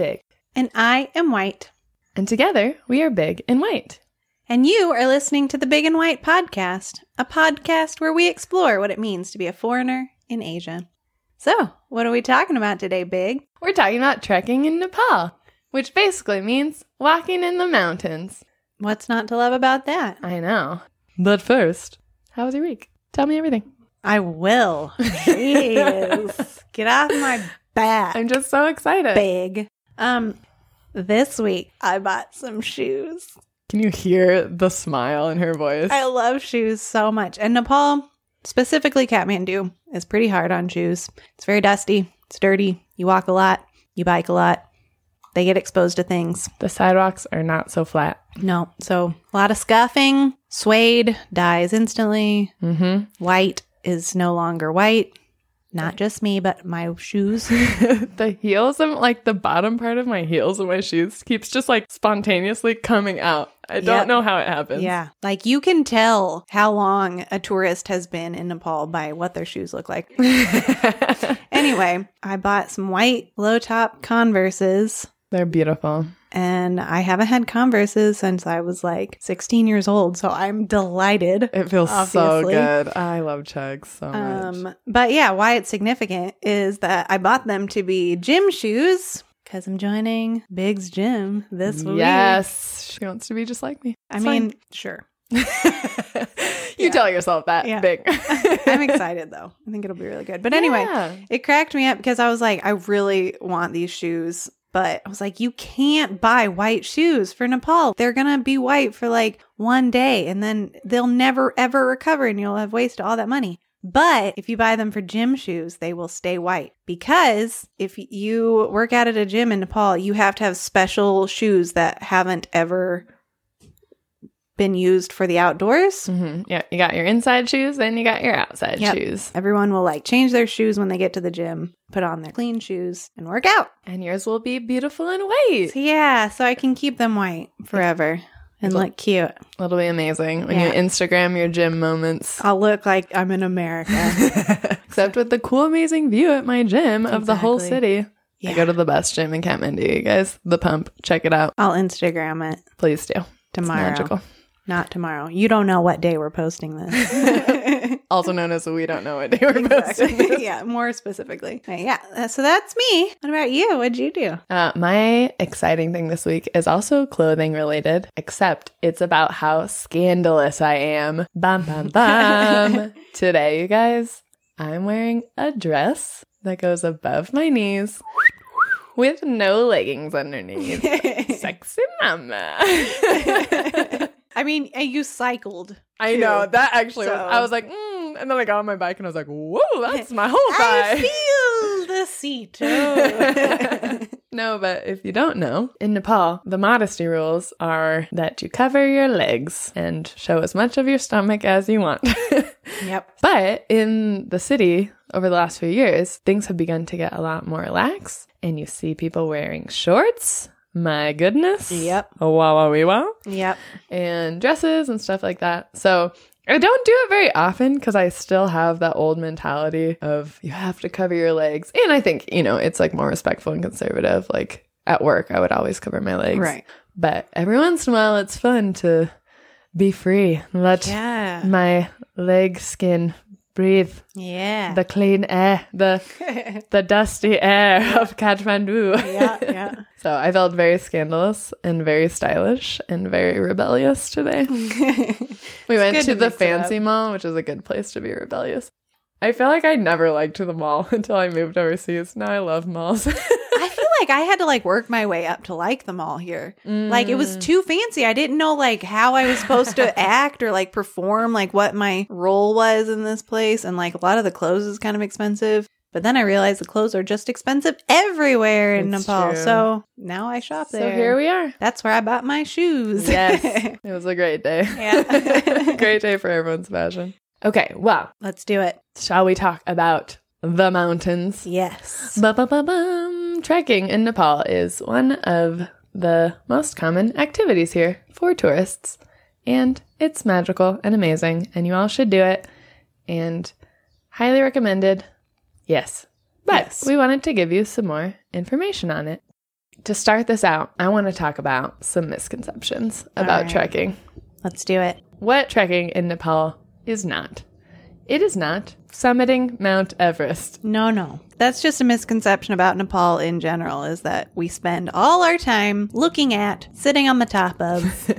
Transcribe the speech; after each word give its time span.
big. 0.00 0.22
And 0.56 0.70
I 0.74 1.10
am 1.14 1.30
white. 1.30 1.72
And 2.16 2.26
together, 2.26 2.74
we 2.88 3.02
are 3.02 3.10
big 3.10 3.42
and 3.46 3.60
white. 3.60 4.00
And 4.48 4.66
you 4.66 4.90
are 4.92 5.06
listening 5.06 5.46
to 5.48 5.58
the 5.58 5.66
Big 5.66 5.84
and 5.84 5.94
White 5.94 6.22
Podcast, 6.22 7.00
a 7.18 7.24
podcast 7.26 8.00
where 8.00 8.12
we 8.12 8.26
explore 8.26 8.80
what 8.80 8.90
it 8.90 8.98
means 8.98 9.30
to 9.30 9.36
be 9.36 9.46
a 9.46 9.52
foreigner 9.52 10.10
in 10.26 10.42
Asia. 10.42 10.88
So, 11.36 11.72
what 11.90 12.06
are 12.06 12.10
we 12.10 12.22
talking 12.22 12.56
about 12.56 12.80
today, 12.80 13.04
Big? 13.04 13.42
We're 13.60 13.74
talking 13.74 13.98
about 13.98 14.22
trekking 14.22 14.64
in 14.64 14.78
Nepal, 14.80 15.38
which 15.70 15.92
basically 15.92 16.40
means 16.40 16.82
walking 16.98 17.44
in 17.44 17.58
the 17.58 17.68
mountains. 17.68 18.42
What's 18.78 19.06
not 19.06 19.28
to 19.28 19.36
love 19.36 19.52
about 19.52 19.84
that? 19.84 20.16
I 20.22 20.40
know. 20.40 20.80
But 21.18 21.42
first, 21.42 21.98
how 22.30 22.46
was 22.46 22.54
your 22.54 22.64
week? 22.64 22.88
Tell 23.12 23.26
me 23.26 23.36
everything. 23.36 23.70
I 24.02 24.20
will. 24.20 24.94
Jeez. 24.98 26.62
Get 26.72 26.86
off 26.86 27.10
my 27.10 27.44
back, 27.74 28.16
I'm 28.16 28.28
just 28.28 28.48
so 28.48 28.66
excited. 28.66 29.14
Big. 29.14 29.68
Um, 30.00 30.34
this 30.92 31.38
week 31.38 31.70
I 31.80 31.98
bought 32.00 32.34
some 32.34 32.60
shoes. 32.60 33.28
Can 33.68 33.80
you 33.80 33.90
hear 33.90 34.48
the 34.48 34.68
smile 34.68 35.28
in 35.28 35.38
her 35.38 35.54
voice? 35.54 35.90
I 35.92 36.04
love 36.06 36.42
shoes 36.42 36.80
so 36.80 37.12
much. 37.12 37.38
And 37.38 37.54
Nepal, 37.54 38.10
specifically 38.42 39.06
Kathmandu, 39.06 39.72
is 39.94 40.04
pretty 40.04 40.26
hard 40.26 40.50
on 40.50 40.66
shoes. 40.68 41.08
It's 41.36 41.44
very 41.44 41.60
dusty, 41.60 42.12
it's 42.26 42.40
dirty. 42.40 42.84
You 42.96 43.06
walk 43.06 43.28
a 43.28 43.32
lot, 43.32 43.64
you 43.94 44.04
bike 44.04 44.28
a 44.28 44.32
lot. 44.32 44.64
They 45.34 45.44
get 45.44 45.56
exposed 45.56 45.94
to 45.96 46.02
things. 46.02 46.48
the 46.58 46.68
sidewalks 46.68 47.24
are 47.30 47.44
not 47.44 47.70
so 47.70 47.84
flat. 47.84 48.20
No, 48.42 48.68
so 48.80 49.14
a 49.32 49.36
lot 49.36 49.52
of 49.52 49.56
scuffing. 49.58 50.34
Suede 50.48 51.16
dies 51.32 51.72
instantly. 51.72 52.52
Mm-hmm. 52.60 53.04
White 53.24 53.62
is 53.84 54.16
no 54.16 54.34
longer 54.34 54.72
white. 54.72 55.16
Not 55.72 55.96
just 55.96 56.22
me, 56.22 56.40
but 56.40 56.64
my 56.64 56.92
shoes. 56.96 57.48
the 57.48 58.36
heels 58.40 58.80
and 58.80 58.94
like 58.94 59.24
the 59.24 59.34
bottom 59.34 59.78
part 59.78 59.98
of 59.98 60.06
my 60.06 60.22
heels 60.24 60.58
and 60.58 60.68
my 60.68 60.80
shoes 60.80 61.22
keeps 61.22 61.48
just 61.48 61.68
like 61.68 61.86
spontaneously 61.90 62.74
coming 62.74 63.20
out. 63.20 63.52
I 63.68 63.78
don't 63.78 64.08
know 64.08 64.20
how 64.20 64.38
it 64.38 64.48
happens. 64.48 64.82
yeah. 64.82 65.10
Like 65.22 65.46
you 65.46 65.60
can 65.60 65.84
tell 65.84 66.44
how 66.50 66.72
long 66.72 67.24
a 67.30 67.38
tourist 67.38 67.86
has 67.86 68.08
been 68.08 68.34
in 68.34 68.48
Nepal 68.48 68.88
by 68.88 69.12
what 69.12 69.34
their 69.34 69.44
shoes 69.44 69.72
look 69.72 69.88
like. 69.88 70.10
Anyway, 71.52 72.08
I 72.22 72.36
bought 72.36 72.70
some 72.70 72.88
white 72.88 73.32
low 73.36 73.58
top 73.58 74.00
Converses. 74.00 75.06
They're 75.30 75.46
beautiful. 75.46 76.06
And 76.32 76.80
I 76.80 77.00
haven't 77.00 77.26
had 77.26 77.46
Converses 77.46 78.18
since 78.18 78.46
I 78.46 78.60
was 78.60 78.84
like 78.84 79.16
16 79.20 79.66
years 79.66 79.88
old. 79.88 80.16
So 80.16 80.28
I'm 80.28 80.66
delighted. 80.66 81.50
It 81.52 81.68
feels 81.68 81.90
so 82.10 82.42
good. 82.42 82.88
I 82.96 83.20
love 83.20 83.44
Chucks 83.44 83.88
so 83.90 84.10
much. 84.10 84.14
Um, 84.66 84.74
but 84.86 85.10
yeah, 85.12 85.30
why 85.32 85.54
it's 85.54 85.68
significant 85.68 86.34
is 86.42 86.78
that 86.78 87.06
I 87.10 87.18
bought 87.18 87.46
them 87.46 87.66
to 87.68 87.82
be 87.82 88.16
gym 88.16 88.50
shoes 88.50 89.24
because 89.44 89.66
I'm 89.66 89.78
joining 89.78 90.42
Big's 90.52 90.90
gym 90.90 91.44
this 91.50 91.82
week. 91.82 91.98
yes, 91.98 92.82
she 92.92 93.04
wants 93.04 93.26
to 93.28 93.34
be 93.34 93.44
just 93.44 93.62
like 93.62 93.82
me. 93.84 93.94
I 94.10 94.16
It's 94.16 94.24
mean, 94.24 94.54
sure. 94.72 95.04
you 95.32 95.44
Yeah. 96.78 96.90
tell 96.90 97.10
yourself 97.10 97.46
that 97.46 97.66
Yeah. 97.66 97.80
big. 97.80 98.02
I'm 98.66 98.82
excited 98.82 99.30
though. 99.30 99.52
I 99.66 99.70
think 99.70 99.84
it'll 99.84 99.96
be 99.96 100.06
really 100.06 100.24
good. 100.24 100.42
But 100.42 100.54
anyway, 100.54 100.82
Yeah. 100.88 101.16
it 101.28 101.38
cracked 101.44 101.74
me 101.74 101.86
up 101.86 101.98
because 101.98 102.18
I 102.18 102.28
was 102.30 102.40
like, 102.40 102.64
I 102.64 102.70
really 102.70 103.36
want 103.40 103.72
these 103.72 103.90
shoes. 103.90 104.48
But 104.72 105.02
I 105.04 105.08
was 105.08 105.20
like, 105.20 105.40
you 105.40 105.50
can't 105.52 106.20
buy 106.20 106.48
white 106.48 106.84
shoes 106.84 107.32
for 107.32 107.48
Nepal. 107.48 107.94
They're 107.96 108.12
going 108.12 108.38
to 108.38 108.42
be 108.42 108.58
white 108.58 108.94
for 108.94 109.08
like 109.08 109.40
one 109.56 109.90
day 109.90 110.28
and 110.28 110.42
then 110.42 110.72
they'll 110.84 111.06
never 111.06 111.52
ever 111.56 111.86
recover 111.86 112.26
and 112.26 112.38
you'll 112.38 112.56
have 112.56 112.72
wasted 112.72 113.00
all 113.00 113.16
that 113.16 113.28
money. 113.28 113.60
But 113.82 114.34
if 114.36 114.48
you 114.48 114.56
buy 114.56 114.76
them 114.76 114.90
for 114.90 115.00
gym 115.00 115.36
shoes, 115.36 115.78
they 115.78 115.94
will 115.94 116.08
stay 116.08 116.36
white 116.38 116.74
because 116.86 117.66
if 117.78 117.96
you 117.96 118.68
work 118.70 118.92
out 118.92 119.08
at 119.08 119.16
a 119.16 119.24
gym 119.24 119.52
in 119.52 119.60
Nepal, 119.60 119.96
you 119.96 120.12
have 120.12 120.34
to 120.36 120.44
have 120.44 120.56
special 120.56 121.26
shoes 121.26 121.72
that 121.72 122.02
haven't 122.02 122.46
ever 122.52 123.06
been 124.60 124.74
used 124.74 125.10
for 125.10 125.26
the 125.26 125.38
outdoors. 125.38 125.94
Mhm. 126.06 126.44
Yeah, 126.46 126.60
you 126.70 126.76
got 126.76 126.94
your 126.94 127.06
inside 127.06 127.48
shoes, 127.48 127.78
then 127.78 127.96
you 127.96 128.04
got 128.04 128.22
your 128.22 128.34
outside 128.36 128.78
Yep. 128.78 128.94
shoes. 128.94 129.30
Everyone 129.34 129.72
will 129.72 129.82
like 129.82 130.04
change 130.04 130.32
their 130.32 130.46
shoes 130.46 130.78
when 130.78 130.88
they 130.88 130.98
get 130.98 131.14
to 131.14 131.20
the 131.22 131.30
gym, 131.30 131.72
put 131.92 132.02
on 132.02 132.20
their 132.20 132.30
clean 132.32 132.60
shoes, 132.60 133.08
and 133.16 133.26
work 133.26 133.46
out. 133.46 133.70
And 133.86 134.04
yours 134.04 134.26
will 134.26 134.38
be 134.38 134.58
beautiful 134.58 135.08
and 135.08 135.22
white. 135.24 135.70
Yeah, 135.74 136.28
so 136.28 136.44
I 136.44 136.54
can 136.54 136.74
keep 136.74 136.98
them 136.98 137.14
white 137.16 137.48
forever 137.64 138.20
and 138.60 138.72
It'll- 138.72 138.82
look 138.84 138.98
cute. 138.98 139.32
It'll 139.58 139.78
be 139.78 139.86
amazing 139.86 140.46
when 140.46 140.58
Yeah. 140.60 140.66
you 140.66 140.72
Instagram 140.74 141.38
your 141.38 141.48
gym 141.48 141.80
moments. 141.80 142.38
I'll 142.44 142.60
look 142.60 142.84
like 142.84 143.06
I'm 143.16 143.30
in 143.30 143.42
America. 143.42 143.90
Except 144.86 145.16
with 145.16 145.30
the 145.30 145.38
cool, 145.38 145.64
amazing 145.64 146.10
view 146.10 146.30
at 146.32 146.44
my 146.44 146.64
gym 146.64 147.06
of 147.06 147.24
the 147.24 147.36
whole 147.36 147.56
Exactly. 147.56 148.02
city. 148.02 148.06
I 148.46 148.52
go 148.52 148.66
to 148.66 148.74
the 148.74 148.84
best 148.84 149.14
gym 149.14 149.32
in 149.32 149.40
Kathmandu, 149.40 149.96
you 149.96 150.02
guys. 150.02 150.38
The 150.44 150.58
Pump. 150.58 150.90
Check 151.02 151.24
it 151.24 151.32
out. 151.32 151.54
I'll 151.56 151.72
Instagram 151.72 152.52
it 152.52 152.58
Please 152.76 153.06
do. 153.06 153.14
It's 153.20 153.26
tomorrow. 153.54 153.88
magical. 153.90 154.20
Not 154.70 154.88
tomorrow. 154.92 155.26
You 155.26 155.48
don't 155.48 155.66
know 155.66 155.80
what 155.80 156.00
day 156.00 156.16
we're 156.16 156.30
posting 156.30 156.76
this. 156.76 157.98
Also 158.10 158.32
known 158.32 158.50
as 158.50 158.66
We 158.66 158.86
Don't 158.86 159.04
Know 159.04 159.16
What 159.16 159.30
Day 159.30 159.38
We're 159.40 159.68
Posting 159.68 160.16
This. 160.16 160.40
yeah, 160.42 160.64
more 160.64 160.92
specifically. 160.92 161.62
Right, 161.68 161.78
yeah, 161.78 161.98
uh, 162.16 162.26
so 162.26 162.42
that's 162.42 162.74
me. 162.76 163.12
What 163.20 163.28
about 163.30 163.52
you? 163.52 163.78
What'd 163.78 163.98
you 163.98 164.12
do? 164.12 164.36
Uh, 164.50 164.72
my 164.74 165.32
exciting 165.38 165.92
thing 165.92 166.08
this 166.08 166.26
week 166.26 166.48
is 166.52 166.66
also 166.66 167.06
clothing 167.06 167.52
related, 167.52 168.08
except 168.16 168.72
it's 168.82 169.00
about 169.00 169.30
how 169.30 169.68
scandalous 169.68 170.60
I 170.60 170.74
am. 170.74 171.24
Bum, 171.36 171.62
bum, 171.62 171.88
bum. 171.88 172.92
Today, 173.12 173.60
you 173.60 173.68
guys, 173.68 174.24
I'm 174.58 174.86
wearing 174.86 175.22
a 175.36 175.52
dress 175.52 176.24
that 176.42 176.58
goes 176.58 176.82
above 176.82 177.32
my 177.32 177.48
knees 177.48 178.02
with 178.96 179.22
no 179.22 179.66
leggings 179.66 180.16
underneath. 180.16 180.82
Sexy 181.38 181.82
mama. 182.02 182.58
I 184.34 184.44
mean, 184.44 184.70
uh, 184.76 184.80
you 184.80 185.04
cycled. 185.04 185.76
I 185.98 186.14
too. 186.14 186.20
know 186.20 186.46
that 186.46 186.70
actually 186.72 187.08
was. 187.08 187.16
I 187.16 187.40
was 187.40 187.50
like, 187.50 187.68
mm, 187.68 188.16
and 188.18 188.30
then 188.30 188.38
I 188.38 188.44
got 188.44 188.58
on 188.58 188.66
my 188.66 188.76
bike 188.76 188.98
and 188.98 189.06
I 189.06 189.08
was 189.08 189.16
like, 189.16 189.26
whoa, 189.26 189.60
that's 189.80 190.10
my 190.10 190.28
whole 190.28 190.38
I 190.38 190.96
feel 190.96 191.86
the 191.86 192.06
seat. 192.06 192.52
too. 192.54 194.08
no, 194.32 194.58
but 194.58 194.86
if 194.86 195.04
you 195.04 195.12
don't 195.12 195.36
know, 195.36 195.70
in 195.80 195.92
Nepal, 195.94 196.40
the 196.44 196.58
modesty 196.58 197.06
rules 197.06 197.52
are 197.60 198.08
that 198.12 198.40
you 198.42 198.48
cover 198.48 198.86
your 198.86 199.08
legs 199.08 199.72
and 199.74 200.12
show 200.16 200.38
as 200.38 200.54
much 200.54 200.78
of 200.78 200.88
your 200.88 200.98
stomach 200.98 201.44
as 201.44 201.68
you 201.68 201.80
want. 201.80 202.02
yep. 202.84 203.10
but 203.20 203.66
in 203.68 204.28
the 204.28 204.38
city, 204.38 204.90
over 205.12 205.28
the 205.28 205.34
last 205.34 205.58
few 205.58 205.68
years, 205.68 206.16
things 206.18 206.46
have 206.46 206.56
begun 206.56 206.86
to 206.86 206.96
get 206.96 207.12
a 207.12 207.20
lot 207.20 207.46
more 207.46 207.66
lax, 207.66 208.26
and 208.42 208.58
you 208.58 208.66
see 208.66 208.94
people 208.94 209.28
wearing 209.28 209.68
shorts. 209.68 210.48
My 210.74 211.12
goodness. 211.12 211.70
Yep. 211.72 212.10
Oh, 212.20 212.30
wow, 212.30 212.54
wow, 212.56 212.70
wee, 212.70 212.84
wow. 212.84 213.12
Yep. 213.26 213.58
and 213.90 214.40
dresses 214.40 214.88
and 214.88 215.00
stuff 215.00 215.22
like 215.22 215.40
that. 215.40 215.76
So 215.76 216.12
I 216.46 216.58
don't 216.58 216.84
do 216.84 216.92
it 216.94 217.08
very 217.08 217.34
often 217.34 217.74
because 217.74 217.94
I 217.96 218.08
still 218.08 218.46
have 218.48 218.78
that 218.80 218.94
old 218.96 219.18
mentality 219.18 219.96
of 220.00 220.38
you 220.42 220.50
have 220.52 220.80
to 220.80 220.88
cover 220.88 221.14
your 221.14 221.32
legs. 221.32 221.72
And 221.74 221.92
I 221.92 222.00
think, 222.00 222.32
you 222.32 222.42
know, 222.42 222.56
it's 222.56 222.78
like 222.80 222.94
more 222.94 223.08
respectful 223.08 223.52
and 223.52 223.62
conservative. 223.62 224.26
Like 224.32 224.68
at 224.86 225.02
work, 225.02 225.30
I 225.30 225.40
would 225.40 225.52
always 225.52 225.80
cover 225.80 226.00
my 226.00 226.16
legs. 226.16 226.38
Right. 226.38 226.64
But 226.96 227.28
every 227.34 227.56
once 227.56 227.86
in 227.86 227.92
a 227.92 227.96
while, 227.96 228.16
it's 228.16 228.36
fun 228.36 228.72
to 228.74 229.10
be 229.76 229.92
free, 229.92 230.40
let 230.52 230.86
Yeah. 230.86 231.42
my 231.46 231.88
leg 232.16 232.58
skin 232.58 233.14
breathe 233.54 233.92
Yeah. 234.14 234.74
the 234.74 234.84
clean 234.84 235.24
air, 235.24 235.66
the 235.72 236.00
the 236.70 236.82
dusty 236.82 237.40
air 237.40 237.98
of 238.00 238.16
Kathmandu. 238.16 238.96
yeah. 239.12 239.38
Yeah. 239.42 239.74
So 240.00 240.14
I 240.14 240.32
felt 240.32 240.54
very 240.54 240.78
scandalous 240.78 241.52
and 241.62 241.84
very 241.84 242.08
stylish 242.08 242.80
and 242.88 243.08
very 243.10 243.38
rebellious 243.38 244.08
today. 244.10 244.46
We 245.68 245.76
went 245.76 245.96
to 245.98 246.02
to 246.04 246.14
the 246.14 246.30
fancy 246.30 246.78
mall, 246.78 247.12
which 247.12 247.24
is 247.26 247.36
a 247.36 247.42
good 247.42 247.64
place 247.66 247.92
to 247.92 248.00
be 248.00 248.10
rebellious. 248.12 248.70
I 249.22 249.32
feel 249.32 249.48
like 249.48 249.66
I 249.66 249.74
never 249.76 250.10
liked 250.10 250.38
the 250.38 250.54
mall 250.54 250.88
until 250.90 251.16
I 251.16 251.28
moved 251.28 251.58
overseas. 251.58 252.16
Now 252.16 252.30
I 252.30 252.38
love 252.38 252.66
malls. 252.66 253.06
I 254.00 254.02
like 254.02 254.10
I 254.10 254.20
had 254.20 254.38
to 254.38 254.46
like 254.46 254.64
work 254.64 254.88
my 254.88 255.04
way 255.06 255.26
up 255.26 255.44
to 255.44 255.54
like 255.54 255.84
them 255.84 256.00
all 256.00 256.16
here. 256.18 256.54
Like 256.64 257.08
it 257.08 257.16
was 257.16 257.36
too 257.36 257.62
fancy. 257.62 258.06
I 258.06 258.12
didn't 258.14 258.38
know 258.38 258.54
like 258.54 258.82
how 258.82 259.14
I 259.14 259.26
was 259.26 259.38
supposed 259.38 259.76
to 259.76 259.98
act 259.98 260.42
or 260.42 260.52
like 260.52 260.72
perform, 260.72 261.32
like 261.32 261.52
what 261.52 261.74
my 261.74 262.06
role 262.08 262.54
was 262.54 262.88
in 262.88 263.04
this 263.04 263.20
place. 263.22 263.64
And 263.64 263.76
like 263.76 263.94
a 263.94 264.04
lot 264.04 264.18
of 264.18 264.24
the 264.24 264.30
clothes 264.30 264.64
is 264.64 264.78
kind 264.78 264.96
of 264.96 265.02
expensive. 265.02 265.66
But 265.92 266.02
then 266.04 266.16
I 266.16 266.20
realized 266.20 266.60
the 266.60 266.66
clothes 266.66 266.94
are 266.94 267.02
just 267.02 267.28
expensive 267.28 267.76
everywhere 267.88 268.76
in 268.76 268.94
It's 268.94 269.06
Nepal. 269.08 269.32
true. 269.32 269.42
So 269.42 269.84
now 269.98 270.28
I 270.28 270.38
shop 270.40 270.68
so 270.68 270.78
there. 270.78 270.92
So 270.92 270.96
here 270.96 271.16
we 271.16 271.26
are. 271.28 271.52
That's 271.58 271.82
where 271.82 271.92
I 271.92 272.00
bought 272.00 272.24
my 272.24 272.44
shoes. 272.44 273.08
Yes. 273.08 273.40
it 273.84 273.90
was 273.92 274.06
a 274.06 274.14
great 274.14 274.42
day. 274.44 274.62
Yeah. 274.62 275.74
great 275.76 276.00
day 276.00 276.16
for 276.16 276.30
everyone's 276.30 276.68
fashion. 276.68 277.12
Okay, 277.44 277.72
well, 277.76 278.12
Let's 278.20 278.44
do 278.44 278.60
it. 278.60 278.78
shall 278.96 279.24
we 279.24 279.34
talk 279.34 279.62
about 279.66 280.18
the 280.42 280.70
mountains? 280.70 281.44
Yes. 281.46 282.16
Ba-ba-ba-bum. 282.20 283.19
Trekking 283.42 283.88
in 283.88 284.04
Nepal 284.04 284.42
is 284.42 284.80
one 284.80 285.12
of 285.12 285.62
the 285.94 286.36
most 286.48 286.76
common 286.76 287.16
activities 287.16 287.72
here 287.72 288.00
for 288.12 288.34
tourists. 288.34 288.98
And 289.46 289.80
it's 289.98 290.24
magical 290.24 290.78
and 290.84 290.94
amazing, 290.94 291.48
and 291.54 291.66
you 291.66 291.74
all 291.74 291.88
should 291.88 292.10
do 292.10 292.22
it. 292.22 292.46
And 293.08 293.50
highly 294.10 294.40
recommended. 294.40 295.04
Yes. 295.66 296.06
But 296.44 296.66
Yes. 296.66 296.86
we 296.86 296.96
wanted 296.96 297.22
to 297.24 297.32
give 297.32 297.52
you 297.52 297.64
some 297.64 297.86
more 297.86 298.14
information 298.32 298.90
on 298.90 299.08
it. 299.08 299.22
To 299.84 299.94
start 299.94 300.26
this 300.26 300.44
out, 300.44 300.72
I 300.78 300.88
want 300.88 301.06
to 301.06 301.12
talk 301.12 301.38
about 301.38 301.84
some 301.84 302.10
misconceptions 302.10 303.06
about 303.16 303.42
right. 303.42 303.50
trekking. 303.50 303.96
Let's 304.44 304.64
do 304.64 304.80
it. 304.80 305.00
What 305.18 305.48
trekking 305.48 305.90
in 305.90 306.08
Nepal 306.08 306.56
is 306.86 307.04
not. 307.04 307.42
It 308.10 308.22
is 308.22 308.36
not 308.36 308.74
summiting 308.90 309.60
Mount 309.60 309.94
Everest. 310.00 310.64
No, 310.64 310.90
no. 310.90 311.20
That's 311.38 311.62
just 311.62 311.80
a 311.80 311.84
misconception 311.84 312.52
about 312.52 312.76
Nepal 312.76 313.18
in 313.18 313.38
general 313.38 313.84
is 313.84 314.00
that 314.00 314.32
we 314.34 314.48
spend 314.48 314.90
all 314.92 315.22
our 315.22 315.38
time 315.38 315.88
looking 315.92 316.34
at, 316.34 316.66
sitting 316.72 317.08
on 317.08 317.20
the 317.20 317.24
top 317.24 317.60
of, 317.60 318.10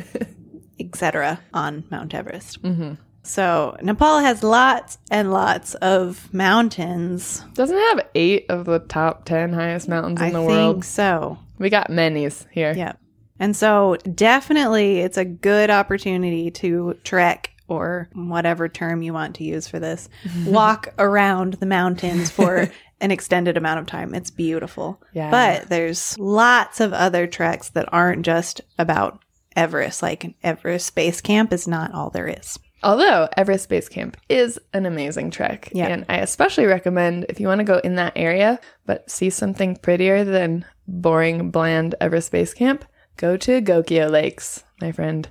etc. 0.80 1.42
on 1.54 1.84
Mount 1.92 2.14
Everest. 2.14 2.64
Mm-hmm. 2.64 2.94
So 3.24 3.76
Nepal 3.82 4.20
has 4.20 4.44
lots 4.44 4.98
and 5.12 5.30
lots 5.30 5.76
of 5.76 6.34
mountains. 6.34 7.44
Doesn't 7.54 7.76
it 7.76 7.98
have 7.98 8.08
eight 8.16 8.46
of 8.48 8.64
the 8.64 8.80
top 8.80 9.26
10 9.26 9.52
highest 9.52 9.90
mountains 9.90 10.22
in 10.22 10.28
I 10.28 10.32
the 10.32 10.42
world? 10.42 10.70
I 10.70 10.72
think 10.72 10.84
so. 10.86 11.38
We 11.60 11.70
got 11.70 11.90
many's 11.90 12.48
here. 12.50 12.72
Yep. 12.72 12.98
And 13.42 13.58
so 13.58 13.98
definitely 14.16 15.00
it's 15.00 15.18
a 15.18 15.26
good 15.26 15.70
opportunity 15.70 16.50
to 16.52 16.98
trek 17.04 17.51
or 17.72 18.10
whatever 18.14 18.68
term 18.68 19.02
you 19.02 19.14
want 19.14 19.36
to 19.36 19.44
use 19.44 19.68
for 19.68 19.80
this. 19.80 20.10
walk 20.46 20.90
around 21.00 21.54
the 21.54 21.66
mountains 21.66 22.30
for 22.30 22.70
an 23.02 23.12
extended 23.12 23.58
amount 23.58 23.80
of 23.80 23.86
time. 23.88 24.14
It's 24.14 24.30
beautiful. 24.30 25.02
Yeah. 25.14 25.32
But 25.32 25.70
there's 25.70 26.18
lots 26.20 26.80
of 26.82 26.94
other 26.94 27.28
treks 27.28 27.70
that 27.70 27.92
aren't 27.92 28.26
just 28.26 28.62
about 28.78 29.24
Everest. 29.56 30.02
Like 30.02 30.36
Everest 30.44 30.94
Base 30.96 31.22
Camp 31.22 31.54
is 31.54 31.68
not 31.68 31.94
all 31.94 32.10
there 32.10 32.28
is. 32.28 32.60
Although 32.84 33.30
Everest 33.38 33.70
Base 33.70 33.88
Camp 33.88 34.18
is 34.28 34.60
an 34.74 34.86
amazing 34.86 35.32
trek. 35.32 35.70
Yeah. 35.74 35.88
And 35.88 36.06
I 36.10 36.18
especially 36.18 36.66
recommend 36.66 37.28
if 37.30 37.40
you 37.40 37.48
want 37.48 37.60
to 37.60 37.66
go 37.66 37.78
in 37.78 37.96
that 37.96 38.14
area, 38.16 38.60
but 38.86 39.10
see 39.10 39.30
something 39.30 39.76
prettier 39.78 40.24
than 40.24 40.66
boring, 40.88 41.52
bland 41.52 41.96
Everest 42.02 42.32
Base 42.32 42.54
Camp, 42.54 42.84
go 43.18 43.38
to 43.38 43.62
Gokyo 43.62 44.10
Lakes, 44.10 44.64
my 44.82 44.92
friend. 44.92 45.30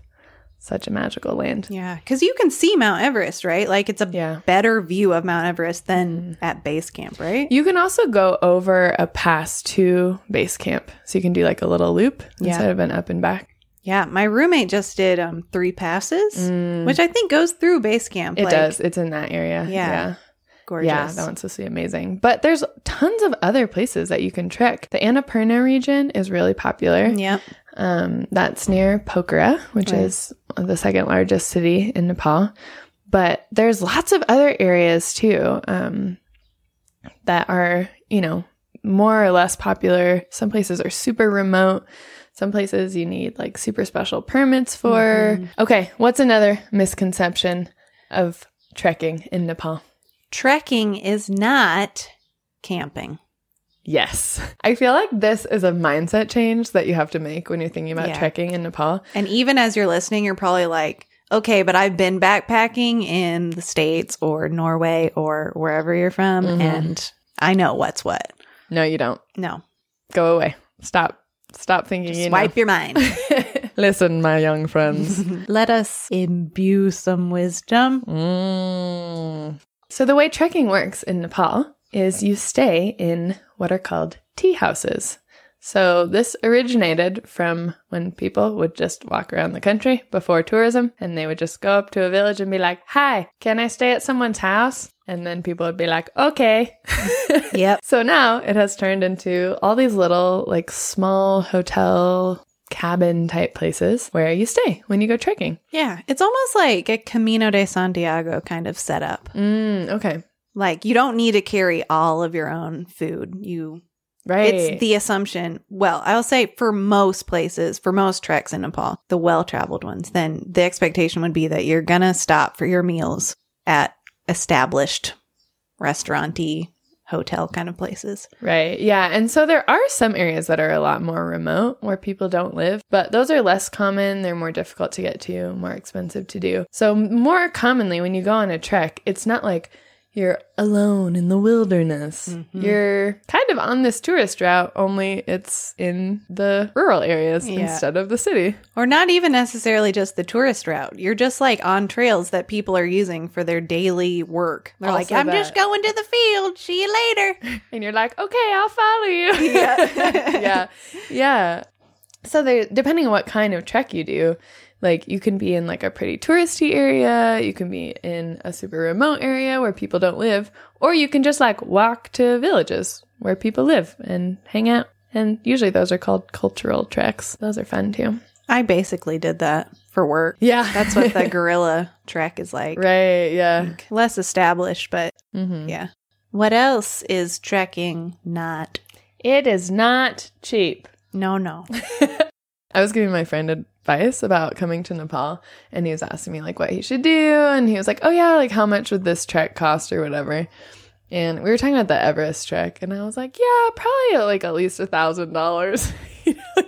Such 0.63 0.87
a 0.87 0.93
magical 0.93 1.35
land. 1.37 1.69
Yeah, 1.71 1.97
because 1.97 2.23
you 2.23 2.35
can 2.39 2.51
see 2.51 2.77
Mount 2.77 3.03
Everest, 3.03 3.45
right? 3.45 3.67
Like 3.67 3.89
it's 3.89 4.03
a 4.03 4.09
Yeah. 4.13 4.41
better 4.45 4.83
view 4.83 5.15
of 5.15 5.25
Mount 5.25 5.47
Everest 5.47 5.87
than 5.87 6.37
at 6.43 6.63
base 6.63 6.91
camp, 6.91 7.19
right? 7.19 7.51
You 7.51 7.65
can 7.65 7.79
also 7.79 8.07
go 8.09 8.37
over 8.43 8.95
a 8.99 9.07
pass 9.07 9.63
to 9.63 10.21
base 10.31 10.59
camp. 10.59 10.91
So 11.07 11.17
you 11.19 11.23
can 11.23 11.33
do 11.33 11.45
like 11.45 11.63
a 11.63 11.67
little 11.67 11.95
loop 11.95 12.23
Yeah. 12.39 12.49
instead 12.49 12.71
of 12.71 12.79
an 12.79 12.93
up 12.93 13.09
and 13.09 13.23
back. 13.23 13.49
Yeah, 13.83 14.05
my 14.05 14.25
roommate 14.25 14.69
just 14.69 14.99
did 14.99 15.19
um 15.19 15.45
three 15.51 15.73
passes, 15.73 16.35
which 16.87 16.99
I 17.01 17.07
think 17.07 17.31
goes 17.31 17.53
through 17.53 17.81
base 17.81 18.11
camp. 18.11 18.37
Mm. 18.37 18.43
It 18.43 18.45
like, 18.45 18.55
does. 18.55 18.81
It's 18.81 18.99
in 18.99 19.11
that 19.11 19.33
area. 19.33 19.63
Yeah. 19.65 19.71
Yeah. 19.91 20.15
gorgeous. 20.67 20.87
Yeah, 20.87 21.07
that 21.09 21.25
one's 21.27 21.41
supposed 21.41 21.57
to 21.57 21.63
be 21.63 21.67
amazing. 21.67 22.19
But 22.19 22.43
there's 22.43 22.63
tons 22.85 23.23
of 23.23 23.35
other 23.43 23.67
places 23.67 24.09
that 24.11 24.23
you 24.23 24.31
can 24.31 24.49
trek. 24.49 24.89
The 24.91 25.01
Annapurna 25.01 25.65
region 25.65 26.11
is 26.11 26.31
really 26.31 26.55
popular. 26.55 27.07
Yep. 27.09 27.41
Um, 27.81 28.27
that's 28.31 28.69
near 28.69 28.99
Pokhara, 28.99 29.59
which 29.73 29.91
Right. 29.91 30.03
is 30.03 30.33
the 30.57 30.77
second 30.77 31.07
largest 31.07 31.49
city 31.49 31.91
in 31.95 32.09
Nepal. 32.09 32.53
But 33.09 33.47
there's 33.51 33.81
lots 33.83 34.13
of 34.13 34.23
other 34.29 34.55
areas 34.61 35.15
too 35.15 35.61
um, 35.67 36.19
that 37.25 37.49
are, 37.49 37.89
you 38.11 38.21
know, 38.21 38.45
more 38.85 39.25
or 39.25 39.31
less 39.31 39.57
popular. 39.57 40.23
Some 40.31 40.51
places 40.51 40.81
are 40.81 40.91
super 40.91 41.31
remote. 41.31 41.87
Some 42.33 42.53
places 42.53 42.95
you 42.95 43.07
need 43.07 43.39
like 43.39 43.57
super 43.57 43.85
special 43.87 44.21
permits 44.23 44.77
for. 44.77 45.41
Okay, 45.59 45.91
what's 45.97 46.21
another 46.21 46.59
misconception 46.71 47.69
of 48.11 48.47
trekking 48.75 49.21
in 49.33 49.47
Nepal? 49.47 49.83
Trekking 50.31 50.97
is 50.97 51.29
not 51.31 52.09
camping. 52.63 53.19
Yes. 53.91 54.41
I 54.65 54.75
feel 54.77 54.93
like 54.93 55.09
this 55.13 55.47
is 55.47 55.65
a 55.65 55.73
mindset 55.73 56.31
change 56.31 56.71
that 56.71 56.87
you 56.87 56.95
have 56.95 57.11
to 57.11 57.19
make 57.19 57.51
when 57.51 57.61
you're 57.61 57.69
thinking 57.71 57.93
about 57.93 58.09
Yeah. 58.09 58.19
trekking 58.19 58.53
in 58.53 58.63
Nepal. 58.63 59.03
And 59.15 59.27
even 59.29 59.59
as 59.59 59.75
you're 59.77 59.87
listening, 59.89 60.25
you're 60.25 60.35
probably 60.37 60.67
like, 60.67 61.07
okay, 61.33 61.63
but 61.63 61.75
I've 61.77 61.97
been 61.97 62.21
backpacking 62.21 63.03
in 63.05 63.51
the 63.51 63.63
States 63.63 64.17
or 64.21 64.49
Norway 64.49 65.11
or 65.17 65.53
wherever 65.57 65.95
you're 65.95 66.11
from, 66.11 66.45
Mhm. 66.45 66.61
and 66.61 67.13
I 67.41 67.55
know 67.55 67.75
what's 67.75 68.05
what. 68.05 68.33
No, 68.71 68.83
you 68.85 68.99
don't. 68.99 69.21
No, 69.37 69.63
Go 70.13 70.37
away. 70.37 70.55
Stop. 70.83 71.19
Stop 71.57 71.87
thinking 71.89 72.15
you 72.15 72.29
swipe 72.29 72.57
your 72.57 72.67
mind. 72.67 72.97
Listen, 73.77 74.23
my 74.23 74.39
young 74.39 74.67
friends. 74.67 75.25
Let 75.49 75.69
us 75.71 76.09
imbue 76.11 76.91
some 76.93 77.31
wisdom. 77.31 78.03
Mm. 78.07 79.61
So 79.89 80.05
the 80.05 80.15
way 80.15 80.29
trekking 80.29 80.67
works 80.69 81.03
in 81.03 81.21
Nepal 81.21 81.77
is 81.93 82.23
you 82.23 82.37
stay 82.37 82.95
in 82.99 83.37
what 83.57 83.73
are 83.73 83.79
called 83.79 84.19
tea 84.37 84.53
houses. 84.53 85.19
So 85.63 86.07
this 86.07 86.37
originated 86.43 87.29
from 87.29 87.75
when 87.91 88.13
people 88.13 88.57
would 88.57 88.75
just 88.75 89.05
walk 89.05 89.33
around 89.33 89.53
the 89.53 89.61
country 89.61 90.03
before 90.11 90.43
tourism 90.43 90.93
and 90.99 91.17
they 91.17 91.27
would 91.27 91.39
just 91.39 91.61
go 91.61 91.73
up 91.73 91.91
to 91.91 92.05
a 92.05 92.11
village 92.11 92.41
and 92.41 92.51
be 92.51 92.59
like, 92.59 92.81
"Hi, 92.87 93.29
can 93.41 93.59
I 93.59 93.69
stay 93.69 93.93
at 93.93 94.03
someone's 94.03 94.39
house?" 94.39 94.91
And 95.07 95.27
then 95.27 95.43
people 95.43 95.67
would 95.67 95.77
be 95.77 95.87
like, 95.87 96.09
"Okay." 96.17 96.77
Yep. 97.53 97.81
So 97.83 98.03
now 98.03 98.39
it 98.39 98.57
has 98.57 98.77
turned 98.77 99.03
into 99.05 99.59
all 99.61 99.75
these 99.75 99.95
little 99.95 100.45
like 100.47 100.71
small 100.71 101.43
hotel 101.43 102.45
cabin 102.71 103.29
type 103.29 103.55
places 103.55 104.09
where 104.13 104.33
you 104.33 104.47
stay 104.47 104.83
when 104.87 105.01
you 105.01 105.09
go 105.09 105.17
trekking. 105.17 105.59
Yeah, 105.71 106.01
it's 106.07 106.23
almost 106.23 106.55
like 106.55 106.89
a 106.89 106.99
Camino 106.99 107.51
de 107.51 107.67
Santiago 107.67 108.41
kind 108.41 108.67
of 108.67 108.79
setup. 108.79 109.29
Mm, 109.35 109.91
okay. 109.91 110.23
Like 110.61 110.85
you 110.85 110.95
don't 110.95 111.17
need 111.17 111.33
to 111.33 111.41
carry 111.41 111.83
all 111.89 112.23
of 112.23 112.35
your 112.35 112.51
own 112.51 112.85
food. 112.85 113.35
You 113.41 113.81
Right. 114.27 114.55
it's 114.55 114.81
the 114.81 114.95
assumption. 114.95 115.61
Well, 115.71 116.03
I'll 116.05 116.23
say 116.23 116.55
for 116.59 116.71
most 116.73 117.27
places, 117.27 117.79
for 117.79 117.91
most 117.91 118.23
treks 118.23 118.53
in 118.53 118.61
Nepal, 118.61 119.03
the 119.09 119.17
well-traveled 119.17 119.83
ones, 119.83 120.11
then 120.11 120.45
the 120.47 120.63
expectation 120.63 121.23
would 121.23 121.33
be 121.33 121.49
that 121.49 121.65
you're 121.65 121.81
going 121.81 122.03
to 122.03 122.13
stop 122.13 122.59
for 122.59 122.67
your 122.67 122.83
meals 122.83 123.35
at 123.67 123.95
established 124.29 125.15
restauranty 125.81 126.69
hotel 127.07 127.49
kind 127.49 127.69
of 127.71 127.79
places. 127.79 128.29
Right. 128.43 128.79
Yeah. 128.79 129.09
And 129.11 129.31
so 129.31 129.47
there 129.47 129.69
are 129.69 129.89
some 129.89 130.15
areas 130.15 130.47
that 130.47 130.61
are 130.61 130.71
a 130.71 130.81
lot 130.81 131.03
more 131.03 131.27
remote 131.27 131.79
where 131.81 131.97
people 131.97 132.29
don't 132.29 132.55
live, 132.55 132.83
but 132.91 133.13
those 133.13 133.31
are 133.31 133.41
less 133.41 133.71
common. 133.71 134.21
They're 134.21 134.37
more 134.37 134.53
difficult 134.53 134.93
to 134.93 135.03
get 135.03 135.21
to, 135.23 135.55
more 135.55 135.73
expensive 135.73 136.27
to 136.29 136.39
do. 136.39 136.67
So, 136.71 136.95
more 136.95 137.49
commonly, 137.49 138.01
when 138.03 138.15
you 138.15 138.23
go 138.23 138.35
on 138.35 138.51
a 138.51 138.59
trek, 138.59 139.01
it's 139.07 139.27
not 139.27 139.43
like 139.43 139.71
you're 140.13 140.41
alone 140.59 141.15
in 141.15 141.29
the 141.29 141.39
wilderness. 141.39 142.29
Mm-hmm. 142.31 142.61
You're 142.63 143.13
kind 143.29 143.45
of 143.51 143.59
on 143.59 143.83
this 143.83 144.01
tourist 144.01 144.41
route, 144.41 144.73
only 144.75 145.23
it's 145.29 145.73
in 145.79 146.23
the 146.29 146.73
rural 146.75 147.01
areas 147.03 147.49
Yeah. 147.49 147.61
instead 147.71 147.97
of 147.97 148.09
the 148.09 148.19
city. 148.19 148.57
Or 148.75 148.87
not 148.87 149.09
even 149.09 149.31
necessarily 149.31 149.93
just 149.93 150.17
the 150.17 150.25
tourist 150.25 150.67
route. 150.67 150.99
You're 150.99 151.15
just 151.15 151.41
like 151.41 151.65
on 151.65 151.87
trails 151.87 152.31
that 152.31 152.49
people 152.49 152.77
are 152.77 152.85
using 152.85 153.29
for 153.29 153.45
their 153.45 153.61
daily 153.61 154.25
work. 154.25 154.75
They're 154.81 154.91
like, 154.91 155.13
I'm 155.13 155.27
that. 155.27 155.33
just 155.39 155.55
going 155.55 155.81
to 155.83 155.93
the 155.93 156.03
field. 156.05 156.59
See 156.59 156.83
you 156.83 156.93
later. 156.93 157.61
And 157.73 157.85
you're 157.85 157.93
like, 157.93 158.19
okay, 158.19 158.53
I'll 158.55 158.69
follow 158.69 159.05
you. 159.07 159.33
Yeah. 159.53 159.77
yeah. 160.41 160.67
Yeah. 161.09 161.65
So 162.25 162.43
depending 162.73 163.07
on 163.07 163.13
what 163.13 163.27
kind 163.27 163.55
of 163.55 163.65
trek 163.65 163.95
you 163.95 164.05
do, 164.05 164.37
like 164.83 165.09
you 165.09 165.21
can 165.21 165.39
be 165.39 165.55
in 165.55 165.67
like 165.67 165.83
a 165.83 165.91
pretty 165.91 166.19
touristy 166.19 166.75
area, 166.75 167.41
you 167.41 167.53
can 167.53 167.71
be 167.71 167.95
in 168.03 168.41
a 168.45 168.53
super 168.53 168.79
remote 168.79 169.21
area 169.21 169.61
where 169.61 169.73
people 169.73 170.01
don't 170.01 170.19
live, 170.19 170.51
or 170.81 170.95
you 170.95 171.09
can 171.09 171.23
just 171.23 171.41
like 171.41 171.63
walk 171.63 172.11
to 172.13 172.39
villages 172.39 173.05
where 173.19 173.37
people 173.37 173.65
live 173.65 173.95
and 174.01 174.39
hang 174.47 174.69
out. 174.69 174.89
And 175.13 175.39
usually 175.45 175.71
those 175.71 175.93
are 175.93 175.99
called 175.99 176.33
cultural 176.33 176.85
treks. 176.85 177.37
Those 177.37 177.59
are 177.59 177.65
fun 177.65 177.93
too. 177.93 178.21
I 178.49 178.63
basically 178.63 179.19
did 179.19 179.41
that 179.41 179.71
for 179.91 180.07
work. 180.07 180.37
Yeah. 180.41 180.69
That's 180.73 180.97
what 180.97 181.13
the 181.13 181.29
guerrilla 181.31 181.93
trek 182.07 182.41
is 182.41 182.53
like. 182.53 182.79
right, 182.79 183.33
yeah. 183.33 183.75
Less 183.91 184.19
established, 184.19 184.91
but 184.91 185.15
mm-hmm. 185.35 185.69
yeah. 185.69 185.89
What 186.31 186.53
else 186.53 187.03
is 187.03 187.39
trekking 187.39 188.17
not? 188.25 188.81
It 189.19 189.47
is 189.47 189.71
not 189.71 190.31
cheap. 190.43 190.89
No, 191.13 191.39
no. 191.39 191.67
I 192.73 192.81
was 192.81 192.93
giving 192.93 193.11
my 193.11 193.25
friend 193.25 193.65
advice 193.91 194.23
about 194.23 194.57
coming 194.57 194.83
to 194.85 194.95
Nepal, 194.95 195.43
and 195.73 195.87
he 195.87 195.93
was 195.93 196.03
asking 196.03 196.33
me 196.33 196.43
like 196.43 196.59
what 196.59 196.71
he 196.71 196.83
should 196.83 197.03
do, 197.03 197.35
and 197.35 197.69
he 197.69 197.77
was 197.77 197.87
like, 197.87 198.01
"Oh 198.03 198.11
yeah, 198.11 198.37
like 198.37 198.51
how 198.51 198.67
much 198.67 198.91
would 198.91 199.05
this 199.05 199.27
trek 199.27 199.55
cost 199.55 199.93
or 199.93 200.03
whatever?" 200.03 200.47
And 201.13 201.43
we 201.43 201.51
were 201.51 201.59
talking 201.59 201.75
about 201.75 201.89
the 201.89 202.01
Everest 202.01 202.49
trek, 202.49 202.83
and 202.83 202.95
I 202.95 203.05
was 203.05 203.17
like, 203.17 203.39
"Yeah, 203.39 203.71
probably 203.75 204.27
like 204.27 204.45
at 204.45 204.55
least 204.55 204.81
a 204.81 204.87
thousand 204.87 205.33
dollars." 205.33 205.93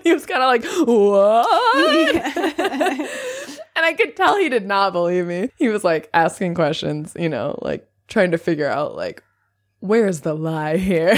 He 0.02 0.12
was 0.12 0.26
kind 0.26 0.43
of 0.43 0.49
like, 0.49 0.64
"What?" 0.88 1.47
and 3.76 3.87
I 3.87 3.93
could 3.93 4.17
tell 4.17 4.37
he 4.37 4.49
did 4.49 4.67
not 4.67 4.93
believe 4.93 5.26
me. 5.26 5.50
He 5.57 5.69
was 5.69 5.85
like 5.85 6.09
asking 6.12 6.55
questions, 6.55 7.14
you 7.17 7.29
know, 7.29 7.59
like 7.62 7.87
trying 8.09 8.33
to 8.33 8.38
figure 8.38 8.69
out 8.69 8.97
like 8.97 9.23
where's 9.79 10.21
the 10.21 10.35
lie 10.35 10.79
here. 10.79 11.14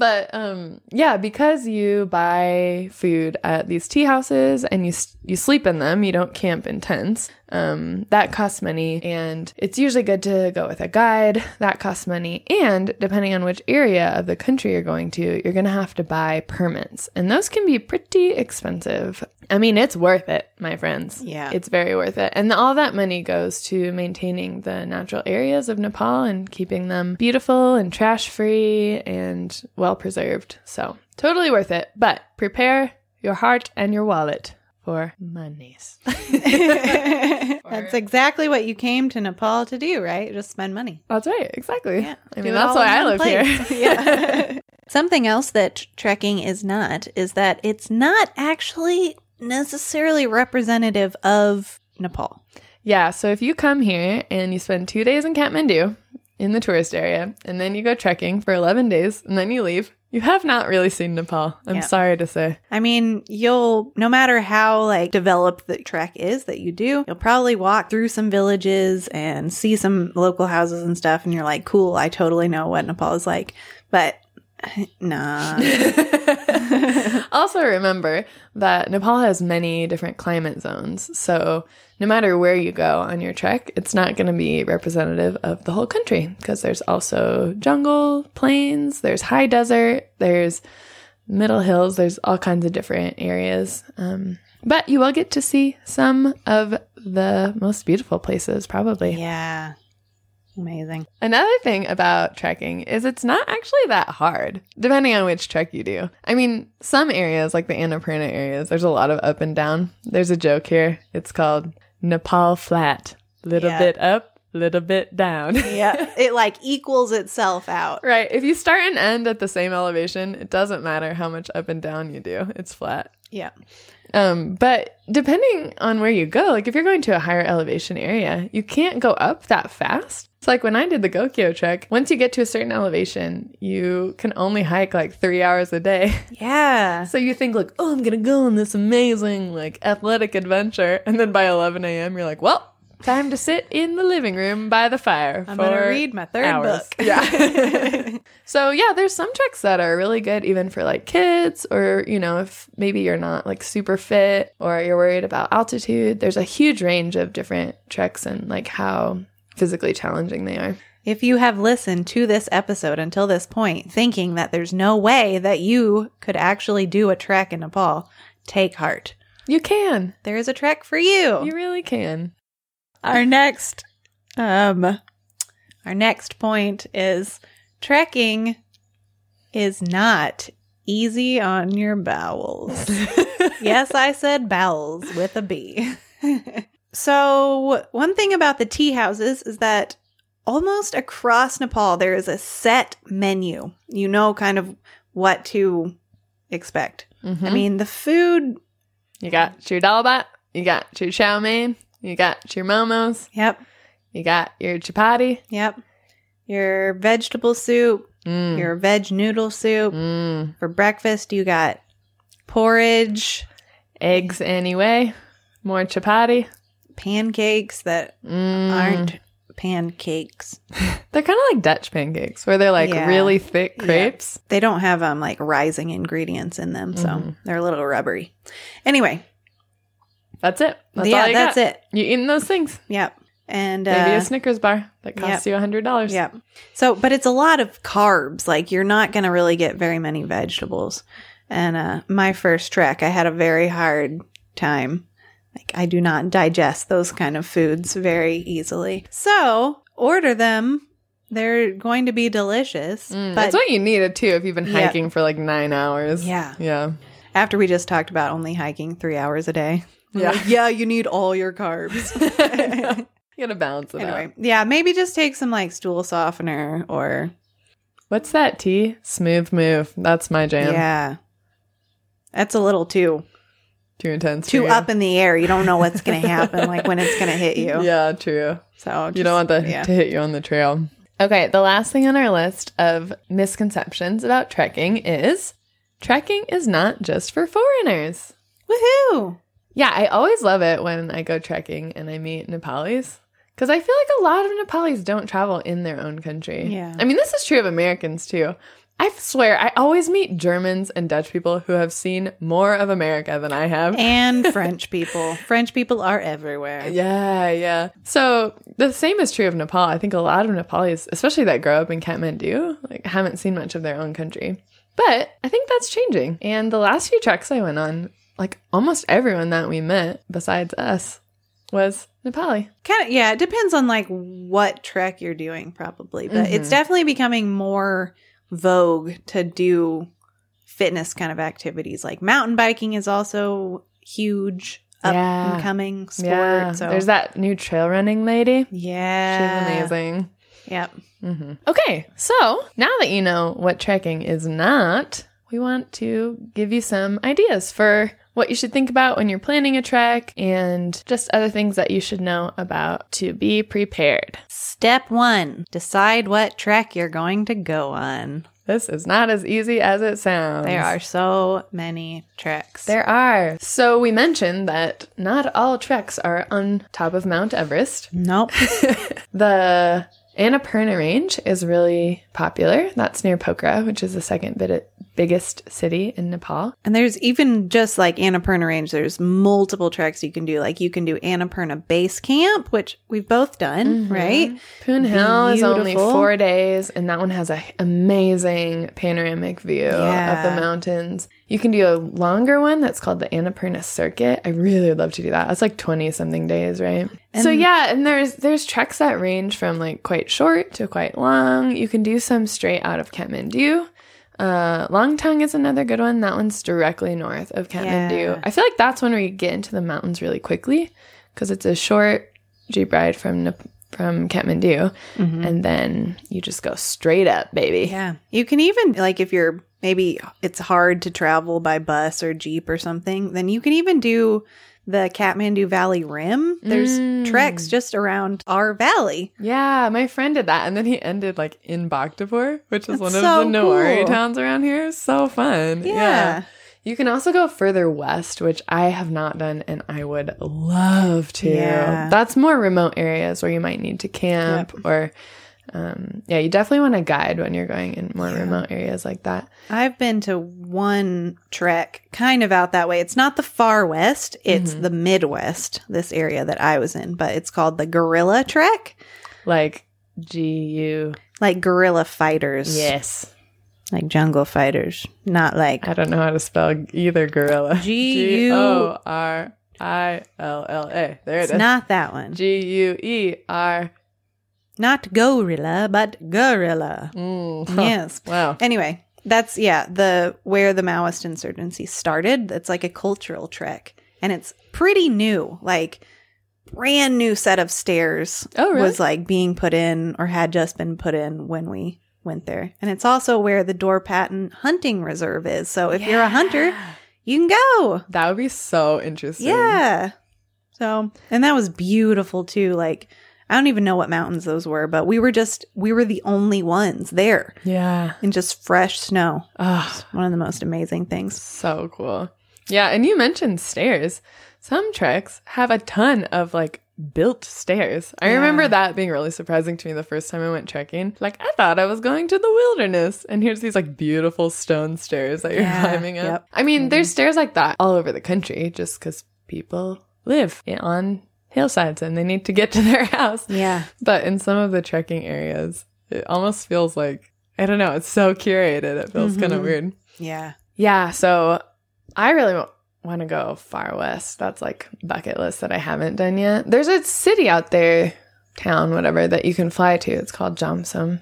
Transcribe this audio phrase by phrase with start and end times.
[0.00, 4.92] But um yeah because you buy food at these tea houses and you
[5.24, 9.02] you sleep in them you don't camp in tents um that costs money.
[9.02, 11.42] And it's usually good to go with a guide.
[11.58, 12.44] That costs money.
[12.48, 15.94] And depending on which area of the country you're going to you're going to have
[15.94, 17.08] to buy permits.
[17.14, 21.50] And those can be pretty expensive i mean it's worth it my friends Yeah.
[21.52, 25.78] it's very worth it and all that money goes to maintaining the natural areas of
[25.78, 31.90] nepal and keeping them beautiful and trash free and well preserved so totally worth it
[31.96, 32.92] but prepare
[33.22, 34.54] your heart and your wallet
[34.84, 35.98] for monies
[37.70, 40.32] That's exactly what you came to Nepal to do, right?
[40.32, 41.02] Just spend money.
[41.08, 42.16] that's right exactly Yeah.
[42.36, 43.68] i mean that's why i live place.
[43.68, 44.58] here yeah.
[44.88, 52.42] Something else that trekking is not is that it's not actually necessarily representative of Nepal.
[52.82, 55.96] Yeah, so if you come here and you spend two days in Kathmandu
[56.38, 59.62] in the tourist area, and then you go trekking for 11 days, and then you
[59.62, 61.56] leave, you have not really seen Nepal.
[61.66, 61.80] I'm Yeah.
[61.82, 62.58] sorry to say.
[62.70, 67.16] I mean, you'll no matter how like developed the trek is that you do, you'll
[67.16, 71.64] probably walk through some villages and see some local houses and stuff and you're like,
[71.64, 73.54] "Cool, I totally know what Nepal is like."
[73.92, 74.16] But
[75.00, 75.56] nah.
[77.32, 78.24] also, remember
[78.54, 81.16] that Nepal has many different climate zones.
[81.18, 81.66] So,
[81.98, 85.64] no matter where you go on your trek, it's not going to be representative of
[85.64, 90.62] the whole country because there's also jungle, plains, there's high desert, there's
[91.28, 93.84] middle hills, there's all kinds of different areas.
[93.96, 99.12] Um, but you will get to see some of the most beautiful places, probably.
[99.12, 99.74] yeah.
[100.60, 101.06] Amazing.
[101.22, 105.82] Another thing about trekking is it's not actually that hard, depending on which trek you
[105.82, 106.10] do.
[106.24, 109.90] I mean, some areas, like the Annapurna areas, there's a lot of up and down.
[110.04, 110.98] There's a joke here.
[111.14, 113.14] It's called Nepal Flat.
[113.44, 113.78] Little Yeah.
[113.78, 115.54] bit up, little bit down.
[115.80, 118.00] Yeah, it like equals itself out.
[118.04, 118.28] right.
[118.30, 121.68] If you start and end at the same elevation, it doesn't matter how much up
[121.68, 122.46] and down you do.
[122.56, 123.12] It's flat.
[123.30, 123.50] Yeah.
[124.12, 127.96] Um, but depending on where you go, like if you're going to a higher elevation
[127.96, 130.29] area, you can't go up that fast.
[130.40, 133.54] It's like when I did the Gokyo trek, once you get to a certain elevation,
[133.60, 136.14] you can only hike like three hours a day.
[136.30, 137.04] Yeah.
[137.04, 141.20] So you think like, oh, I'm gonna go on this amazing like athletic adventure, and
[141.20, 142.16] then by 11 a.m.
[142.16, 145.44] you're like, well, time to sit in the living room by the fire.
[145.46, 146.80] I'm going to read my third hours.
[146.80, 146.94] book.
[146.98, 148.16] Yeah.
[148.44, 152.18] so yeah, there's some treks that are really good even for like kids or, you
[152.18, 156.20] know, if maybe you're not like super fit or you're worried about altitude.
[156.20, 159.20] There's a huge range of different treks and like how
[159.60, 160.74] physically challenging they are.
[161.04, 165.36] If you have listened to this episode until this point, thinking that there's no way
[165.36, 168.10] that you could actually do a trek in Nepal,
[168.46, 169.14] take heart.
[169.46, 170.14] You can.
[170.22, 171.44] There is a trek for you.
[171.44, 172.32] You really can.
[173.04, 173.84] Our next
[174.38, 174.98] um
[175.84, 177.38] our next point is
[177.82, 178.56] trekking
[179.52, 180.48] is not
[180.86, 182.88] easy on your bowels.
[183.60, 185.94] yes, I said bowels with a B.
[186.92, 189.96] so, one thing about the tea houses is that
[190.46, 193.70] almost across Nepal there is a set menu.
[193.88, 194.74] You know kind of
[195.12, 195.94] what to
[196.50, 197.06] expect.
[197.22, 197.52] I Mhm.
[197.52, 198.56] mean, the food,
[199.20, 203.60] You got your dal bhat, you got your chow mein, you got your momos, yep,
[204.12, 205.40] you got your chapati.
[205.50, 205.78] yep.
[206.46, 208.58] Your vegetable soup, Mm.
[208.58, 209.94] your veg noodle soup.
[209.94, 210.56] Mm.
[210.58, 211.80] For breakfast, you got
[212.46, 213.46] porridge,
[214.00, 215.12] Eggs anyway.
[215.62, 216.46] More chapati.
[216.96, 218.72] Pancakes that Mm.
[218.72, 219.18] aren't
[219.56, 220.58] pancakes.
[221.12, 223.06] They're kind of like Dutch pancakes, where they're like Yeah.
[223.06, 223.84] really thick Yeah.
[223.84, 224.38] crepes.
[224.48, 227.36] They don't have um like rising ingredients in them, so Mhm.
[227.44, 228.32] they're a little rubbery.
[228.86, 229.22] Anyway,
[230.40, 230.78] That's it.
[230.94, 231.66] That's yeah, that's got.
[231.66, 231.82] it.
[231.92, 232.78] You eating those things?
[232.88, 233.14] Yep.
[233.46, 236.14] And Maybe uh, a Snickers bar that costs you a hundred dollars.
[236.14, 236.36] Yep.
[236.72, 238.46] So, but it's a lot of carbs.
[238.48, 241.02] Like you're not going to really get very many vegetables.
[241.50, 244.20] And uh, my first trek, I had a very hard
[244.56, 245.08] time.
[245.56, 249.04] Like I do not digest those kind of foods very easily.
[249.10, 250.86] So order them.
[251.32, 253.10] They're going to be delicious.
[253.10, 256.26] Mm, but that's what you needed too if you've been hiking for like nine hours.
[256.26, 256.54] Yeah.
[256.58, 256.92] Yeah.
[257.34, 260.32] after we just talked about only hiking three hours a day, Yeah.
[260.32, 262.10] like, yeah, you need all your carbs.
[263.36, 264.18] You gotta balance it out.
[264.18, 267.30] anyway, yeah, maybe just take some like stool softener or
[268.08, 268.98] What's that tea?
[269.02, 269.94] Smooth move.
[269.96, 270.74] That's my jam.
[270.74, 271.16] yeah.
[272.34, 273.24] That's a little too
[274.00, 274.48] Too intense.
[274.48, 275.36] too up in the air.
[275.36, 277.82] You don't know what's going to happen, like when it's going to hit you.
[277.82, 278.58] Yeah, true.
[278.78, 279.82] So you don't want that yeah.
[279.82, 280.88] to hit you on the trail.
[281.20, 285.52] Okay, the last thing on our list of misconceptions about trekking is
[286.00, 288.32] trekking is not just for foreigners.
[288.70, 289.38] Woohoo!
[289.74, 293.18] Yeah, I always love it when I go trekking and I meet Nepalis
[293.54, 296.66] because I feel like a lot of Nepalis don't travel in their own country.
[296.68, 296.96] Yeah.
[296.98, 298.54] I mean, this is true of Americans too.
[299.00, 303.38] I swear, I always meet Germans and Dutch people who have seen more of America
[303.40, 303.96] than I have.
[303.96, 305.36] And French people.
[305.36, 306.86] French people are everywhere.
[306.86, 307.88] Yeah, yeah.
[308.04, 309.88] So the same is true of Nepal.
[309.88, 313.54] I think a lot of Nepalis, especially that grow up in Kathmandu, like haven't seen
[313.54, 314.62] much of their own country.
[314.96, 316.36] But I think that's changing.
[316.42, 320.74] And the last few treks I went on, like almost everyone that we met besides
[320.74, 321.20] us
[321.72, 322.68] was Nepali.
[322.84, 326.28] Kind of, yeah, it depends on like what trek you're doing, probably.
[326.28, 326.70] But it's mm-hmm.
[326.70, 328.14] definitely becoming more
[328.50, 330.08] vogue to do
[330.64, 332.04] fitness kind of activities.
[332.04, 335.54] Like mountain biking is also huge up Yeah.
[335.54, 336.28] and coming sport.
[336.30, 336.72] Yeah.
[336.72, 338.66] so There's that new trail running lady.
[338.70, 340.30] yeah, She's amazing.
[340.66, 340.90] Yep.
[341.20, 342.34] hmm Okay, so
[342.76, 347.72] now that you know what trekking is not, we want to give you some ideas
[347.72, 351.76] for what you should think about when you're planning a trek and just other things
[351.76, 354.38] that you should know about to be prepared.
[354.48, 358.46] Step one: decide what trek you're going to go on.
[358.66, 360.66] This is not as easy as it sounds.
[360.66, 362.84] There are so many treks.
[362.84, 363.56] There are.
[363.60, 368.10] So we mentioned that not all treks are on top of Mount Everest.
[368.12, 368.52] nope.
[369.32, 370.06] The
[370.38, 372.90] Annapurna Range is really popular.
[372.94, 376.72] That's near Pokhara, which is the second bit biggest city in Nepal.
[376.82, 380.60] And there's even just like Annapurna Range, there's multiple treks you can do.
[380.60, 384.12] Like you can do Annapurna Base Camp, which we've both done, mm-hmm.
[384.14, 384.58] right?
[384.80, 390.42] Poon Hill is only four days, and that one has an amazing panoramic view of
[390.42, 391.28] the mountains.
[391.48, 394.40] You can do a longer one that's called the Annapurna Circuit.
[394.46, 395.48] I really would love to do that.
[395.48, 397.10] That's like twenty something days, right?
[397.42, 401.76] so yeah, and there's there's treks that range from like quite short to quite long.
[401.76, 403.86] You can do some straight out of Kathmandu.
[404.40, 406.20] Uh, Langtang is another good one.
[406.20, 408.36] That one's directly north of Kathmandu.
[408.36, 408.40] Yeah.
[408.42, 410.90] I feel like that's when we get into the mountains really quickly
[411.34, 412.32] because it's a short
[412.70, 413.52] jeep ride from
[413.92, 417.90] from Kathmandu, and then you just go straight up, baby.
[417.90, 418.14] Yeah.
[418.30, 422.68] You can even, like, if you're maybe it's hard to travel by bus or Jeep
[422.68, 424.44] or something, then you can even do
[424.86, 426.58] the Kathmandu Valley Rim.
[426.62, 427.26] There's mm.
[427.26, 429.32] treks just around our valley.
[429.38, 433.14] Yeah, my friend did that, and then he ended like in Bhaktapur, which is one
[433.14, 434.06] of so the Newari cool.
[434.06, 434.92] towns around here.
[434.92, 435.84] So fun.
[435.84, 436.44] Yeah.
[436.82, 441.30] You can also go further west, which I have not done, and I would love
[441.34, 441.50] to.
[441.50, 442.08] Yeah.
[442.08, 445.12] That's more remote areas where you might need to camp, or
[445.72, 449.22] um, yeah, you definitely want a guide when you're going in more remote areas like
[449.22, 449.48] that.
[449.68, 453.00] I've been to one trek kind of out that way.
[453.00, 457.34] It's not the far west, it's the Midwest, this area that I was in, but
[457.34, 458.96] it's called the Guerrilla Trek.
[459.46, 459.86] Like
[460.18, 461.14] G U.
[461.40, 462.76] Like guerrilla fighters.
[462.76, 463.32] Yes.
[463.92, 465.06] Like jungle fighters.
[465.24, 467.76] Not like I don't know how to spell either gorilla.
[467.82, 471.18] G U- O R I L L A.
[471.24, 471.58] There it it's is.
[471.58, 472.34] not that one.
[472.34, 473.90] G U E R.
[474.80, 477.10] Not gorilla, but gorilla.
[477.14, 477.68] Mm.
[477.76, 478.20] Yes.
[478.26, 478.56] Wow.
[478.60, 482.50] Anyway, that's yeah, the where the Maoist insurgency started.
[482.50, 483.94] It's like a cultural trek.
[484.22, 485.58] And it's pretty new.
[485.62, 486.04] Like
[486.72, 488.82] brand new set of stairs Oh, really?
[488.82, 492.72] was like being put in or had just been put in when we went there.
[492.80, 495.68] And it's also where the Dhorpatan hunting reserve is.
[495.68, 496.74] So if you're a hunter,
[497.24, 498.02] you can go.
[498.10, 499.48] That would be so interesting.
[499.48, 500.12] Yeah.
[500.78, 502.72] So, and that was beautiful too.
[502.74, 503.08] Like,
[503.50, 506.22] I don't even know what mountains those were, but we were just, we were the
[506.24, 508.12] only ones there Yeah.
[508.22, 509.44] in just fresh snow.
[509.58, 511.40] Oh, One of the most amazing things.
[511.40, 512.30] so cool.
[512.68, 512.88] Yeah.
[512.88, 514.22] And you mentioned stairs.
[514.60, 516.80] Some treks have a ton of like
[517.14, 518.14] built stairs.
[518.20, 521.16] I remember that being really surprising to me the first time I went trekking.
[521.18, 523.24] Like, I thought I was going to the wilderness.
[523.24, 526.24] And here's these like beautiful stone stairs that you're Yeah, climbing up.
[526.24, 526.46] yep.
[526.52, 527.12] I mean, there's mm-hmm.
[527.12, 532.24] stairs like that all over the country just because people live on hillsides and they
[532.24, 533.44] need to get to their house.
[533.48, 533.84] Yeah.
[534.00, 537.92] But in some of the trekking areas, it almost feels like I don't know.
[537.92, 538.84] It's so curated.
[538.84, 539.66] It feels kind of mm-hmm.
[539.66, 539.92] weird.
[540.18, 540.54] Yeah.
[540.76, 541.10] Yeah.
[541.10, 541.60] So
[542.16, 542.64] I really
[543.04, 544.38] want to go far west.
[544.38, 546.70] That's like bucket list that I haven't done yet.
[546.70, 548.14] There's a city out there,
[548.56, 550.10] town, whatever, that you can fly to.
[550.10, 551.20] It's called Jomsom.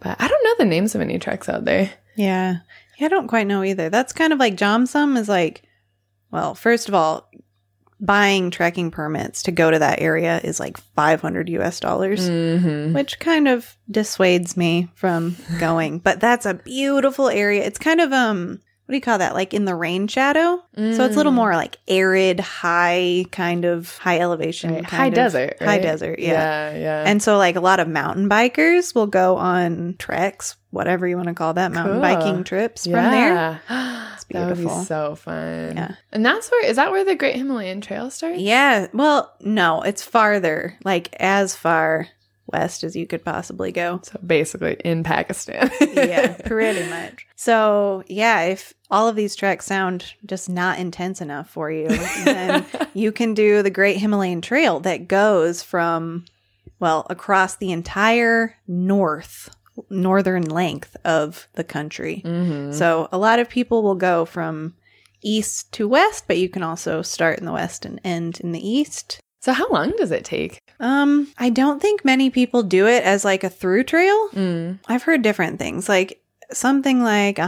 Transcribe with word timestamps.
But 0.00 0.20
I 0.20 0.26
don't 0.26 0.44
know 0.44 0.54
the 0.58 0.68
names 0.68 0.96
of 0.96 1.00
any 1.00 1.20
treks 1.20 1.48
out 1.48 1.64
there. 1.64 1.92
Yeah. 2.16 2.56
Yeah. 2.98 3.06
I 3.06 3.08
don't 3.08 3.28
quite 3.28 3.46
know 3.46 3.62
either. 3.62 3.88
That's 3.88 4.12
kind 4.12 4.32
of 4.32 4.40
like 4.40 4.56
Jomsom 4.56 5.16
is 5.16 5.28
like, 5.28 5.62
well, 6.32 6.56
first 6.56 6.88
of 6.88 6.94
all, 6.94 7.30
buying 8.00 8.50
trekking 8.50 8.90
permits 8.90 9.42
to 9.44 9.50
go 9.50 9.70
to 9.70 9.78
that 9.78 10.00
area 10.00 10.40
is 10.44 10.60
like 10.60 10.76
500 10.94 11.48
US 11.50 11.80
dollars. 11.80 12.28
Mm-hmm. 12.28 12.92
which 12.94 13.18
kind 13.18 13.48
of 13.48 13.76
dissuades 13.90 14.56
me 14.56 14.88
from 14.94 15.36
going. 15.58 15.98
but 15.98 16.20
that's 16.20 16.46
a 16.46 16.54
beautiful 16.54 17.28
area. 17.28 17.64
It's 17.64 17.78
kind 17.78 18.00
of 18.00 18.12
um 18.12 18.60
what 18.86 18.92
do 18.92 18.96
you 18.96 19.02
call 19.02 19.18
that? 19.18 19.34
Like 19.34 19.52
in 19.52 19.66
the 19.66 19.74
rain 19.74 20.06
shadow. 20.08 20.62
So 20.74 20.82
it's 20.82 20.98
a 20.98 21.08
Mm. 21.10 21.16
little 21.16 21.32
more 21.32 21.54
like 21.54 21.76
arid, 21.88 22.40
high 22.40 23.26
kind 23.30 23.66
of 23.66 23.98
high 23.98 24.18
elevation, 24.18 24.72
Right. 24.72 24.84
High 24.86 25.06
of- 25.08 25.14
desert. 25.14 25.56
high 25.60 25.66
right? 25.66 25.82
desert. 25.82 26.18
Yeah. 26.20 26.70
Yeah. 26.72 26.78
Yeah. 26.78 27.04
And 27.06 27.22
so 27.22 27.36
like 27.36 27.56
a 27.56 27.60
lot 27.60 27.80
of 27.80 27.88
mountain 27.88 28.30
bikers 28.30 28.94
will 28.94 29.06
go 29.06 29.36
on 29.36 29.96
treks, 29.98 30.56
whatever 30.70 31.06
you 31.06 31.16
want 31.16 31.28
to 31.28 31.34
call 31.34 31.52
that, 31.54 31.70
mountain 31.70 31.94
Cool. 31.96 32.00
biking 32.00 32.44
trips 32.44 32.84
from 32.84 32.94
there. 32.94 33.60
It's 34.28 34.34
That 34.34 34.48
would 34.48 34.58
be 34.58 34.84
so 34.84 35.14
fun. 35.14 35.76
Yeah. 35.76 35.94
And 36.12 36.24
that's 36.24 36.50
where 36.50 36.66
is 36.66 36.76
that 36.76 36.90
where 36.90 37.04
the 37.04 37.14
Great 37.14 37.36
Himalayan 37.36 37.80
Trail 37.80 38.10
starts? 38.10 38.40
Yeah. 38.40 38.88
Well, 38.92 39.34
no, 39.40 39.82
it's 39.82 40.02
farther, 40.02 40.76
like 40.84 41.14
as 41.18 41.54
far 41.54 42.08
west 42.52 42.82
as 42.82 42.96
you 42.96 43.06
could 43.06 43.24
possibly 43.24 43.72
go. 43.72 44.00
So 44.02 44.18
basically 44.24 44.76
in 44.84 45.02
Pakistan. 45.02 45.70
yeah, 45.80 46.32
pretty 46.46 46.88
much. 46.88 47.26
So, 47.36 48.04
yeah, 48.06 48.42
if 48.42 48.74
all 48.90 49.08
of 49.08 49.16
these 49.16 49.36
treks 49.36 49.66
sound 49.66 50.14
just 50.26 50.48
not 50.48 50.78
intense 50.78 51.20
enough 51.20 51.50
for 51.50 51.70
you, 51.70 51.88
then 52.24 52.64
you 52.94 53.12
can 53.12 53.34
do 53.34 53.62
the 53.62 53.70
Great 53.70 53.98
Himalayan 53.98 54.40
Trail 54.40 54.80
that 54.80 55.08
goes 55.08 55.62
from, 55.62 56.24
well, 56.80 57.06
across 57.10 57.56
the 57.56 57.72
entire 57.72 58.56
north, 58.66 59.54
northern 59.90 60.44
length 60.44 60.96
of 61.04 61.48
the 61.54 61.64
country. 61.64 62.22
Mhm. 62.24 62.74
So, 62.74 63.08
a 63.12 63.18
lot 63.18 63.38
of 63.38 63.48
people 63.48 63.82
will 63.82 63.94
go 63.94 64.24
from 64.24 64.74
east 65.22 65.72
to 65.72 65.88
west, 65.88 66.24
but 66.26 66.38
you 66.38 66.48
can 66.48 66.62
also 66.62 67.02
start 67.02 67.38
in 67.38 67.44
the 67.44 67.52
west 67.52 67.84
and 67.84 68.00
end 68.04 68.40
in 68.40 68.52
the 68.52 68.68
east. 68.68 69.20
So 69.40 69.52
how 69.52 69.68
long 69.68 69.92
does 69.96 70.10
it 70.10 70.24
take? 70.24 70.60
Um, 70.80 71.28
I 71.38 71.50
don't 71.50 71.80
think 71.80 72.04
many 72.04 72.28
people 72.30 72.62
do 72.62 72.86
it 72.86 73.02
as 73.04 73.24
like 73.24 73.44
a 73.44 73.48
through 73.50 73.84
trail. 73.84 74.28
Mm. 74.30 74.78
I've 74.88 75.04
heard 75.04 75.22
different 75.22 75.58
things, 75.58 75.88
like 75.88 76.20
something 76.52 77.02
like 77.02 77.38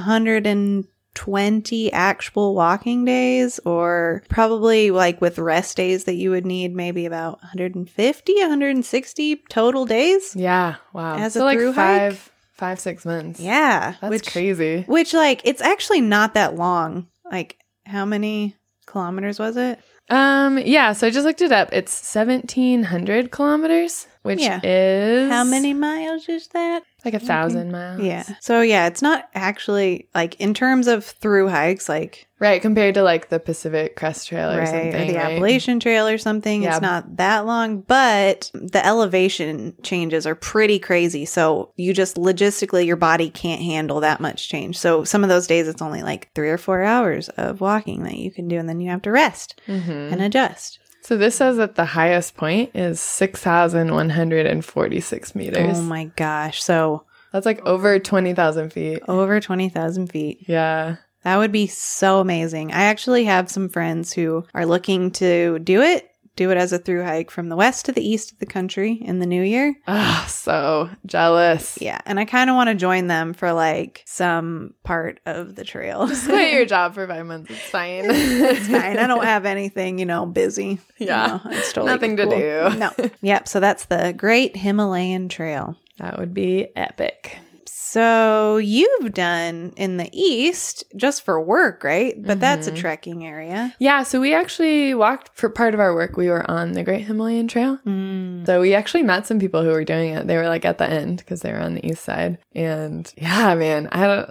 120 1.14 1.92
actual 1.92 2.54
walking 2.54 3.04
days, 3.04 3.58
or 3.64 4.22
probably 4.28 4.90
like 4.90 5.20
with 5.20 5.38
rest 5.38 5.76
days 5.76 6.04
that 6.04 6.14
you 6.14 6.30
would 6.30 6.46
need 6.46 6.74
maybe 6.74 7.06
about 7.06 7.38
150, 7.42 8.34
160 8.34 9.36
total 9.48 9.86
days. 9.86 10.34
Yeah. 10.36 10.76
Wow. 10.92 11.16
As 11.16 11.34
so 11.34 11.42
a 11.42 11.44
like 11.44 11.58
through 11.58 11.72
five, 11.74 12.12
hike? 12.12 12.32
five, 12.52 12.80
six 12.80 13.04
months. 13.04 13.40
Yeah, 13.40 13.94
That's 14.00 14.10
which 14.10 14.32
crazy. 14.32 14.82
which 14.86 15.12
like 15.14 15.42
it's 15.44 15.60
actually 15.62 16.00
not 16.00 16.34
that 16.34 16.54
long. 16.56 17.08
Like 17.30 17.58
how 17.86 18.04
many 18.04 18.56
kilometers 18.86 19.38
was 19.38 19.56
it? 19.56 19.80
Um. 20.08 20.58
Yeah. 20.58 20.92
So 20.92 21.06
I 21.06 21.10
just 21.10 21.24
looked 21.24 21.42
it 21.42 21.52
up. 21.52 21.68
It's 21.72 21.92
seventeen 21.92 22.82
hundred 22.84 23.30
kilometers, 23.30 24.06
which 24.22 24.40
Yeah. 24.40 24.60
is 24.62 25.30
How 25.30 25.44
many 25.44 25.74
miles 25.74 26.28
is 26.28 26.48
that? 26.48 26.82
Like 27.04 27.14
a 27.14 27.18
thousand 27.20 27.72
miles. 27.72 28.00
Yeah. 28.02 28.24
So 28.40 28.60
yeah, 28.60 28.86
it's 28.86 29.00
not 29.02 29.28
actually 29.34 30.08
like 30.14 30.38
in 30.40 30.52
terms 30.52 30.86
of 30.86 31.04
through 31.04 31.48
hikes, 31.48 31.88
like 31.88 32.26
Right. 32.38 32.62
Compared 32.62 32.94
to 32.94 33.02
like 33.02 33.28
the 33.28 33.38
Pacific 33.38 33.96
Crest 33.96 34.28
Trail 34.28 34.50
or 34.50 34.60
right, 34.60 34.68
something. 34.68 34.94
or 34.94 35.04
the 35.06 35.14
right? 35.18 35.32
Appalachian 35.32 35.78
Trail 35.78 36.08
or 36.08 36.16
something. 36.16 36.62
Yeah. 36.62 36.72
It's 36.72 36.80
not 36.80 37.18
that 37.18 37.44
long, 37.44 37.82
but 37.82 38.50
the 38.54 38.84
elevation 38.84 39.74
changes 39.82 40.26
are 40.26 40.34
pretty 40.34 40.78
crazy. 40.78 41.26
So 41.26 41.72
you 41.76 41.92
just 41.92 42.16
logistically, 42.16 42.86
your 42.86 42.96
body 42.96 43.28
can't 43.28 43.60
handle 43.60 44.00
that 44.00 44.20
much 44.22 44.48
change. 44.48 44.78
So 44.78 45.04
some 45.04 45.22
of 45.22 45.28
those 45.28 45.46
days, 45.46 45.68
it's 45.68 45.82
only 45.82 46.02
like 46.02 46.30
three 46.34 46.48
or 46.48 46.56
four 46.56 46.82
hours 46.82 47.28
of 47.30 47.60
walking 47.60 48.04
that 48.04 48.16
you 48.16 48.30
can 48.30 48.48
do, 48.48 48.56
and 48.56 48.66
then 48.66 48.80
you 48.80 48.88
have 48.90 49.02
to 49.02 49.10
rest 49.10 49.60
Mhm. 49.68 50.10
and 50.12 50.22
adjust. 50.22 50.78
So 51.10 51.16
this 51.16 51.34
says 51.34 51.56
that 51.56 51.74
the 51.74 51.86
highest 51.86 52.36
point 52.36 52.70
is 52.72 53.00
six 53.00 53.40
thousand 53.42 53.92
one 53.92 54.10
hundred 54.10 54.46
and 54.46 54.64
forty-six 54.64 55.34
meters. 55.34 55.76
Oh 55.80 55.82
my 55.82 56.04
gosh! 56.14 56.62
So 56.62 57.02
That's 57.32 57.44
like 57.44 57.60
over 57.66 57.98
twenty 57.98 58.32
thousand 58.32 58.72
feet. 58.72 59.02
over 59.08 59.40
twenty 59.40 59.68
thousand 59.68 60.12
feet. 60.12 60.44
Yeah. 60.46 60.98
That 61.24 61.38
would 61.38 61.50
be 61.50 61.66
so 61.66 62.20
amazing. 62.20 62.70
I 62.70 62.82
actually 62.82 63.24
have 63.24 63.50
some 63.50 63.68
friends 63.68 64.12
who 64.12 64.44
are 64.54 64.64
looking 64.64 65.10
to 65.14 65.58
do 65.58 65.82
it, 65.82 66.09
do 66.40 66.50
it 66.50 66.56
as 66.56 66.72
a 66.72 66.78
through 66.78 67.04
hike 67.04 67.30
from 67.30 67.50
the 67.50 67.54
west 67.56 67.84
to 67.84 67.92
the 67.92 68.00
east 68.02 68.32
of 68.32 68.38
the 68.38 68.46
country 68.46 68.92
in 68.92 69.18
the 69.18 69.26
new 69.26 69.42
year. 69.42 69.74
Ah, 69.86 70.24
so 70.26 70.88
jealous. 71.04 71.76
Yeah, 71.82 72.00
and 72.06 72.18
I 72.18 72.24
kind 72.24 72.48
of 72.48 72.56
want 72.56 72.68
to 72.70 72.74
join 72.74 73.08
them 73.08 73.34
for 73.34 73.52
like 73.52 74.02
some 74.06 74.72
part 74.82 75.20
of 75.26 75.54
the 75.54 75.64
trail. 75.64 76.06
Just 76.06 76.24
quit 76.26 76.52
your 76.54 76.64
job 76.64 76.94
for 76.94 77.06
five 77.06 77.26
months. 77.26 77.50
It's 77.50 77.60
fine. 77.68 78.04
it's 78.08 78.68
fine. 78.68 78.98
I 78.98 79.06
don't 79.06 79.24
have 79.24 79.44
anything, 79.44 79.98
you 79.98 80.06
know, 80.06 80.24
busy. 80.24 80.78
You 80.96 81.06
Yeah. 81.08 81.26
know, 81.26 81.40
it's 81.50 81.74
totally 81.74 81.92
Nothing 81.92 82.16
to 82.16 82.24
do. 82.24 82.78
No. 82.78 82.90
Yep. 83.20 83.46
So 83.48 83.60
that's 83.60 83.84
the 83.84 84.14
Great 84.16 84.56
Himalayan 84.56 85.28
Trail. 85.28 85.76
That 85.98 86.18
would 86.18 86.32
be 86.32 86.68
epic. 86.74 87.36
So 87.72 88.56
you've 88.58 89.12
done 89.14 89.72
in 89.76 89.96
the 89.96 90.08
east 90.12 90.84
just 90.96 91.22
for 91.24 91.40
work, 91.40 91.82
right? 91.84 92.14
But 92.20 92.38
that's 92.40 92.66
Mm-hmm. 92.66 92.76
a 92.76 92.80
trekking 92.80 93.26
area. 93.26 93.74
Yeah, 93.78 94.02
so 94.02 94.20
we 94.20 94.34
actually 94.34 94.94
walked 94.94 95.30
for 95.36 95.48
part 95.48 95.74
of 95.74 95.80
our 95.80 95.94
work. 95.94 96.16
We 96.16 96.28
were 96.28 96.48
on 96.50 96.72
the 96.72 96.82
Great 96.82 97.02
Himalayan 97.06 97.48
Trail. 97.48 97.78
Mm. 97.86 98.46
So 98.46 98.60
we 98.60 98.74
actually 98.74 99.02
met 99.04 99.26
some 99.26 99.38
people 99.38 99.62
who 99.62 99.70
were 99.70 99.84
doing 99.84 100.14
it. 100.14 100.26
They 100.26 100.36
were 100.36 100.46
like 100.48 100.64
at 100.64 100.78
the 100.78 100.88
end 100.88 101.18
because 101.18 101.40
they 101.42 101.52
were 101.52 101.58
on 101.60 101.74
the 101.74 101.86
east 101.86 102.04
side. 102.04 102.38
And 102.54 103.12
yeah, 103.16 103.54
man, 103.54 103.88
I 103.92 104.06
don't. 104.06 104.30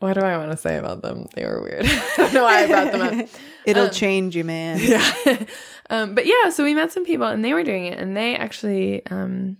What 0.00 0.14
do 0.14 0.20
I 0.20 0.36
want 0.38 0.52
to 0.52 0.56
say 0.56 0.76
about 0.78 1.02
them? 1.02 1.26
They 1.34 1.44
were 1.44 1.60
weird. 1.62 1.84
I 1.86 2.12
don't 2.16 2.32
know 2.34 2.44
why 2.44 2.62
I 2.62 2.66
brought 2.66 2.92
them 2.92 3.20
up. 3.20 3.28
It'll 3.64 3.84
Um, 3.86 3.90
change 3.90 4.36
you, 4.36 4.44
man. 4.44 4.78
Yeah. 4.82 5.44
um, 5.90 6.14
but 6.14 6.24
yeah, 6.26 6.50
so 6.50 6.62
we 6.62 6.74
met 6.74 6.92
some 6.92 7.04
people 7.04 7.26
and 7.26 7.44
they 7.44 7.52
were 7.52 7.64
doing 7.64 7.86
it 7.86 7.98
and 7.98 8.16
they 8.16 8.36
actually 8.36 9.04
um, 9.06 9.56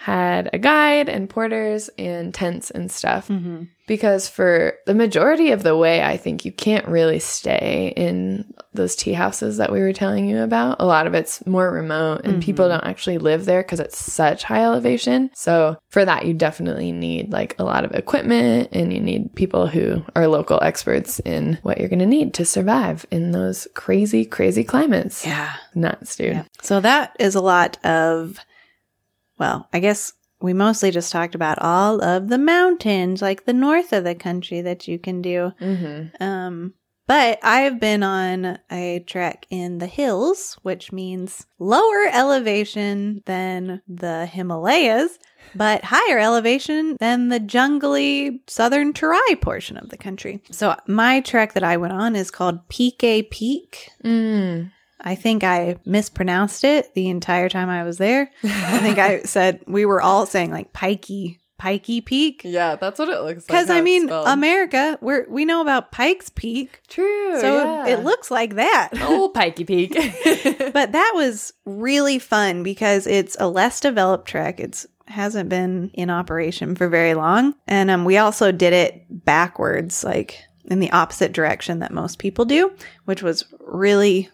had 0.00 0.48
a 0.54 0.58
guide 0.58 1.10
and 1.10 1.28
porters 1.28 1.90
and 1.98 2.32
tents 2.32 2.70
and 2.70 2.90
stuff. 2.90 3.28
hmm 3.28 3.64
Because 3.86 4.30
for 4.30 4.78
the 4.86 4.94
majority 4.94 5.50
of 5.50 5.62
the 5.62 5.76
way, 5.76 6.02
I 6.02 6.16
think 6.16 6.46
you 6.46 6.52
can't 6.52 6.88
really 6.88 7.18
stay 7.18 7.92
in 7.98 8.50
those 8.72 8.96
tea 8.96 9.12
houses 9.12 9.58
that 9.58 9.70
we 9.70 9.80
were 9.80 9.92
telling 9.92 10.26
you 10.26 10.38
about. 10.42 10.76
A 10.80 10.86
lot 10.86 11.06
of 11.06 11.12
it's 11.12 11.44
more 11.44 11.70
remote 11.70 12.22
and 12.24 12.42
people 12.42 12.66
don't 12.66 12.84
actually 12.84 13.18
live 13.18 13.44
there 13.44 13.62
because 13.62 13.78
it's 13.78 13.98
such 13.98 14.42
high 14.42 14.64
elevation. 14.64 15.28
So 15.34 15.76
for 15.90 16.02
that, 16.06 16.24
you 16.24 16.32
definitely 16.32 16.92
need 16.92 17.30
like 17.30 17.54
a 17.58 17.64
lot 17.64 17.84
of 17.84 17.92
equipment 17.92 18.70
and 18.72 18.94
you 18.94 19.00
need 19.00 19.34
people 19.34 19.66
who 19.66 20.02
are 20.16 20.28
local 20.28 20.62
experts 20.62 21.20
in 21.26 21.58
what 21.62 21.78
you're 21.78 21.90
going 21.90 21.98
to 21.98 22.06
need 22.06 22.32
to 22.34 22.46
survive 22.46 23.04
in 23.10 23.32
those 23.32 23.68
crazy, 23.74 24.24
crazy 24.24 24.64
climates. 24.64 25.26
Yeah. 25.26 25.52
Nuts, 25.74 26.16
dude. 26.16 26.32
Yeah. 26.36 26.44
So 26.62 26.80
that 26.80 27.14
is 27.18 27.34
a 27.34 27.42
lot 27.42 27.76
of, 27.84 28.38
well, 29.40 29.68
I 29.72 29.80
guess 29.80 30.12
we 30.40 30.52
mostly 30.52 30.90
just 30.90 31.10
talked 31.10 31.34
about 31.34 31.58
all 31.60 32.02
of 32.02 32.28
the 32.28 32.38
mountains, 32.38 33.20
like 33.20 33.44
the 33.44 33.52
north 33.52 33.92
of 33.92 34.04
the 34.04 34.14
country 34.14 34.60
that 34.60 34.86
you 34.86 34.98
can 34.98 35.20
do. 35.20 35.52
Mm-hmm. 35.60 36.22
Um, 36.22 36.74
but 37.06 37.40
I 37.42 37.62
have 37.62 37.80
been 37.80 38.04
on 38.04 38.60
a 38.70 39.00
trek 39.00 39.44
in 39.50 39.78
the 39.78 39.88
hills, 39.88 40.56
which 40.62 40.92
means 40.92 41.44
lower 41.58 42.06
elevation 42.12 43.22
than 43.26 43.82
the 43.88 44.26
Himalayas, 44.26 45.18
but 45.56 45.82
higher 45.82 46.20
elevation 46.20 46.96
than 47.00 47.28
the 47.28 47.40
jungly 47.40 48.42
southern 48.46 48.92
Terai 48.92 49.40
portion 49.40 49.76
of 49.76 49.88
the 49.88 49.96
country. 49.96 50.40
So 50.52 50.76
my 50.86 51.20
trek 51.20 51.54
that 51.54 51.64
I 51.64 51.78
went 51.78 51.94
on 51.94 52.14
is 52.14 52.30
called 52.30 52.68
Pike 52.68 53.30
Peak. 53.30 53.90
Mm. 54.04 54.70
I 55.02 55.14
think 55.14 55.44
I 55.44 55.76
mispronounced 55.84 56.64
it 56.64 56.94
the 56.94 57.08
entire 57.08 57.48
time 57.48 57.68
I 57.68 57.84
was 57.84 57.98
there. 57.98 58.30
I 58.44 58.78
think 58.78 58.98
I 58.98 59.22
said 59.24 59.62
we 59.66 59.86
were 59.86 60.00
all 60.00 60.26
saying 60.26 60.50
like 60.50 60.72
pikey, 60.72 61.38
pikey 61.60 62.04
peak. 62.04 62.42
Yeah, 62.44 62.76
that's 62.76 62.98
what 62.98 63.08
it 63.08 63.20
looks 63.20 63.42
like. 63.42 63.46
Because 63.46 63.70
I 63.70 63.80
mean. 63.80 64.10
America, 64.10 64.98
we're 65.00 65.26
we 65.28 65.44
know 65.44 65.60
about 65.60 65.92
Pikes 65.92 66.30
Peak, 66.30 66.82
true. 66.88 67.40
so 67.40 67.56
yeah. 67.56 67.86
it 67.88 68.04
looks 68.04 68.30
like 68.30 68.56
that. 68.56 68.90
old 69.02 69.34
pikey 69.34 69.66
peak. 69.66 69.94
but 70.72 70.92
that 70.92 71.12
was 71.14 71.52
really 71.64 72.18
fun 72.18 72.62
because 72.62 73.06
it's 73.06 73.36
a 73.40 73.48
less 73.48 73.80
developed 73.80 74.28
trek. 74.28 74.60
It's 74.60 74.86
hasn't 75.06 75.48
been 75.48 75.90
in 75.94 76.08
operation 76.08 76.76
for 76.76 76.88
very 76.88 77.14
long, 77.14 77.54
and 77.66 77.90
um, 77.90 78.04
we 78.04 78.16
also 78.16 78.52
did 78.52 78.72
it 78.72 79.06
backwards, 79.24 80.04
like 80.04 80.44
in 80.66 80.78
the 80.78 80.92
opposite 80.92 81.32
direction 81.32 81.80
that 81.80 81.92
most 81.92 82.18
people 82.18 82.44
do, 82.44 82.72
which 83.04 83.22
was 83.22 83.44
really 83.58 84.30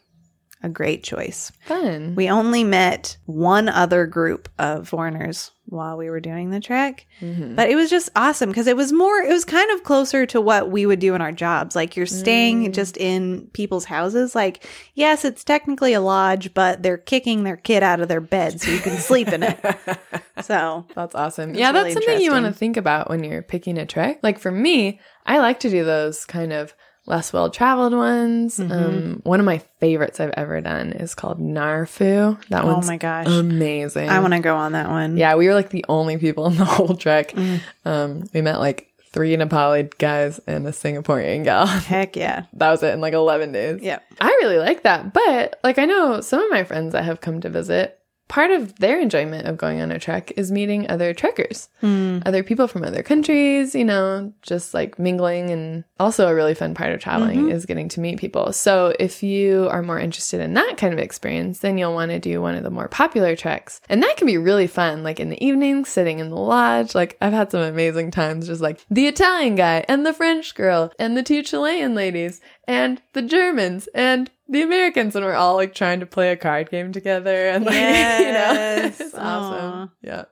a 0.63 0.69
great 0.69 1.03
choice. 1.03 1.53
Fun. 1.67 2.15
We 2.17 2.29
only 2.31 2.65
met 2.65 3.17
one 3.27 3.69
other 3.69 4.07
group 4.07 4.49
of 4.59 4.89
foreigners 4.89 5.51
while 5.69 5.97
we 5.97 6.09
were 6.09 6.21
doing 6.21 6.51
the 6.51 6.61
trek, 6.61 7.07
Mhm. 7.21 7.57
but 7.57 7.69
it 7.69 7.75
was 7.75 7.91
just 7.91 8.09
awesome 8.17 8.49
because 8.51 8.67
it 8.69 8.77
was 8.77 8.93
more, 8.93 9.19
it 9.19 9.33
was 9.33 9.45
kind 9.45 9.69
of 9.73 9.83
closer 9.83 10.25
to 10.27 10.41
what 10.41 10.71
we 10.71 10.87
would 10.87 11.01
do 11.01 11.15
in 11.15 11.21
our 11.21 11.33
jobs. 11.33 11.75
Like 11.77 11.97
you're 11.97 12.07
staying 12.07 12.73
just 12.73 12.97
in 12.97 13.49
people's 13.53 13.85
houses. 13.85 14.35
Like, 14.35 14.65
yes, 14.95 15.25
it's 15.25 15.43
technically 15.45 15.93
a 15.93 16.01
lodge, 16.01 16.55
but 16.55 16.83
they're 16.85 16.97
kicking 16.99 17.43
their 17.45 17.57
kid 17.57 17.83
out 17.83 18.01
of 18.01 18.09
their 18.09 18.21
bed 18.21 18.61
so 18.61 18.71
you 18.71 18.79
can 18.79 18.97
sleep 18.97 19.29
in 19.29 19.43
it. 19.43 19.59
So, 20.43 20.85
That's 20.95 21.15
awesome. 21.15 21.55
Yeah, 21.55 21.73
that's 21.73 21.85
really 21.87 21.93
something 21.95 22.21
you 22.21 22.31
want 22.31 22.45
to 22.45 22.53
think 22.53 22.77
about 22.77 23.09
when 23.09 23.25
you're 23.25 23.41
picking 23.43 23.79
a 23.79 23.87
trek. 23.87 24.19
Like 24.23 24.39
for 24.39 24.51
me, 24.53 25.01
I 25.25 25.39
like 25.39 25.61
to 25.61 25.71
do 25.71 25.83
those 25.83 26.27
kind 26.27 26.53
of 26.53 26.75
less 27.07 27.33
well 27.33 27.51
traveled 27.51 27.95
ones. 27.95 28.59
Mm-hmm. 28.59 28.73
Um, 28.73 29.21
one 29.25 29.41
of 29.41 29.47
my 29.47 29.59
favorites 29.81 30.21
I've 30.21 30.35
ever 30.37 30.61
done 30.61 30.93
is 30.93 31.15
called 31.15 31.41
Nar 31.41 31.87
Phu. 31.87 32.43
That 32.49 32.65
oh 32.65 32.75
one's 32.75 32.89
my 32.89 32.97
gosh. 32.97 33.27
amazing. 33.29 34.09
I 34.09 34.21
want 34.21 34.35
to 34.35 34.41
go 34.41 34.57
on 34.57 34.73
that 34.73 34.89
one. 34.89 35.17
Yeah, 35.17 35.37
we 35.37 35.47
were 35.47 35.55
like 35.55 35.71
the 35.71 35.85
only 35.89 36.19
people 36.19 36.47
in 36.47 36.57
the 36.57 36.65
whole 36.65 36.97
trek. 36.97 37.33
Mm. 37.33 37.61
Um, 37.85 38.25
we 38.35 38.43
met 38.43 38.59
like 38.59 38.93
three 39.13 39.35
Nepali 39.35 39.97
guys 39.97 40.41
and 40.47 40.67
a 40.67 40.73
Singaporean 40.73 41.45
gal. 41.45 41.67
Heck 41.67 42.17
yeah. 42.17 42.45
that 42.53 42.71
was 42.71 42.83
it 42.83 42.93
in 42.93 43.01
like 43.01 43.15
11 43.15 43.53
days. 43.53 43.81
Yeah. 43.81 44.01
I 44.21 44.29
really 44.43 44.59
like 44.59 44.83
that. 44.83 45.15
But 45.15 45.59
like, 45.65 45.79
I 45.79 45.87
know 45.87 46.21
some 46.21 46.43
of 46.43 46.51
my 46.51 46.65
friends 46.65 46.93
that 46.93 47.05
have 47.05 47.23
come 47.23 47.41
to 47.41 47.49
visit 47.49 47.99
part 48.29 48.51
of 48.51 48.77
their 48.77 49.01
enjoyment 49.01 49.47
of 49.47 49.57
going 49.57 49.81
on 49.81 49.91
a 49.91 49.99
trek 49.99 50.33
is 50.37 50.51
meeting 50.51 50.89
other 50.91 51.15
trekkers, 51.15 51.69
hmm. 51.81 52.19
other 52.27 52.43
people 52.43 52.67
from 52.67 52.83
other 52.83 53.03
countries, 53.03 53.75
you 53.75 53.85
know, 53.85 54.33
just 54.43 54.75
like 54.75 54.99
mingling. 54.99 55.51
And 55.51 55.85
also, 56.01 56.29
a 56.29 56.35
really 56.35 56.55
fun 56.55 56.75
part 56.75 56.93
of 56.93 57.01
traveling 57.01 57.43
mm-hmm. 57.43 57.53
is 57.53 57.67
getting 57.67 57.89
to 57.91 58.01
meet 58.01 58.19
people. 58.19 58.53
So, 58.53 58.95
if 58.99 59.23
you 59.23 59.69
are 59.71 59.83
more 59.83 59.99
interested 59.99 60.41
in 60.41 60.55
that 60.55 60.77
kind 60.77 60.93
of 60.93 60.99
experience, 60.99 61.61
then 61.61 61.79
you'll 61.79 61.95
want 61.95 62.11
to 62.11 62.19
do 62.19 62.43
one 62.43 62.55
of 62.55 62.65
the 62.65 62.71
more 62.71 62.89
popular 62.89 63.37
treks. 63.37 63.81
And 63.89 64.03
that 64.03 64.17
can 64.17 64.27
be 64.27 64.39
really 64.39 64.67
fun, 64.67 65.03
like 65.03 65.21
in 65.21 65.31
the 65.31 65.45
evening, 65.45 65.85
sitting 65.85 66.19
in 66.19 66.31
the 66.31 66.37
lodge. 66.37 66.95
Like, 66.95 67.17
I've 67.21 67.33
had 67.33 67.51
some 67.51 67.61
amazing 67.61 68.11
times, 68.11 68.47
just 68.47 68.61
like 68.61 68.85
the 68.91 69.07
Italian 69.07 69.55
guy 69.55 69.85
and 69.89 70.05
the 70.05 70.13
French 70.13 70.55
girl 70.55 70.93
and 70.99 71.17
the 71.17 71.23
two 71.23 71.43
Chilean 71.43 71.95
ladies 71.95 72.41
and 72.67 73.01
the 73.13 73.23
Germans 73.23 73.89
and 73.95 74.31
the 74.49 74.63
Americans, 74.63 75.17
and 75.17 75.25
we're 75.25 75.35
all 75.35 75.55
like 75.57 75.75
trying 75.75 76.01
to 76.01 76.07
play 76.07 76.31
a 76.33 76.37
card 76.37 76.71
game 76.71 76.93
together, 76.93 77.49
and 77.49 77.65
like 77.65 77.75
you 77.75 77.81
know, 77.81 78.53
Yes. 78.53 79.01
it's 79.01 79.15
awesome. 79.15 79.73
Aw. 79.73 79.89
Yeah. 80.03 80.25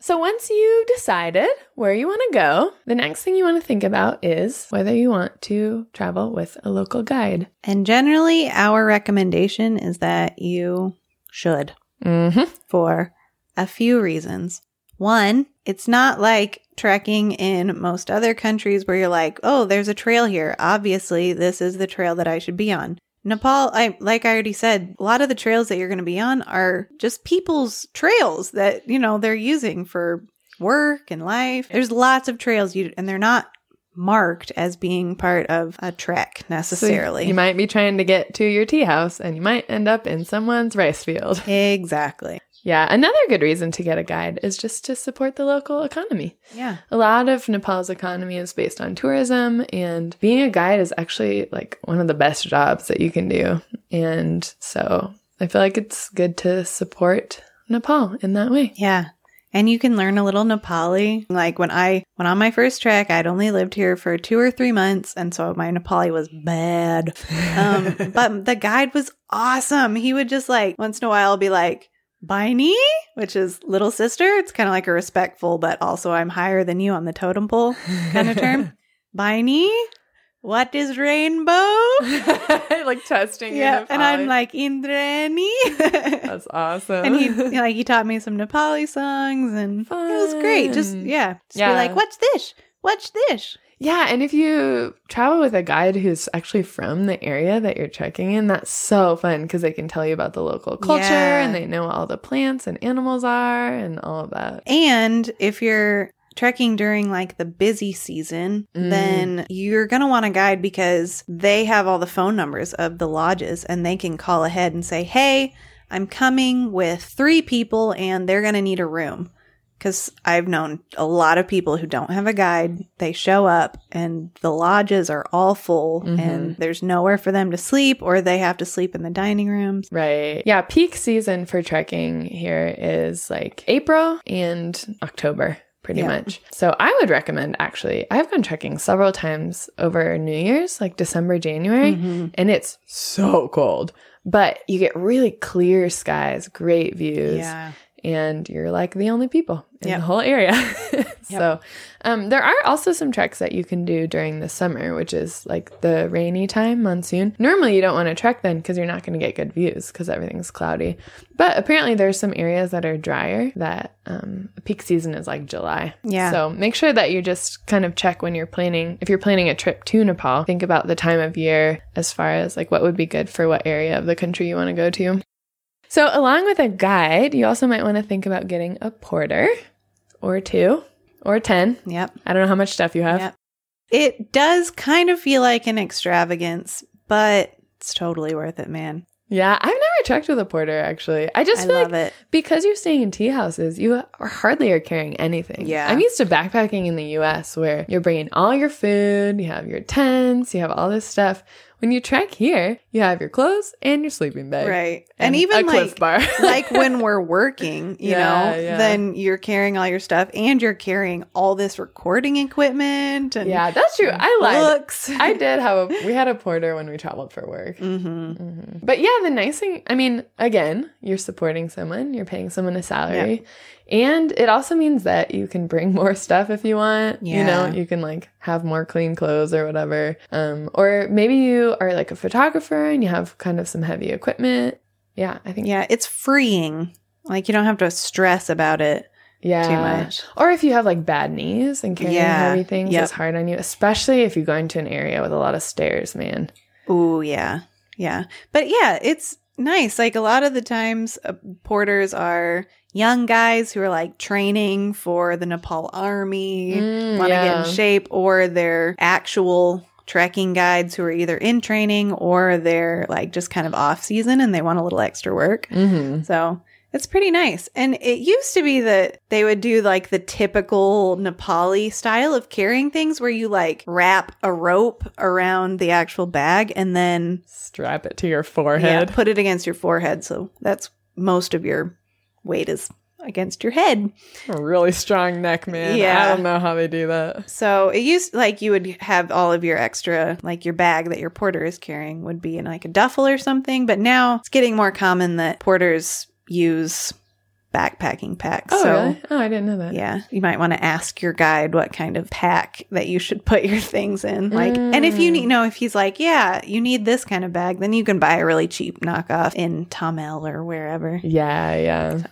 So 0.00 0.16
once 0.16 0.48
you 0.48 0.84
decided 0.94 1.48
where 1.74 1.92
you 1.92 2.06
want 2.06 2.22
to 2.28 2.34
go, 2.38 2.72
the 2.86 2.94
next 2.94 3.24
thing 3.24 3.34
you 3.34 3.42
want 3.44 3.60
to 3.60 3.66
think 3.66 3.82
about 3.82 4.24
is 4.24 4.66
whether 4.70 4.94
you 4.94 5.10
want 5.10 5.42
to 5.42 5.88
travel 5.92 6.32
with 6.32 6.56
a 6.62 6.70
local 6.70 7.02
guide. 7.02 7.48
And 7.64 7.84
generally, 7.84 8.48
our 8.48 8.84
recommendation 8.86 9.76
is 9.76 9.98
that 9.98 10.38
you 10.40 10.94
should 11.32 11.72
Mm-hmm. 12.04 12.44
for 12.68 13.12
a 13.56 13.66
few 13.66 14.00
reasons. 14.00 14.62
One, 14.98 15.46
it's 15.64 15.88
not 15.88 16.20
like 16.20 16.60
trekking 16.76 17.32
in 17.32 17.80
most 17.80 18.08
other 18.08 18.34
countries 18.34 18.86
where 18.86 18.96
you're 18.96 19.08
like, 19.08 19.40
oh, 19.42 19.64
there's 19.64 19.88
a 19.88 19.94
trail 19.94 20.26
here. 20.26 20.54
Obviously, 20.60 21.32
this 21.32 21.60
is 21.60 21.76
the 21.76 21.88
trail 21.88 22.14
that 22.14 22.28
I 22.28 22.38
should 22.38 22.56
be 22.56 22.70
on. 22.72 22.98
Nepal, 23.28 23.70
I 23.72 23.96
like 24.00 24.24
I 24.24 24.32
already 24.32 24.52
said, 24.52 24.94
a 24.98 25.02
lot 25.02 25.20
of 25.20 25.28
the 25.28 25.34
trails 25.34 25.68
that 25.68 25.78
you're 25.78 25.88
going 25.88 25.98
to 25.98 26.04
be 26.04 26.20
on 26.20 26.42
are 26.42 26.88
just 26.98 27.24
people's 27.24 27.86
trails 27.92 28.52
that, 28.52 28.88
you 28.88 28.98
know, 28.98 29.18
they're 29.18 29.34
using 29.34 29.84
for 29.84 30.24
work 30.58 31.10
and 31.10 31.24
life. 31.24 31.68
There's 31.68 31.90
lots 31.90 32.28
of 32.28 32.38
trails 32.38 32.74
you 32.74 32.92
and 32.96 33.08
they're 33.08 33.18
not 33.18 33.48
marked 33.98 34.52
as 34.52 34.76
being 34.76 35.16
part 35.16 35.46
of 35.48 35.76
a 35.80 35.90
trek 35.90 36.44
necessarily. 36.48 37.26
you 37.26 37.34
might 37.34 37.56
be 37.56 37.66
trying 37.66 37.98
to 37.98 38.04
get 38.04 38.34
to 38.34 38.44
your 38.44 38.64
tea 38.64 38.84
house, 38.84 39.20
and 39.20 39.34
you 39.34 39.42
might 39.42 39.68
end 39.68 39.88
up 39.88 40.06
in 40.06 40.24
someone's 40.24 40.76
rice 40.76 41.04
field. 41.04 41.42
exactly. 41.48 42.40
Yeah, 42.62 42.86
another 42.90 43.18
good 43.28 43.42
reason 43.42 43.70
to 43.72 43.82
get 43.82 43.98
a 43.98 44.02
guide 44.02 44.40
is 44.42 44.56
just 44.56 44.84
to 44.86 44.96
support 44.96 45.36
the 45.36 45.44
local 45.44 45.82
economy. 45.82 46.36
Yeah. 46.54 46.78
A 46.90 46.96
lot 46.96 47.28
of 47.28 47.48
Nepal's 47.48 47.90
economy 47.90 48.36
is 48.36 48.52
based 48.52 48.80
on 48.80 48.94
tourism, 48.94 49.64
and 49.72 50.16
being 50.20 50.42
a 50.42 50.50
guide 50.50 50.80
is 50.80 50.92
actually 50.98 51.48
like 51.52 51.78
one 51.84 52.00
of 52.00 52.08
the 52.08 52.14
best 52.14 52.46
jobs 52.46 52.88
that 52.88 53.00
you 53.00 53.10
can 53.10 53.28
do. 53.28 53.60
And 53.90 54.52
so 54.58 55.12
I 55.40 55.46
feel 55.46 55.60
like 55.60 55.78
it's 55.78 56.08
good 56.10 56.36
to 56.38 56.64
support 56.64 57.42
Nepal 57.68 58.16
in 58.20 58.32
that 58.34 58.50
way. 58.50 58.72
Yeah. 58.76 59.06
And 59.52 59.68
you 59.68 59.78
can 59.78 59.96
learn 59.96 60.18
a 60.18 60.24
little 60.24 60.44
Nepali. 60.44 61.24
Like 61.30 61.58
when 61.58 61.70
I 61.70 62.04
went 62.18 62.28
on 62.28 62.36
my 62.36 62.50
first 62.50 62.82
trek, 62.82 63.10
I'd 63.10 63.26
only 63.26 63.50
lived 63.50 63.74
here 63.74 63.96
for 63.96 64.18
two 64.18 64.38
or 64.38 64.50
three 64.50 64.72
months, 64.72 65.14
and 65.14 65.32
so 65.32 65.54
my 65.54 65.70
Nepali 65.70 66.12
was 66.12 66.28
bad. 66.28 67.16
Um, 67.58 68.12
but 68.14 68.44
the 68.44 68.54
guide 68.54 68.94
was 68.94 69.10
awesome. 69.30 69.96
He 69.96 70.12
would 70.12 70.28
just 70.28 70.48
like 70.48 70.78
once 70.78 71.00
in 71.00 71.06
a 71.06 71.08
while 71.08 71.36
be 71.36 71.50
like, 71.50 71.88
Baini, 72.24 72.74
which 73.14 73.36
is 73.36 73.60
little 73.64 73.90
sister. 73.90 74.24
It's 74.24 74.52
kind 74.52 74.68
of 74.68 74.72
like 74.72 74.86
a 74.86 74.92
respectful, 74.92 75.58
but 75.58 75.80
also 75.80 76.10
I'm 76.10 76.28
higher 76.28 76.64
than 76.64 76.80
you 76.80 76.92
on 76.92 77.04
the 77.04 77.12
totem 77.12 77.48
pole 77.48 77.74
kind 78.12 78.28
of 78.28 78.36
term. 78.36 78.72
Baini, 79.16 79.70
what 80.40 80.74
is 80.74 80.98
rainbow? 80.98 81.74
like 82.84 83.04
testing. 83.06 83.56
yeah. 83.56 83.84
And 83.88 84.02
I'm 84.02 84.26
like, 84.26 84.52
Indrani. 84.52 85.48
that's 85.78 86.46
awesome. 86.50 87.04
and 87.04 87.16
he 87.16 87.28
like 87.30 87.74
he 87.76 87.84
taught 87.84 88.06
me 88.06 88.18
some 88.18 88.36
Nepali 88.36 88.86
songs, 88.88 89.52
and 89.52 89.86
it 89.86 89.90
was 89.90 90.34
great. 90.34 90.72
Just 90.72 90.96
yeah, 90.96 91.34
just 91.48 91.56
Yeah. 91.56 91.68
be 91.70 91.74
like, 91.74 91.96
"What's 91.96 92.16
this? 92.18 92.54
What's 92.80 93.10
this?" 93.10 93.56
Yeah, 93.80 94.06
and 94.08 94.22
if 94.22 94.32
you 94.32 94.94
travel 95.08 95.38
with 95.40 95.54
a 95.54 95.62
guide 95.62 95.94
who's 95.96 96.28
actually 96.34 96.64
from 96.64 97.06
the 97.06 97.22
area 97.22 97.60
that 97.60 97.76
you're 97.76 97.86
trekking 97.86 98.32
in, 98.32 98.48
that's 98.48 98.70
so 98.70 99.14
fun 99.16 99.42
because 99.42 99.62
they 99.62 99.72
can 99.72 99.86
tell 99.86 100.04
you 100.04 100.12
about 100.14 100.32
the 100.32 100.42
local 100.42 100.76
culture 100.76 101.04
Yeah. 101.04 101.44
and 101.44 101.54
they 101.54 101.64
know 101.66 101.88
all 101.88 102.06
the 102.06 102.18
plants 102.18 102.66
and 102.66 102.82
animals 102.82 103.22
are 103.22 103.72
and 103.72 104.00
all 104.00 104.20
of 104.24 104.30
that. 104.30 104.62
And 104.66 105.30
if 105.38 105.62
you're 105.62 106.10
trekking 106.34 106.76
during 106.76 107.10
like 107.10 107.36
the 107.36 107.44
busy 107.44 107.92
season, 107.92 108.66
Mm. 108.74 108.90
then 108.90 109.46
you're 109.48 109.86
gonna 109.86 110.08
want 110.08 110.26
a 110.26 110.30
guide 110.30 110.60
because 110.62 111.22
they 111.28 111.64
have 111.64 111.86
all 111.86 111.98
the 111.98 112.06
phone 112.06 112.34
numbers 112.36 112.74
of 112.74 112.98
the 112.98 113.08
lodges, 113.08 113.64
and 113.64 113.84
they 113.86 113.96
can 113.96 114.16
call 114.16 114.44
ahead 114.44 114.72
and 114.72 114.84
say, 114.84 115.02
"Hey, 115.04 115.54
I'm 115.90 116.06
coming 116.06 116.70
with 116.72 117.02
three 117.02 117.42
people, 117.42 117.92
and 117.98 118.28
they're 118.28 118.42
gonna 118.42 118.62
need 118.62 118.78
a 118.80 118.86
room." 118.86 119.30
Because 119.78 120.10
I've 120.24 120.48
known 120.48 120.80
a 120.96 121.06
lot 121.06 121.38
of 121.38 121.46
people 121.46 121.76
who 121.76 121.86
don't 121.86 122.10
have 122.10 122.26
a 122.26 122.32
guide. 122.32 122.84
They 122.98 123.12
show 123.12 123.46
up 123.46 123.78
and 123.92 124.30
the 124.40 124.50
lodges 124.50 125.08
are 125.08 125.24
all 125.32 125.54
full 125.54 126.02
Mhm. 126.02 126.18
and 126.18 126.56
there's 126.56 126.82
nowhere 126.82 127.16
for 127.16 127.30
them 127.30 127.52
to 127.52 127.56
sleep 127.56 128.02
or 128.02 128.20
they 128.20 128.38
have 128.38 128.56
to 128.56 128.64
sleep 128.64 128.94
in 128.96 129.02
the 129.04 129.10
dining 129.10 129.48
rooms. 129.48 129.88
Right. 129.92 130.42
Yeah, 130.44 130.62
peak 130.62 130.96
season 130.96 131.46
for 131.46 131.62
trekking 131.62 132.24
here 132.24 132.74
is 132.76 133.30
like 133.30 133.62
April 133.68 134.18
and 134.26 134.96
October. 135.02 135.58
Pretty 135.84 136.00
Yeah. 136.00 136.08
much. 136.08 136.42
So 136.50 136.74
I 136.78 136.94
would 137.00 137.08
recommend 137.08 137.56
actually, 137.60 138.04
I've 138.10 138.30
gone 138.30 138.42
trekking 138.42 138.78
several 138.78 139.12
times 139.12 139.70
over 139.78 140.18
New 140.18 140.36
Year's, 140.36 140.80
like 140.80 140.96
December, 140.96 141.38
January, 141.38 141.94
Mhm. 141.94 142.32
and 142.34 142.50
it's 142.50 142.78
so 142.84 143.48
cold, 143.48 143.92
but 144.26 144.58
you 144.66 144.80
get 144.80 144.94
really 144.96 145.30
clear 145.30 145.88
skies, 145.88 146.48
great 146.48 146.96
views. 146.96 147.38
Yeah. 147.38 147.72
And 148.04 148.48
you're 148.48 148.70
like 148.70 148.94
the 148.94 149.10
only 149.10 149.28
people 149.28 149.64
in 149.80 149.88
Yep. 149.88 150.00
the 150.00 150.06
whole 150.06 150.20
area. 150.20 150.52
so, 151.22 151.60
um, 152.04 152.30
there 152.30 152.42
are 152.42 152.54
also 152.64 152.92
some 152.92 153.12
treks 153.12 153.38
that 153.38 153.52
you 153.52 153.64
can 153.64 153.84
do 153.84 154.06
during 154.06 154.40
the 154.40 154.48
summer, 154.48 154.94
which 154.94 155.12
is 155.12 155.46
like 155.46 155.80
the 155.82 156.08
rainy 156.08 156.46
time, 156.46 156.82
monsoon. 156.82 157.36
Normally, 157.38 157.76
you 157.76 157.80
don't 157.80 157.94
want 157.94 158.08
to 158.08 158.14
trek 158.14 158.42
then 158.42 158.56
because 158.58 158.76
you're 158.76 158.86
not 158.86 159.04
going 159.04 159.18
to 159.18 159.24
get 159.24 159.36
good 159.36 159.52
views 159.52 159.88
because 159.88 160.08
everything's 160.08 160.50
cloudy. 160.50 160.96
But 161.36 161.56
apparently, 161.56 161.94
there's 161.94 162.18
some 162.18 162.32
areas 162.34 162.72
that 162.72 162.84
are 162.84 162.96
drier 162.96 163.52
that 163.56 163.94
um, 164.06 164.48
peak 164.64 164.82
season 164.82 165.14
is 165.14 165.26
like 165.26 165.46
July. 165.46 165.94
Yeah. 166.02 166.30
So 166.32 166.50
make 166.50 166.74
sure 166.74 166.92
that 166.92 167.12
you 167.12 167.22
just 167.22 167.66
kind 167.66 167.84
of 167.84 167.94
check 167.94 168.22
when 168.22 168.34
you're 168.34 168.46
planning. 168.46 168.98
If 169.00 169.08
you're 169.08 169.18
planning 169.18 169.48
a 169.48 169.54
trip 169.54 169.84
to 169.86 170.02
Nepal, 170.04 170.44
think 170.44 170.62
about 170.62 170.86
the 170.88 170.96
time 170.96 171.20
of 171.20 171.36
year 171.36 171.80
as 171.94 172.12
far 172.12 172.30
as 172.30 172.56
like 172.56 172.70
what 172.70 172.82
would 172.82 172.96
be 172.96 173.06
good 173.06 173.28
for 173.30 173.46
what 173.46 173.62
area 173.66 173.98
of 173.98 174.06
the 174.06 174.16
country 174.16 174.48
you 174.48 174.56
want 174.56 174.68
to 174.68 174.72
go 174.74 174.90
to. 174.90 175.20
So, 175.88 176.10
along 176.12 176.44
with 176.44 176.58
a 176.58 176.68
guide, 176.68 177.34
you 177.34 177.46
also 177.46 177.66
might 177.66 177.82
want 177.82 177.96
to 177.96 178.02
think 178.02 178.26
about 178.26 178.46
getting 178.46 178.78
a 178.80 178.90
porter 178.90 179.48
or 180.20 180.40
two 180.40 180.84
or 181.22 181.40
10. 181.40 181.78
Yep. 181.86 182.18
I 182.26 182.32
don't 182.32 182.42
know 182.42 182.48
how 182.48 182.54
much 182.54 182.72
stuff 182.72 182.94
you 182.94 183.02
have. 183.02 183.20
Yep. 183.20 183.34
It 183.90 184.32
does 184.32 184.70
kind 184.70 185.08
of 185.08 185.18
feel 185.18 185.40
like 185.40 185.66
an 185.66 185.78
extravagance, 185.78 186.84
but 187.06 187.54
it's 187.78 187.94
totally 187.94 188.34
worth 188.34 188.58
it, 188.58 188.68
man. 188.68 189.06
Yeah, 189.30 189.58
I've 189.60 189.68
never 189.68 190.04
checked 190.04 190.28
with 190.28 190.38
a 190.38 190.46
porter 190.46 190.78
actually. 190.78 191.28
I 191.34 191.44
just 191.44 191.62
I 191.62 191.66
feel 191.66 191.74
love 191.74 191.92
like 191.92 192.06
it. 192.08 192.14
because 192.30 192.64
you're 192.64 192.76
staying 192.76 193.02
in 193.02 193.10
tea 193.10 193.28
houses, 193.28 193.78
you 193.78 194.02
are 194.18 194.26
hardly 194.26 194.72
are 194.72 194.80
carrying 194.80 195.16
anything. 195.16 195.66
Yeah. 195.66 195.86
I'm 195.86 196.00
used 196.00 196.16
to 196.16 196.26
backpacking 196.26 196.86
in 196.86 196.96
the 196.96 197.18
US 197.18 197.54
where 197.56 197.84
you're 197.88 198.00
bringing 198.00 198.30
all 198.32 198.54
your 198.54 198.70
food, 198.70 199.38
you 199.38 199.46
have 199.48 199.66
your 199.66 199.80
tents, 199.80 200.54
you 200.54 200.60
have 200.60 200.70
all 200.70 200.88
this 200.88 201.04
stuff. 201.04 201.42
When 201.80 201.92
you 201.92 202.00
trek 202.00 202.34
here, 202.34 202.78
you 202.90 203.02
have 203.02 203.20
your 203.20 203.30
clothes 203.30 203.72
and 203.82 204.02
your 204.02 204.10
sleeping 204.10 204.50
bag. 204.50 204.66
Right. 204.68 205.06
And, 205.18 205.28
And, 205.34 205.36
even 205.36 205.66
like 205.66 206.00
like 206.40 206.70
when 206.72 206.98
we're 207.00 207.20
working, 207.20 207.96
you 208.00 208.10
Yeah, 208.10 208.18
know, 208.18 208.58
yeah. 208.60 208.76
then 208.78 209.14
you're 209.14 209.38
carrying 209.38 209.78
all 209.78 209.86
your 209.86 210.00
stuff 210.00 210.28
and 210.34 210.60
you're 210.60 210.74
carrying 210.74 211.24
all 211.34 211.54
this 211.54 211.78
recording 211.78 212.36
equipment 212.36 213.36
and 213.36 213.48
yeah, 213.48 213.70
that's 213.70 213.96
true. 213.96 214.10
I 214.12 214.38
lied. 214.42 214.80
books. 214.80 215.08
I 215.18 215.34
did 215.34 215.60
have 215.60 215.90
a 215.90 216.04
we 216.04 216.12
had 216.14 216.26
a 216.28 216.34
porter 216.34 216.74
when 216.74 216.90
we 216.90 216.96
traveled 216.96 217.32
for 217.32 217.46
work. 217.46 217.78
hmm 217.78 217.96
Mhm. 218.32 218.80
But 218.82 218.98
yeah, 219.00 219.10
the 219.22 219.30
nice 219.30 219.58
thing, 219.60 219.82
I 219.86 219.94
mean, 219.94 220.24
again, 220.38 220.90
you're 221.00 221.18
supporting 221.18 221.68
someone, 221.68 222.12
you're 222.14 222.24
paying 222.24 222.50
someone 222.50 222.74
a 222.76 222.82
salary. 222.82 223.44
And 223.90 224.32
it 224.32 224.48
also 224.48 224.74
means 224.74 225.04
that 225.04 225.34
you 225.34 225.46
can 225.48 225.66
bring 225.66 225.92
more 225.94 226.14
stuff 226.14 226.50
if 226.50 226.64
you 226.64 226.76
want. 226.76 227.20
Yeah. 227.22 227.38
You 227.38 227.44
know, 227.44 227.66
you 227.78 227.86
can 227.86 228.00
like 228.02 228.28
have 228.38 228.64
more 228.64 228.84
clean 228.84 229.14
clothes 229.16 229.54
or 229.54 229.66
whatever. 229.66 230.16
Um, 230.30 230.68
or 230.74 231.08
maybe 231.10 231.36
you 231.36 231.76
are 231.80 231.94
like 231.94 232.10
a 232.10 232.16
photographer 232.16 232.86
and 232.90 233.02
you 233.02 233.08
have 233.08 233.38
kind 233.38 233.58
of 233.58 233.68
some 233.68 233.82
heavy 233.82 234.10
equipment. 234.10 234.78
Yeah, 235.16 235.38
I 235.44 235.52
think 235.52 235.66
Yeah, 235.66 235.86
it's 235.88 236.06
freeing. 236.06 236.94
Like 237.24 237.48
you 237.48 237.52
don't 237.52 237.64
have 237.64 237.78
to 237.78 237.90
stress 237.90 238.48
about 238.50 238.80
it 238.80 239.10
yeah. 239.40 239.62
too 239.66 239.76
much. 239.76 240.22
Or 240.36 240.50
if 240.50 240.62
you 240.62 240.72
have 240.74 240.84
like 240.84 241.04
bad 241.04 241.32
knees 241.32 241.82
and 241.82 241.96
carrying 241.96 242.16
Yeah. 242.16 242.50
heavy 242.50 242.64
things 242.64 242.90
Yep. 242.92 243.04
is 243.04 243.10
hard 243.10 243.34
on 243.36 243.48
you, 243.48 243.56
especially 243.56 244.22
if 244.22 244.36
you 244.36 244.44
go 244.44 244.54
into 244.54 244.78
an 244.78 244.86
area 244.86 245.20
with 245.22 245.32
a 245.32 245.36
lot 245.38 245.54
of 245.54 245.62
stairs, 245.62 246.14
man. 246.14 246.50
Ooh, 246.90 247.20
yeah. 247.20 247.60
Yeah. 247.96 248.24
But 248.52 248.68
yeah, 248.68 248.98
it's 249.02 249.36
nice. 249.58 249.98
Like 249.98 250.14
a 250.14 250.20
lot 250.20 250.42
of 250.44 250.54
the 250.54 250.62
times, 250.62 251.18
uh, 251.24 251.32
porters 251.64 252.14
are 252.14 252.66
young 252.92 253.26
guys 253.26 253.72
who 253.72 253.80
are 253.80 253.88
like 253.88 254.18
training 254.18 254.92
for 254.94 255.36
the 255.36 255.46
Nepal 255.46 255.90
army, 255.92 256.74
Mm, 256.76 257.18
want 257.18 257.28
to 257.28 257.34
yeah. 257.34 257.44
get 257.62 257.66
in 257.68 257.72
shape, 257.74 258.08
or 258.10 258.48
they're 258.48 258.94
actual 258.98 259.86
trekking 260.06 260.54
guides 260.54 260.94
who 260.94 261.02
are 261.02 261.10
either 261.12 261.36
in 261.36 261.60
training 261.60 262.12
or 262.14 262.56
they're 262.56 263.04
like 263.10 263.30
just 263.32 263.50
kind 263.50 263.66
of 263.66 263.74
off 263.74 264.02
season 264.02 264.40
and 264.40 264.54
they 264.54 264.62
want 264.62 264.78
a 264.78 264.82
little 264.82 265.00
extra 265.00 265.34
work. 265.34 265.68
Mm-hmm. 265.70 266.22
So 266.22 266.62
It's 266.94 267.04
pretty 267.04 267.30
nice. 267.30 267.68
And 267.76 267.94
it 268.00 268.20
used 268.20 268.54
to 268.54 268.62
be 268.62 268.80
that 268.80 269.20
they 269.28 269.44
would 269.44 269.60
do 269.60 269.82
like 269.82 270.08
the 270.08 270.18
typical 270.18 271.18
Nepali 271.18 271.92
style 271.92 272.32
of 272.32 272.48
carrying 272.48 272.90
things 272.90 273.20
where 273.20 273.28
you 273.28 273.48
like 273.48 273.84
wrap 273.86 274.34
a 274.42 274.50
rope 274.50 275.04
around 275.18 275.78
the 275.78 275.90
actual 275.90 276.24
bag 276.24 276.72
and 276.74 276.96
then 276.96 277.42
Strap 277.44 278.06
it 278.06 278.16
to 278.16 278.26
your 278.28 278.42
forehead. 278.42 278.88
yeah, 278.88 278.98
forehead. 279.00 279.14
put 279.14 279.28
it 279.28 279.36
against 279.36 279.66
your 279.66 279.74
forehead. 279.74 280.24
So 280.24 280.48
that's 280.62 280.88
most 281.16 281.52
of 281.52 281.66
your 281.66 281.97
weight 282.48 282.68
is 282.68 282.90
against 283.20 283.62
your 283.62 283.72
head. 283.72 284.10
A 284.48 284.60
really 284.60 284.92
strong 284.92 285.42
neck, 285.42 285.66
man. 285.66 285.96
Yeah. 285.98 286.24
I 286.24 286.28
don't 286.28 286.42
know 286.42 286.58
how 286.58 286.74
they 286.74 286.88
do 286.88 287.08
that. 287.08 287.50
So 287.50 287.90
it 287.90 288.00
used 288.00 288.34
like 288.34 288.62
you 288.62 288.70
would 288.70 288.96
have 289.00 289.30
all 289.30 289.52
of 289.52 289.64
your 289.64 289.76
extra, 289.76 290.38
like 290.42 290.64
your 290.64 290.74
bag 290.74 291.10
that 291.10 291.18
your 291.18 291.30
porter 291.30 291.64
is 291.64 291.78
carrying 291.78 292.22
would 292.22 292.40
be 292.40 292.58
in 292.58 292.64
like 292.64 292.84
a 292.84 292.88
duffel 292.88 293.26
or 293.26 293.38
something. 293.38 293.86
But 293.86 293.98
now 293.98 294.36
it's 294.36 294.48
getting 294.48 294.76
more 294.76 294.92
common 294.92 295.36
that 295.36 295.60
porters 295.60 296.26
use 296.48 297.12
backpacking 297.78 298.36
packs. 298.36 298.72
Oh, 298.72 298.82
so 298.82 298.92
really? 298.92 299.22
Oh, 299.30 299.38
I 299.38 299.48
didn't 299.48 299.66
know 299.66 299.78
that. 299.78 299.94
yeah, 299.94 300.22
you 300.30 300.40
might 300.40 300.58
want 300.58 300.72
to 300.72 300.84
ask 300.84 301.22
your 301.22 301.32
guide 301.32 301.74
what 301.74 301.92
kind 301.92 302.16
of 302.16 302.28
pack 302.30 302.82
that 302.90 303.06
you 303.06 303.20
should 303.20 303.44
put 303.44 303.64
your 303.64 303.80
things 303.80 304.24
in. 304.24 304.50
Like, 304.50 304.76
and 304.76 305.04
if 305.04 305.18
you 305.18 305.30
mm. 305.30 305.34
need, 305.34 305.42
you 305.42 305.48
know, 305.48 305.64
if 305.64 305.76
he's 305.76 305.94
like, 305.94 306.18
yeah, 306.18 306.60
you 306.64 306.80
need 306.80 307.04
this 307.04 307.24
kind 307.24 307.44
of 307.44 307.52
bag, 307.52 307.78
then 307.78 307.92
you 307.92 308.02
can 308.02 308.18
buy 308.18 308.38
a 308.38 308.44
really 308.44 308.66
cheap 308.66 309.00
knockoff 309.00 309.54
in 309.54 309.86
Thamel 309.86 310.50
or 310.50 310.64
wherever. 310.64 311.20
Yeah, 311.22 311.76
yeah. 311.76 312.22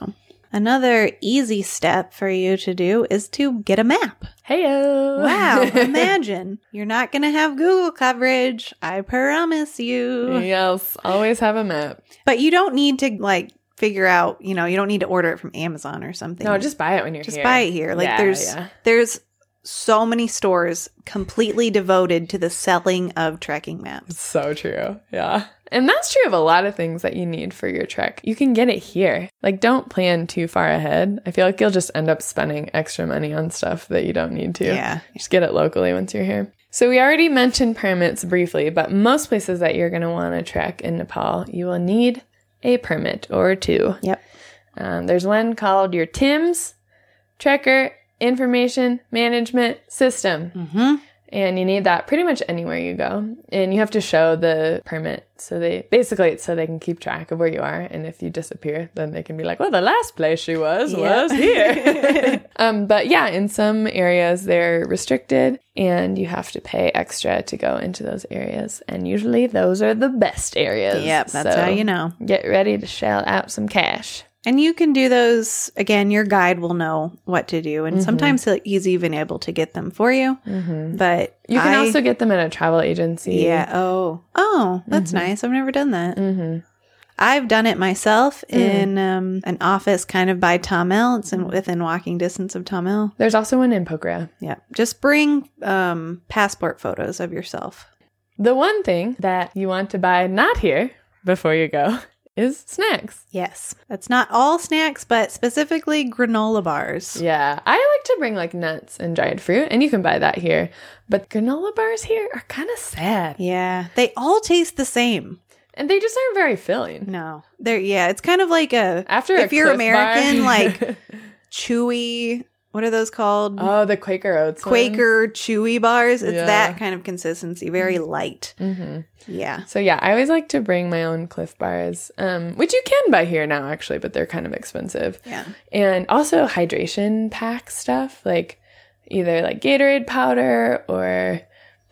Another 0.52 1.10
easy 1.20 1.62
step 1.62 2.14
for 2.14 2.28
you 2.30 2.56
to 2.56 2.72
do 2.72 3.06
is 3.10 3.28
to 3.30 3.60
get 3.60 3.78
a 3.78 3.84
map. 3.84 4.24
Heyo. 4.48 5.22
Wow, 5.22 5.62
imagine 5.80 6.60
you're 6.70 6.86
not 6.86 7.12
going 7.12 7.22
to 7.22 7.30
have 7.30 7.56
Google 7.56 7.90
coverage. 7.90 8.72
I 8.80 9.02
promise 9.02 9.78
you. 9.78 10.38
yes, 10.38 10.96
always 11.04 11.40
have 11.40 11.56
a 11.56 11.64
map. 11.64 12.02
But 12.24 12.38
you 12.40 12.50
don't 12.50 12.74
need 12.74 13.00
to 13.00 13.16
like 13.18 13.50
figure 13.76 14.06
out, 14.06 14.40
you 14.40 14.54
know, 14.54 14.64
you 14.64 14.76
don't 14.76 14.88
need 14.88 15.00
to 15.00 15.06
order 15.06 15.30
it 15.32 15.38
from 15.38 15.50
Amazon 15.54 16.02
or 16.04 16.12
something. 16.12 16.46
No, 16.46 16.56
just 16.58 16.78
buy 16.78 16.98
it 16.98 17.04
when 17.04 17.14
you're 17.14 17.24
just 17.24 17.36
here. 17.36 17.44
buy 17.44 17.60
it 17.60 17.72
here. 17.72 17.94
Like 17.94 18.06
Yeah, 18.06 18.16
there's 18.16 18.44
yeah. 18.44 18.68
there's 18.84 19.20
so 19.62 20.06
many 20.06 20.28
stores 20.28 20.88
completely 21.04 21.70
devoted 21.70 22.30
to 22.30 22.38
the 22.38 22.50
selling 22.50 23.10
of 23.12 23.40
trekking 23.40 23.82
maps. 23.82 24.18
So 24.20 24.54
true. 24.54 25.00
Yeah. 25.12 25.46
And 25.72 25.88
that's 25.88 26.12
true 26.12 26.26
of 26.26 26.32
a 26.32 26.38
lot 26.38 26.64
of 26.64 26.76
things 26.76 27.02
that 27.02 27.16
you 27.16 27.26
need 27.26 27.52
for 27.52 27.66
your 27.66 27.86
trek. 27.86 28.20
You 28.22 28.36
can 28.36 28.52
get 28.52 28.68
it 28.68 28.78
here. 28.78 29.28
Like, 29.42 29.60
don't 29.60 29.88
plan 29.90 30.28
too 30.28 30.46
far 30.46 30.68
ahead. 30.68 31.18
I 31.26 31.32
feel 31.32 31.44
like 31.44 31.60
you'll 31.60 31.70
just 31.70 31.90
end 31.94 32.08
up 32.08 32.22
spending 32.22 32.70
extra 32.72 33.04
money 33.04 33.34
on 33.34 33.50
stuff 33.50 33.88
that 33.88 34.04
you 34.04 34.12
don't 34.12 34.32
need 34.32 34.54
to. 34.56 34.66
Yeah. 34.66 35.00
Just 35.14 35.30
get 35.30 35.42
it 35.42 35.52
locally 35.52 35.92
once 35.92 36.14
you're 36.14 36.24
here. 36.24 36.52
So, 36.70 36.88
we 36.88 37.00
already 37.00 37.28
mentioned 37.28 37.76
permits 37.76 38.22
briefly, 38.22 38.70
but 38.70 38.92
most 38.92 39.26
places 39.28 39.58
that 39.58 39.74
you're 39.74 39.90
going 39.90 40.02
to 40.02 40.10
want 40.10 40.34
to 40.34 40.48
trek 40.48 40.82
in 40.82 40.98
Nepal, 40.98 41.44
you 41.48 41.66
will 41.66 41.80
need 41.80 42.22
a 42.66 42.76
permit 42.78 43.26
or 43.30 43.54
two. 43.54 43.94
Yep. 44.02 44.22
Um, 44.76 45.06
there's 45.06 45.26
one 45.26 45.54
called 45.54 45.94
your 45.94 46.04
TIMS, 46.04 46.74
Trekker 47.38 47.92
Information 48.20 49.00
Management 49.10 49.78
System. 49.88 50.50
Mhm. 50.54 51.00
And 51.30 51.58
you 51.58 51.64
need 51.64 51.84
that 51.84 52.06
pretty 52.06 52.22
much 52.22 52.42
anywhere 52.48 52.78
you 52.78 52.94
go. 52.94 53.36
And 53.50 53.72
you 53.74 53.80
have 53.80 53.90
to 53.92 54.00
show 54.00 54.36
the 54.36 54.80
permit. 54.84 55.28
So 55.38 55.58
they 55.58 55.86
basically 55.90 56.30
it's 56.30 56.44
so 56.44 56.54
they 56.54 56.66
can 56.66 56.78
keep 56.78 57.00
track 57.00 57.30
of 57.30 57.38
where 57.38 57.48
you 57.48 57.60
are. 57.60 57.80
And 57.80 58.06
if 58.06 58.22
you 58.22 58.30
disappear, 58.30 58.90
then 58.94 59.10
they 59.10 59.22
can 59.22 59.36
be 59.36 59.44
like, 59.44 59.58
well, 59.60 59.70
the 59.70 59.80
last 59.80 60.16
place 60.16 60.38
she 60.38 60.56
was 60.56 60.92
Yeah. 60.92 61.22
was 61.22 61.32
here. 61.32 62.44
um, 62.56 62.86
but 62.86 63.08
yeah, 63.08 63.26
in 63.28 63.48
some 63.48 63.86
areas 63.88 64.44
they're 64.44 64.86
restricted 64.86 65.58
and 65.76 66.16
you 66.16 66.26
have 66.26 66.50
to 66.52 66.60
pay 66.60 66.90
extra 66.94 67.42
to 67.42 67.56
go 67.56 67.76
into 67.76 68.02
those 68.02 68.24
areas. 68.30 68.82
And 68.88 69.06
usually 69.06 69.46
those 69.46 69.82
are 69.82 69.94
the 69.94 70.08
best 70.08 70.56
areas. 70.56 71.04
Yep, 71.04 71.30
that's 71.32 71.54
So 71.54 71.60
how 71.60 71.68
you 71.68 71.84
know. 71.84 72.12
Get 72.24 72.46
ready 72.46 72.78
to 72.78 72.86
shell 72.86 73.24
out 73.26 73.50
some 73.50 73.68
cash. 73.68 74.22
And 74.46 74.58
you 74.60 74.72
can 74.72 74.92
do 74.94 75.08
those 75.10 75.70
again. 75.76 76.10
Your 76.10 76.24
guide 76.24 76.60
will 76.60 76.72
know 76.74 77.12
what 77.24 77.48
to 77.48 77.60
do, 77.60 77.82
Mm-hmm. 77.82 77.94
and 77.96 78.02
sometimes 78.02 78.44
he'll- 78.44 78.60
he's 78.64 78.86
even 78.88 79.12
able 79.12 79.38
to 79.40 79.52
get 79.52 79.74
them 79.74 79.90
for 79.90 80.10
you. 80.12 80.38
But 80.46 81.36
You 81.48 81.60
can 81.60 81.74
I- 81.74 81.84
also 81.84 82.00
get 82.00 82.18
them 82.20 82.30
at 82.30 82.38
a 82.46 82.48
travel 82.48 82.80
agency. 82.80 83.34
yeah. 83.34 83.68
Oh, 83.74 84.22
oh, 84.34 84.82
that's 84.86 85.12
nice. 85.12 85.44
I've 85.44 85.50
never 85.50 85.72
done 85.72 85.90
that. 85.90 86.16
Mm-hmm. 86.16 86.58
I've 87.18 87.48
done 87.48 87.64
it 87.66 87.78
myself 87.78 88.44
Mm. 88.52 88.58
in 88.58 88.98
um, 88.98 89.40
an 89.44 89.56
office 89.62 90.04
kind 90.04 90.28
of 90.30 90.38
by 90.38 90.58
Thamel. 90.58 91.18
It's 91.20 91.32
in, 91.32 91.48
within 91.48 91.82
walking 91.82 92.18
distance 92.18 92.54
of 92.54 92.64
Tom 92.66 92.84
Thamel. 92.84 93.12
There's 93.16 93.34
also 93.34 93.56
one 93.58 93.72
in 93.72 93.84
Pokhara. 93.86 94.28
Yeah. 94.38 94.56
Just 94.74 95.00
bring 95.00 95.48
um, 95.62 96.20
passport 96.28 96.78
photos 96.78 97.18
of 97.18 97.32
yourself. 97.32 97.86
The 98.38 98.54
one 98.54 98.82
thing 98.82 99.16
that 99.20 99.56
you 99.56 99.66
want 99.66 99.88
to 99.90 99.98
buy 99.98 100.26
not 100.26 100.58
here 100.58 100.90
before 101.24 101.54
you 101.54 101.68
go 101.68 101.98
is 102.36 102.62
snacks. 102.66 103.24
Yes. 103.30 103.74
That's 103.88 104.10
not 104.10 104.28
all 104.30 104.58
snacks, 104.58 105.04
but 105.04 105.32
specifically 105.32 106.08
granola 106.10 106.62
bars. 106.62 107.20
Yeah, 107.20 107.58
I 107.64 107.72
like 107.74 108.04
to 108.04 108.16
bring 108.18 108.34
like 108.34 108.52
nuts 108.54 108.98
and 108.98 109.16
dried 109.16 109.40
fruit, 109.40 109.68
and 109.70 109.82
you 109.82 109.90
can 109.90 110.02
buy 110.02 110.18
that 110.18 110.36
here. 110.38 110.70
But 111.08 111.28
granola 111.30 111.74
bars 111.74 112.02
here 112.04 112.28
are 112.34 112.42
kind 112.48 112.68
of 112.70 112.78
sad, 112.78 113.36
Yeah. 113.38 113.86
They 113.94 114.12
all 114.16 114.40
taste 114.40 114.76
the 114.76 114.84
same. 114.84 115.40
and 115.74 115.90
they 115.90 115.98
just 116.00 116.16
aren't 116.16 116.34
very 116.36 116.56
filling. 116.56 117.04
No. 117.10 117.42
They're, 117.58 117.78
yeah. 117.78 118.08
It's 118.08 118.20
kind 118.22 118.40
of 118.40 118.48
like 118.48 118.72
a, 118.72 119.04
After 119.08 119.34
if 119.36 119.52
you're 119.52 119.70
American, 119.70 120.44
like 120.44 120.96
chewy, 121.50 122.44
what 122.76 122.84
are 122.84 122.90
those 122.90 123.08
called? 123.10 123.56
oh, 123.58 123.86
the 123.86 123.96
Quaker 123.96 124.36
Oats, 124.36 124.64
ones. 124.64 124.70
Quaker 124.70 125.28
chewy 125.28 125.80
bars. 125.80 126.22
It's 126.22 126.34
Yeah. 126.34 126.44
that 126.44 126.78
kind 126.78 126.94
of 126.94 127.02
consistency, 127.04 127.70
very 127.70 127.98
light. 127.98 128.52
Mhm. 128.60 129.04
Yeah. 129.26 129.64
So 129.64 129.78
yeah, 129.78 129.98
I 130.02 130.10
always 130.10 130.28
like 130.28 130.50
to 130.50 130.60
bring 130.60 130.90
my 130.90 131.04
own 131.04 131.26
Clif 131.26 131.56
Bars, 131.56 132.10
um, 132.18 132.54
which 132.56 132.72
you 132.74 132.82
can 132.84 133.10
buy 133.10 133.24
here 133.24 133.46
now 133.46 133.66
actually, 133.68 133.98
but 133.98 134.12
they're 134.12 134.26
kind 134.26 134.44
of 134.46 134.52
expensive. 134.52 135.18
Yeah. 135.24 135.44
and 135.72 136.04
also 136.10 136.46
hydration 136.46 137.30
pack 137.30 137.70
stuff 137.70 138.20
like 138.26 138.60
either 139.08 139.40
like 139.40 139.60
Gatorade 139.60 140.06
powder 140.06 140.84
or 140.88 141.40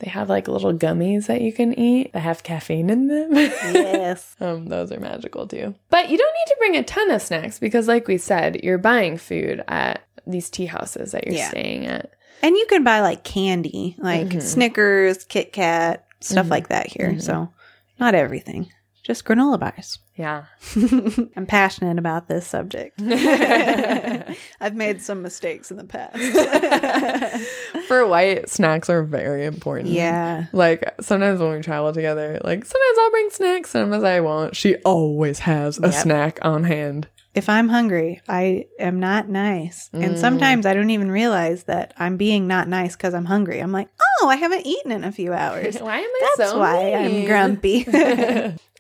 they 0.05 0.11
have 0.11 0.29
like 0.29 0.49
little 0.49 0.75
gummies 0.75 1.27
that 1.27 1.41
you 1.41 1.51
can 1.53 1.73
eat 1.79 2.13
that 2.13 2.21
have 2.21 2.43
caffeine 2.43 2.91
in 2.91 3.09
them. 3.09 3.33
Yes. 3.35 4.37
um, 4.41 4.67
those 4.67 4.93
are 4.93 5.01
magical 5.01 5.47
too. 5.49 5.75
But 5.89 6.11
you 6.11 6.19
don't 6.19 6.35
need 6.35 6.53
to 6.53 6.57
bring 6.59 6.77
a 6.77 6.83
ton 6.83 7.11
of 7.11 7.23
snacks 7.23 7.59
because, 7.59 7.89
like 7.89 8.07
we 8.07 8.19
said, 8.19 8.63
you're 8.63 8.77
buying 8.79 9.17
food 9.17 9.65
at 9.67 10.03
these 10.27 10.51
tea 10.51 10.67
houses 10.67 11.13
that 11.13 11.25
you're 11.27 11.37
Yeah. 11.37 11.49
staying 11.49 11.87
at. 11.87 12.11
And 12.43 12.55
you 12.55 12.67
can 12.69 12.85
buy 12.85 13.01
like 13.01 13.25
candy, 13.25 13.97
like 13.99 14.27
Mm-hmm. 14.29 14.41
Snickers, 14.41 15.25
Kit 15.25 15.53
Kat, 15.55 16.05
stuff 16.21 16.51
like 16.51 16.69
that 16.69 16.87
here. 16.89 17.19
So, 17.21 17.49
not 17.99 18.15
everything, 18.15 18.71
just 19.03 19.25
granola 19.25 19.59
bars. 19.59 19.99
Yeah. 20.17 20.45
I'm 21.37 21.47
passionate 21.47 21.99
about 21.99 22.29
this 22.29 22.47
subject. 22.47 23.01
I've 24.61 24.75
made 24.75 25.03
some 25.03 25.23
mistakes 25.23 25.71
in 25.73 25.77
the 25.77 25.85
past. 25.85 26.19
For 27.89 28.07
white, 28.07 28.49
snacks 28.49 28.89
are 28.89 29.03
very 29.03 29.45
important. 29.45 29.89
yeah. 29.91 30.47
Like 30.53 30.95
sometimes 31.01 31.41
when 31.41 31.53
we 31.57 31.61
travel 31.63 31.93
together, 31.93 32.41
like 32.45 32.65
sometimes 32.65 32.99
I'll 33.01 33.11
bring 33.11 33.31
snacks, 33.31 33.71
sometimes 33.71 34.05
I 34.05 34.21
won't. 34.21 34.55
She 34.57 34.77
always 34.85 35.41
has 35.41 35.79
a 35.79 35.83
Yep. 35.89 35.93
snack 35.95 36.39
on 36.43 36.65
hand. 36.65 37.09
If 37.35 37.49
I'm 37.49 37.69
hungry, 37.69 38.23
I 38.29 38.67
am 38.79 39.01
not 39.01 39.29
nice. 39.29 39.91
Mm. 39.93 40.05
And 40.05 40.19
sometimes 40.19 40.67
I 40.67 40.75
don't 40.75 40.91
even 40.91 41.11
realize 41.11 41.65
that 41.65 41.93
I'm 41.99 42.17
being 42.17 42.47
not 42.47 42.69
nice 42.69 42.95
because 42.95 43.13
I'm 43.13 43.25
hungry. 43.25 43.59
I'm 43.59 43.73
like, 43.73 43.89
oh, 44.21 44.29
I 44.29 44.37
haven't 44.37 44.65
eaten 44.65 44.93
in 44.93 45.03
a 45.03 45.11
few 45.11 45.33
hours. 45.33 45.77
Why 45.81 45.99
am 45.99 46.05
I 46.05 46.35
That's 46.37 46.51
so 46.53 46.59
why 46.61 46.93
I'm 46.93 47.25
grumpy. 47.25 47.83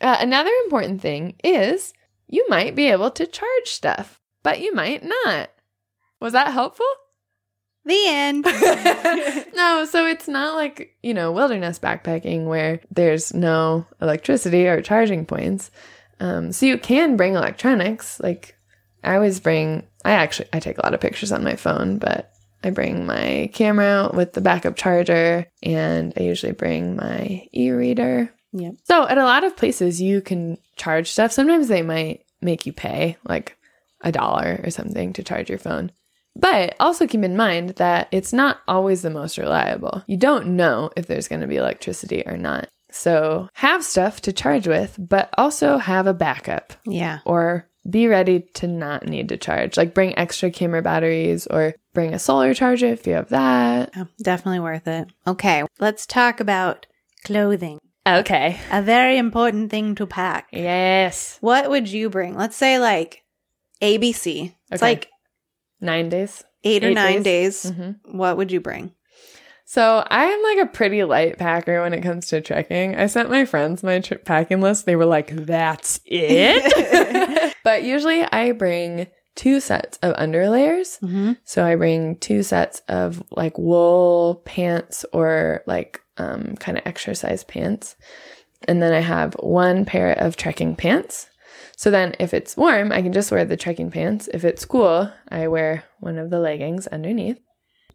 Uh, 0.04 0.16
another 0.20 0.50
important 0.64 1.00
thing 1.00 1.34
is 1.42 1.92
you 2.28 2.46
might 2.48 2.74
be 2.74 2.88
able 2.88 3.10
to 3.12 3.26
charge 3.26 3.66
stuff, 3.66 4.20
but 4.42 4.60
you 4.60 4.74
might 4.74 5.02
not. 5.02 5.50
Was 6.20 6.32
that 6.32 6.52
helpful? 6.52 6.86
the 7.84 8.06
end. 8.06 8.44
no, 9.54 9.84
so 9.84 10.06
it's 10.06 10.28
not 10.28 10.54
like, 10.54 10.96
you 11.02 11.14
know, 11.14 11.32
wilderness 11.32 11.78
backpacking 11.78 12.46
where 12.46 12.80
there's 12.90 13.34
no 13.34 13.86
electricity 14.00 14.66
or 14.66 14.82
charging 14.82 15.26
points. 15.26 15.70
Um, 16.20 16.52
so 16.52 16.66
you 16.66 16.78
can 16.78 17.16
bring 17.16 17.34
electronics. 17.34 18.20
Like 18.20 18.56
I 19.02 19.14
always 19.14 19.40
bring, 19.40 19.86
I 20.04 20.12
actually, 20.12 20.48
I 20.52 20.60
take 20.60 20.78
a 20.78 20.82
lot 20.82 20.94
of 20.94 21.00
pictures 21.00 21.32
on 21.32 21.44
my 21.44 21.56
phone, 21.56 21.98
but 21.98 22.32
I 22.62 22.70
bring 22.70 23.04
my 23.04 23.50
camera 23.52 24.10
with 24.14 24.32
the 24.32 24.40
backup 24.40 24.76
charger 24.76 25.46
and 25.62 26.14
I 26.16 26.22
usually 26.22 26.52
bring 26.52 26.96
my 26.96 27.46
e-reader. 27.52 28.33
Yep. 28.54 28.74
So 28.84 29.06
at 29.08 29.18
a 29.18 29.24
lot 29.24 29.44
of 29.44 29.56
places 29.56 30.00
you 30.00 30.20
can 30.22 30.58
charge 30.76 31.10
stuff. 31.10 31.32
Sometimes 31.32 31.68
they 31.68 31.82
might 31.82 32.24
make 32.40 32.64
you 32.66 32.72
pay 32.72 33.16
like 33.28 33.56
a 34.00 34.10
dollar 34.12 34.60
or 34.64 34.70
something 34.70 35.12
to 35.14 35.22
charge 35.22 35.48
your 35.50 35.58
phone. 35.58 35.90
But 36.36 36.74
also 36.80 37.06
keep 37.06 37.22
in 37.22 37.36
mind 37.36 37.70
that 37.76 38.08
it's 38.10 38.32
not 38.32 38.58
always 38.66 39.02
the 39.02 39.10
most 39.10 39.38
reliable. 39.38 40.02
You 40.06 40.16
don't 40.16 40.56
know 40.56 40.90
if 40.96 41.06
there's 41.06 41.28
going 41.28 41.42
to 41.42 41.46
be 41.46 41.56
electricity 41.56 42.22
or 42.26 42.36
not. 42.36 42.68
So 42.90 43.48
have 43.54 43.84
stuff 43.84 44.20
to 44.22 44.32
charge 44.32 44.66
with, 44.68 44.96
but 44.98 45.30
also 45.38 45.78
have 45.78 46.06
a 46.06 46.14
backup 46.14 46.72
Yeah. 46.86 47.18
or 47.24 47.68
be 47.88 48.06
ready 48.08 48.40
to 48.54 48.66
not 48.66 49.06
need 49.06 49.28
to 49.30 49.36
charge. 49.36 49.76
Like 49.76 49.94
bring 49.94 50.16
extra 50.18 50.50
camera 50.50 50.80
batteries 50.82 51.46
or 51.48 51.74
bring 51.92 52.14
a 52.14 52.18
solar 52.18 52.54
charger 52.54 52.86
if 52.86 53.06
you 53.06 53.14
have 53.14 53.28
that. 53.30 53.90
Yeah, 53.96 54.04
definitely 54.22 54.60
worth 54.60 54.86
it. 54.88 55.08
Okay, 55.26 55.64
let's 55.80 56.06
talk 56.06 56.40
about 56.40 56.86
clothing. 57.24 57.78
Okay. 58.06 58.60
A 58.70 58.82
very 58.82 59.16
important 59.16 59.70
thing 59.70 59.94
to 59.96 60.06
pack. 60.06 60.48
Yes. 60.52 61.38
What 61.40 61.70
would 61.70 61.88
you 61.88 62.10
bring? 62.10 62.36
Let's 62.36 62.56
say 62.56 62.78
like 62.78 63.22
ABC. 63.82 64.54
It's 64.70 64.82
Okay. 64.82 64.90
like 64.92 65.08
Nine 65.80 66.08
days. 66.08 66.44
eight, 66.64 66.84
or 66.84 66.88
Eight 66.88 66.94
nine 66.94 67.22
days. 67.22 67.62
days. 67.62 67.72
hmm 67.72 67.90
What 68.16 68.36
would 68.36 68.52
you 68.52 68.60
bring? 68.60 68.92
So 69.66 70.04
I 70.10 70.24
am 70.26 70.42
like 70.42 70.58
a 70.68 70.70
pretty 70.72 71.02
light 71.04 71.38
packer 71.38 71.80
when 71.80 71.94
it 71.94 72.02
comes 72.02 72.26
to 72.28 72.40
trekking. 72.42 72.96
I 72.96 73.06
sent 73.06 73.30
my 73.30 73.44
friends 73.46 73.82
my 73.82 74.00
tr- 74.00 74.16
packing 74.16 74.60
list. 74.60 74.84
They 74.84 74.94
were 74.96 75.06
like, 75.06 75.28
"That's 75.34 76.00
it." 76.04 77.54
but 77.64 77.82
usually 77.82 78.22
I 78.24 78.52
bring 78.52 79.06
two 79.34 79.60
sets 79.60 79.98
of 80.02 80.14
underlayers. 80.16 81.00
Mm-hmm. 81.00 81.32
So 81.44 81.64
I 81.64 81.76
bring 81.76 82.16
two 82.18 82.42
sets 82.42 82.82
of 82.88 83.22
like 83.30 83.56
wool 83.58 84.42
pants 84.44 85.04
or 85.14 85.62
like 85.66 86.00
um, 86.16 86.56
kind 86.56 86.78
of 86.78 86.86
exercise 86.86 87.44
pants. 87.44 87.96
And 88.66 88.82
then 88.82 88.92
I 88.92 89.00
have 89.00 89.34
one 89.34 89.84
pair 89.84 90.12
of 90.12 90.36
trekking 90.36 90.76
pants. 90.76 91.28
So 91.76 91.90
then 91.90 92.14
if 92.18 92.32
it's 92.32 92.56
warm, 92.56 92.92
I 92.92 93.02
can 93.02 93.12
just 93.12 93.30
wear 93.30 93.44
the 93.44 93.56
trekking 93.56 93.90
pants. 93.90 94.28
If 94.32 94.44
it's 94.44 94.64
cool, 94.64 95.10
I 95.28 95.48
wear 95.48 95.84
one 96.00 96.18
of 96.18 96.30
the 96.30 96.38
leggings 96.38 96.86
underneath. 96.86 97.40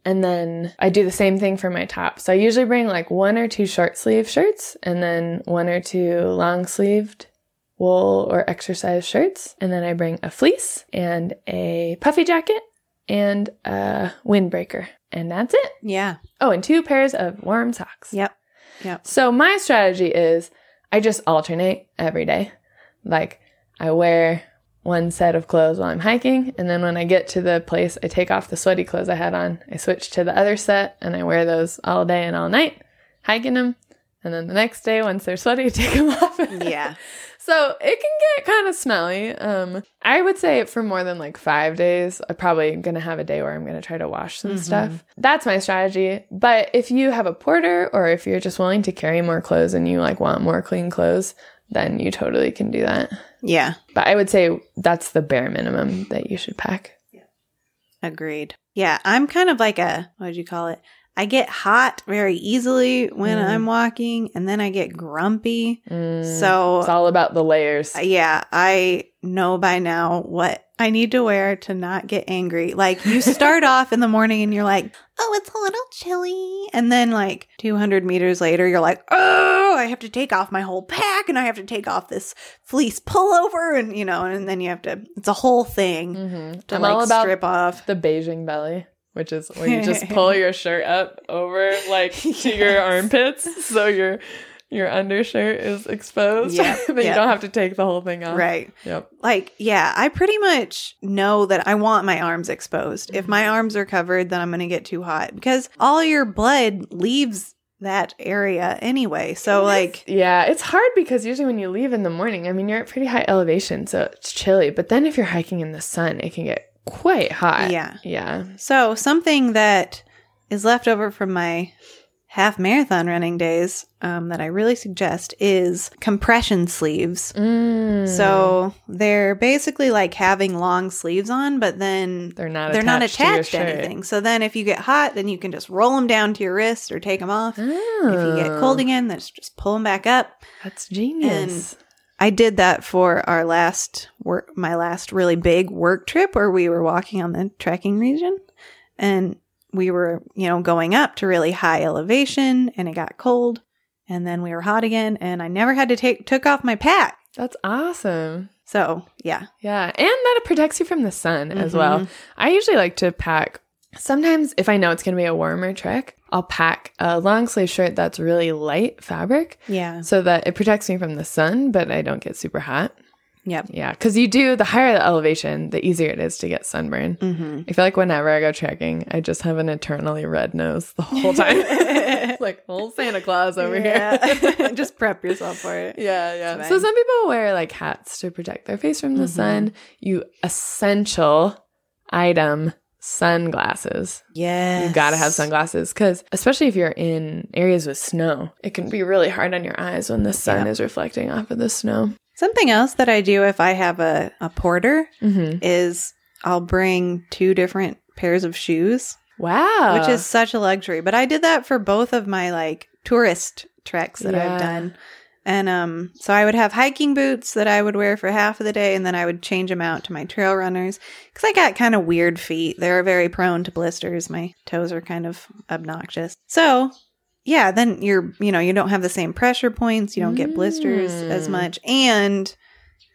And 0.04 0.24
then 0.24 0.72
I 0.78 0.88
do 0.88 1.04
the 1.04 1.10
same 1.10 1.38
thing 1.38 1.56
for 1.56 1.70
my 1.70 1.84
top. 1.84 2.20
So 2.20 2.32
I 2.32 2.36
usually 2.36 2.64
bring 2.64 2.86
like 2.86 3.10
one 3.10 3.36
or 3.36 3.48
two 3.48 3.66
short 3.66 3.98
sleeve 3.98 4.28
shirts 4.28 4.76
and 4.82 5.02
then 5.02 5.42
one 5.44 5.68
or 5.68 5.80
two 5.80 6.20
long 6.20 6.66
sleeved 6.66 7.26
wool 7.78 8.26
or 8.30 8.48
exercise 8.48 9.06
shirts. 9.06 9.56
And 9.60 9.72
then 9.72 9.84
I 9.84 9.92
bring 9.92 10.18
a 10.22 10.30
fleece 10.30 10.84
and 10.92 11.34
a 11.46 11.96
puffy 12.00 12.24
jacket 12.24 12.62
and 13.10 13.50
a 13.64 14.12
windbreaker. 14.24 14.86
And 15.12 15.30
that's 15.30 15.52
it. 15.52 15.72
Yeah. 15.82 16.16
Oh, 16.40 16.50
and 16.52 16.62
two 16.62 16.82
pairs 16.82 17.12
of 17.12 17.42
warm 17.42 17.72
socks. 17.72 18.14
Yep. 18.14 18.34
Yep. 18.84 19.06
So 19.06 19.32
my 19.32 19.58
strategy 19.58 20.06
is 20.06 20.50
I 20.92 21.00
just 21.00 21.20
alternate 21.26 21.88
every 21.98 22.24
day. 22.24 22.52
Like 23.04 23.40
I 23.80 23.90
wear 23.90 24.44
one 24.82 25.10
set 25.10 25.34
of 25.34 25.48
clothes 25.48 25.78
while 25.78 25.90
I'm 25.90 26.00
hiking, 26.00 26.54
and 26.56 26.70
then 26.70 26.80
when 26.80 26.96
I 26.96 27.04
get 27.04 27.28
to 27.28 27.42
the 27.42 27.62
place, 27.66 27.98
I 28.02 28.08
take 28.08 28.30
off 28.30 28.48
the 28.48 28.56
sweaty 28.56 28.84
clothes 28.84 29.10
I 29.10 29.14
had 29.14 29.34
on. 29.34 29.58
I 29.70 29.76
switch 29.76 30.08
to 30.10 30.24
the 30.24 30.36
other 30.36 30.56
set, 30.56 30.96
and 31.02 31.14
I 31.14 31.22
wear 31.22 31.44
those 31.44 31.80
all 31.84 32.06
day 32.06 32.24
and 32.24 32.34
all 32.34 32.48
night, 32.48 32.80
hiking 33.22 33.54
them. 33.54 33.76
And 34.22 34.34
then 34.34 34.46
the 34.46 34.54
next 34.54 34.82
day, 34.82 35.02
once 35.02 35.24
they're 35.24 35.36
sweaty, 35.36 35.70
take 35.70 35.94
them 35.94 36.10
off. 36.10 36.38
Yeah. 36.62 36.94
So 37.42 37.74
it 37.80 37.98
can 37.98 38.10
get 38.36 38.44
kind 38.44 38.68
of 38.68 38.74
smelly. 38.74 39.34
Um, 39.34 39.82
I 40.02 40.20
would 40.20 40.36
say 40.36 40.66
for 40.66 40.82
more 40.82 41.02
than 41.04 41.18
like 41.18 41.38
five 41.38 41.74
days, 41.74 42.20
I'm 42.28 42.36
probably 42.36 42.76
gonna 42.76 43.00
have 43.00 43.18
a 43.18 43.24
day 43.24 43.42
where 43.42 43.54
I'm 43.54 43.64
gonna 43.64 43.80
try 43.80 43.96
to 43.96 44.06
wash 44.10 44.40
some 44.40 44.58
stuff. 44.58 45.02
That's 45.16 45.46
my 45.46 45.58
strategy. 45.58 46.22
But 46.30 46.68
if 46.74 46.90
you 46.90 47.10
have 47.10 47.24
a 47.24 47.32
porter 47.32 47.88
or 47.94 48.08
if 48.08 48.26
you're 48.26 48.40
just 48.40 48.58
willing 48.58 48.82
to 48.82 48.92
carry 48.92 49.22
more 49.22 49.40
clothes 49.40 49.72
and 49.72 49.88
you 49.88 50.00
like 50.00 50.20
want 50.20 50.42
more 50.42 50.60
clean 50.60 50.90
clothes, 50.90 51.34
then 51.70 51.98
you 51.98 52.10
totally 52.10 52.52
can 52.52 52.70
do 52.70 52.82
that. 52.82 53.10
Yeah. 53.42 53.74
But 53.94 54.06
I 54.06 54.16
would 54.16 54.28
say 54.28 54.60
that's 54.76 55.12
the 55.12 55.22
bare 55.22 55.48
minimum 55.48 56.04
that 56.10 56.30
you 56.30 56.36
should 56.36 56.58
pack. 56.58 56.92
Agreed. 58.02 58.54
Yeah. 58.74 58.98
I'm 59.02 59.26
kind 59.26 59.48
of 59.48 59.58
like 59.58 59.78
a, 59.78 60.10
what 60.18 60.26
would 60.26 60.36
you 60.36 60.44
call 60.44 60.68
it? 60.68 60.80
I 61.16 61.26
get 61.26 61.48
hot 61.48 62.02
very 62.06 62.36
easily 62.36 63.08
when 63.08 63.36
Mm. 63.36 63.48
I'm 63.48 63.66
walking 63.66 64.30
and 64.34 64.48
then 64.48 64.60
I 64.60 64.70
get 64.70 64.96
grumpy. 64.96 65.82
Mm, 65.90 66.24
So, 66.40 66.80
it's 66.80 66.88
all 66.88 67.08
about 67.08 67.34
the 67.34 67.44
layers. 67.44 67.94
yeah, 68.00 68.44
I 68.52 69.04
know 69.22 69.58
by 69.58 69.80
now 69.80 70.22
what 70.22 70.64
I 70.78 70.88
need 70.88 71.10
to 71.12 71.22
wear 71.22 71.56
to 71.56 71.74
not 71.74 72.06
get 72.06 72.24
angry. 72.28 72.72
Like, 72.72 73.04
you 73.04 73.20
start 73.20 73.64
off 73.74 73.92
in 73.92 74.00
the 74.00 74.08
morning 74.08 74.42
and 74.42 74.54
you're 74.54 74.64
like, 74.64 74.94
oh, 75.18 75.34
it's 75.38 75.50
a 75.50 75.58
little 75.58 75.84
chilly. 75.92 76.68
And 76.72 76.90
then, 76.90 77.10
like, 77.10 77.48
200 77.58 78.02
meters 78.02 78.40
later, 78.40 78.66
you're 78.66 78.80
like, 78.80 79.02
oh, 79.10 79.74
I 79.76 79.84
have 79.86 79.98
to 79.98 80.08
take 80.08 80.32
off 80.32 80.50
my 80.50 80.62
whole 80.62 80.82
pack 80.82 81.28
and 81.28 81.38
I 81.38 81.44
have 81.44 81.56
to 81.56 81.64
take 81.64 81.86
off 81.86 82.08
this 82.08 82.34
fleece 82.62 82.98
pullover. 82.98 83.78
And, 83.78 83.94
you 83.94 84.06
know, 84.06 84.24
and 84.24 84.48
then 84.48 84.62
you 84.62 84.70
have 84.70 84.80
to, 84.82 85.02
it's 85.18 85.28
a 85.28 85.34
whole 85.34 85.64
thing 85.64 86.14
Mhm. 86.16 86.66
to 86.68 86.76
I'm 86.76 86.80
like 86.82 86.92
all 86.92 87.02
about 87.04 87.22
strip 87.22 87.44
off. 87.44 87.84
the 87.84 87.94
Beijing 87.96 88.46
belly, 88.46 88.86
which 89.12 89.32
is 89.32 89.50
where 89.54 89.68
you 89.68 89.82
just 89.82 90.08
pull 90.10 90.34
your 90.34 90.52
shirt 90.52 90.84
up 90.84 91.20
over 91.28 91.72
like 91.88 92.14
to 92.14 92.48
your 92.56 92.80
armpits, 92.80 93.64
so 93.64 93.86
your 93.86 94.20
your 94.70 94.88
undershirt 94.88 95.60
is 95.60 95.86
exposed. 95.86 96.54
Yep, 96.54 96.78
but 96.88 96.96
you 97.04 97.12
don't 97.12 97.28
have 97.28 97.40
to 97.40 97.48
take 97.48 97.74
the 97.74 97.84
whole 97.84 98.00
thing 98.00 98.22
off. 98.22 98.38
Right. 98.38 98.72
Yep. 98.84 99.10
Like, 99.20 99.52
yeah, 99.58 99.92
I 99.96 100.08
pretty 100.08 100.38
much 100.38 100.96
know 101.02 101.46
that 101.46 101.66
I 101.66 101.74
want 101.74 102.06
my 102.06 102.20
arms 102.20 102.48
exposed. 102.48 103.10
If 103.12 103.26
my 103.26 103.42
mm-hmm. 103.42 103.52
arms 103.52 103.76
are 103.76 103.84
covered, 103.84 104.30
then 104.30 104.40
I'm 104.40 104.50
going 104.50 104.60
to 104.60 104.68
get 104.68 104.84
too 104.84 105.02
hot 105.02 105.34
because 105.34 105.68
all 105.80 106.04
your 106.04 106.24
blood 106.24 106.92
leaves 106.92 107.54
that 107.80 108.14
area 108.18 108.78
anyway. 108.80 109.34
So, 109.34 109.64
like, 109.64 110.04
Yeah, 110.06 110.44
it's 110.44 110.62
hard 110.62 110.90
because 110.94 111.26
usually 111.26 111.46
when 111.46 111.58
you 111.58 111.70
leave 111.70 111.92
in 111.92 112.02
the 112.02 112.10
morning, 112.10 112.46
I 112.46 112.52
mean, 112.52 112.68
you're 112.68 112.80
at 112.80 112.88
pretty 112.88 113.06
high 113.06 113.24
elevation, 113.26 113.86
so 113.86 114.02
it's 114.12 114.32
chilly. 114.32 114.70
But 114.70 114.88
then 114.88 115.04
if 115.04 115.16
you're 115.16 115.26
hiking 115.26 115.60
in 115.60 115.72
the 115.72 115.80
sun, 115.80 116.20
it 116.20 116.32
can 116.32 116.44
get 116.44 116.69
quite 116.84 117.32
hot. 117.32 117.70
yeah. 117.70 117.96
Yeah. 118.02 118.44
So, 118.56 118.94
something 118.94 119.52
that 119.54 120.02
is 120.48 120.64
left 120.64 120.88
over 120.88 121.10
from 121.10 121.32
my 121.32 121.72
half 122.26 122.60
marathon 122.60 123.08
running 123.08 123.36
days 123.38 123.86
um, 124.02 124.28
that 124.28 124.40
I 124.40 124.46
really 124.46 124.76
suggest 124.76 125.34
is 125.40 125.90
compression 126.00 126.68
sleeves. 126.68 127.32
Mm. 127.32 128.06
So, 128.08 128.72
they're 128.88 129.34
basically 129.34 129.90
like 129.90 130.14
having 130.14 130.56
long 130.56 130.90
sleeves 130.90 131.28
on, 131.28 131.58
but 131.58 131.78
then 131.80 132.30
they're 132.36 132.48
not 132.48 132.72
they're 132.72 132.82
not 132.82 133.02
attached 133.02 133.50
to 133.50 133.58
to, 133.58 133.68
anything. 133.68 134.02
So 134.04 134.20
then 134.20 134.42
if 134.42 134.54
you 134.54 134.64
get 134.64 134.78
hot, 134.78 135.14
then 135.16 135.26
you 135.28 135.38
can 135.38 135.50
just 135.50 135.68
roll 135.68 135.94
them 135.96 136.06
down 136.06 136.34
to 136.34 136.42
your 136.44 136.54
wrist 136.54 136.92
or 136.92 137.00
take 137.00 137.18
them 137.20 137.30
off. 137.30 137.58
If 137.58 137.66
you 137.66 138.36
get 138.36 138.50
Oh, 138.52 138.60
cold 138.60 138.78
again, 138.80 139.08
then 139.08 139.18
just 139.18 139.34
just 139.34 139.56
pull 139.56 139.74
them 139.74 139.82
back 139.84 140.06
up. 140.06 140.42
That's 140.64 140.88
genius. 140.88 141.76
I 142.20 142.30
did 142.30 142.58
that 142.58 142.84
for 142.84 143.28
our 143.28 143.44
last 143.44 144.08
work, 144.22 144.56
my 144.56 144.76
last 144.76 145.10
really 145.10 145.36
big 145.36 145.70
work 145.70 146.06
trip 146.06 146.34
where 146.34 146.50
we 146.50 146.68
were 146.68 146.82
walking 146.82 147.22
on 147.22 147.32
the 147.32 147.50
trekking 147.58 147.98
region 147.98 148.36
and 148.98 149.36
we 149.72 149.90
were, 149.90 150.22
you 150.34 150.46
know, 150.46 150.60
going 150.60 150.94
up 150.94 151.16
to 151.16 151.26
really 151.26 151.52
high 151.52 151.82
elevation 151.82 152.70
and 152.76 152.88
it 152.88 152.94
got 152.94 153.16
cold 153.16 153.62
and 154.08 154.26
then 154.26 154.42
we 154.42 154.50
were 154.50 154.60
hot 154.60 154.84
again 154.84 155.16
and 155.20 155.42
I 155.42 155.48
never 155.48 155.72
had 155.72 155.88
to 155.88 155.96
take, 155.96 156.26
took 156.26 156.44
off 156.44 156.62
my 156.62 156.76
pack. 156.76 157.16
That's 157.36 157.56
awesome. 157.64 158.50
So 158.64 159.06
yeah. 159.24 159.46
Yeah, 159.60 159.86
and 159.86 159.94
that 159.96 160.34
it 160.36 160.44
protects 160.44 160.78
you 160.78 160.86
from 160.86 161.02
the 161.02 161.10
sun 161.10 161.50
as 161.52 161.74
well. 161.74 162.00
Mhm. 162.00 162.08
I 162.36 162.50
usually 162.50 162.76
like 162.76 162.96
to 162.96 163.12
pack. 163.12 163.60
Sometimes, 163.96 164.54
if 164.56 164.68
I 164.68 164.76
know 164.76 164.92
it's 164.92 165.02
going 165.02 165.16
to 165.16 165.20
be 165.20 165.26
a 165.26 165.34
warmer 165.34 165.72
trek, 165.72 166.16
I'll 166.32 166.42
pack 166.44 166.92
a 166.98 167.18
long 167.20 167.46
sleeve 167.46 167.70
shirt 167.70 167.96
that's 167.96 168.18
really 168.20 168.52
light 168.52 169.02
fabric 169.02 169.58
Yeah. 169.68 170.00
so 170.02 170.22
that 170.22 170.46
it 170.46 170.54
protects 170.54 170.88
me 170.88 170.96
from 170.96 171.14
the 171.16 171.24
sun, 171.24 171.72
but 171.72 171.90
I 171.90 172.02
don't 172.02 172.22
get 172.22 172.36
super 172.36 172.60
hot. 172.60 172.94
Yep. 173.46 173.68
Yeah, 173.70 173.92
because 173.92 174.18
you 174.18 174.28
do, 174.28 174.54
the 174.54 174.64
higher 174.64 174.92
the 174.92 175.04
elevation, 175.04 175.70
the 175.70 175.84
easier 175.84 176.10
it 176.10 176.18
is 176.20 176.36
to 176.38 176.48
get 176.48 176.66
sunburn. 176.66 177.16
Mm-hmm. 177.16 177.62
I 177.68 177.72
feel 177.72 177.84
like 177.86 177.96
whenever 177.96 178.28
I 178.28 178.38
go 178.38 178.52
trekking, 178.52 179.06
I 179.10 179.20
just 179.20 179.40
have 179.42 179.56
an 179.56 179.70
eternally 179.70 180.26
red 180.26 180.52
nose 180.52 180.92
the 180.92 181.02
whole 181.02 181.32
time. 181.32 182.36
like 182.40 182.62
old 182.68 182.94
Santa 182.94 183.20
Claus 183.22 183.56
over 183.56 183.80
here. 183.80 184.18
Just 184.74 184.98
prep 184.98 185.24
yourself 185.24 185.56
for 185.58 185.74
it. 185.74 185.96
Yeah, 185.98 186.34
yeah. 186.34 186.68
So 186.68 186.78
some 186.78 186.94
people 186.94 187.28
wear 187.28 187.54
like 187.54 187.72
hats 187.72 188.20
to 188.20 188.30
protect 188.30 188.66
their 188.66 188.76
face 188.76 189.00
from 189.00 189.16
the 189.16 189.24
Mhm. 189.24 189.28
sun. 189.30 189.72
You 190.00 190.24
essential 190.42 191.56
item 192.10 192.72
sunglasses. 193.00 194.22
Yeah. 194.34 194.86
You 194.88 194.92
gotta 194.94 195.16
have 195.16 195.32
sunglasses 195.32 195.92
because, 195.92 196.24
especially 196.32 196.66
if 196.68 196.76
you're 196.76 196.88
in 196.96 197.48
areas 197.54 197.86
with 197.86 197.98
snow, 197.98 198.50
it 198.62 198.70
can 198.74 198.88
be 198.90 199.02
really 199.02 199.28
hard 199.28 199.54
on 199.54 199.64
your 199.64 199.78
eyes 199.80 200.10
when 200.10 200.22
the 200.22 200.32
sun 200.32 200.66
Yeah. 200.66 200.72
is 200.72 200.80
reflecting 200.80 201.30
off 201.30 201.50
of 201.50 201.58
the 201.58 201.68
snow. 201.68 202.12
Something 202.36 202.70
else 202.70 202.94
that 202.94 203.08
I 203.08 203.20
do 203.20 203.44
if 203.44 203.60
I 203.60 203.72
have 203.72 204.00
a, 204.00 204.32
a 204.40 204.48
porter 204.48 205.06
Mm-hmm. 205.20 205.58
is 205.62 206.12
I'll 206.44 206.60
bring 206.60 207.24
two 207.30 207.54
different 207.54 207.98
pairs 208.16 208.44
of 208.44 208.56
shoes, 208.56 209.16
Wow. 209.38 209.98
which 209.98 210.08
is 210.08 210.24
such 210.24 210.54
a 210.54 210.58
luxury. 210.60 211.00
But 211.00 211.14
I 211.14 211.26
did 211.26 211.42
that 211.42 211.66
for 211.66 211.78
both 211.78 212.12
of 212.12 212.26
my 212.26 212.50
like 212.50 212.88
tourist 213.04 213.66
treks 213.84 214.20
that 214.20 214.34
Yeah. 214.34 214.54
I've 214.54 214.60
done. 214.60 214.96
And 215.44 215.68
um 215.68 216.10
so 216.16 216.34
I 216.34 216.44
would 216.44 216.54
have 216.54 216.72
hiking 216.72 217.14
boots 217.14 217.54
that 217.54 217.66
I 217.66 217.80
would 217.82 217.96
wear 217.96 218.16
for 218.16 218.30
half 218.30 218.60
of 218.60 218.66
the 218.66 218.72
day 218.72 218.94
and 218.94 219.06
then 219.06 219.14
I 219.14 219.24
would 219.24 219.42
change 219.42 219.70
them 219.70 219.80
out 219.80 220.04
to 220.04 220.12
my 220.12 220.24
trail 220.24 220.54
runners 220.54 220.98
cuz 221.34 221.44
I 221.44 221.52
got 221.52 221.76
kind 221.76 221.94
of 221.94 222.04
weird 222.04 222.38
feet. 222.38 222.76
They're 222.78 223.02
very 223.02 223.28
prone 223.28 223.64
to 223.64 223.72
blisters. 223.72 224.28
My 224.28 224.52
toes 224.66 224.92
are 224.92 225.00
kind 225.00 225.26
of 225.26 225.46
obnoxious. 225.70 226.36
So, 226.46 226.90
yeah, 227.44 227.70
then 227.70 228.02
you're, 228.02 228.32
you 228.38 228.52
know, 228.52 228.60
you 228.60 228.72
don't 228.74 228.90
have 228.90 229.02
the 229.02 229.08
same 229.08 229.32
pressure 229.32 229.70
points, 229.70 230.14
you 230.16 230.22
don't 230.22 230.34
get 230.34 230.54
blisters 230.54 231.22
as 231.30 231.48
Mm. 231.48 231.50
much 231.52 231.78
and 231.86 232.54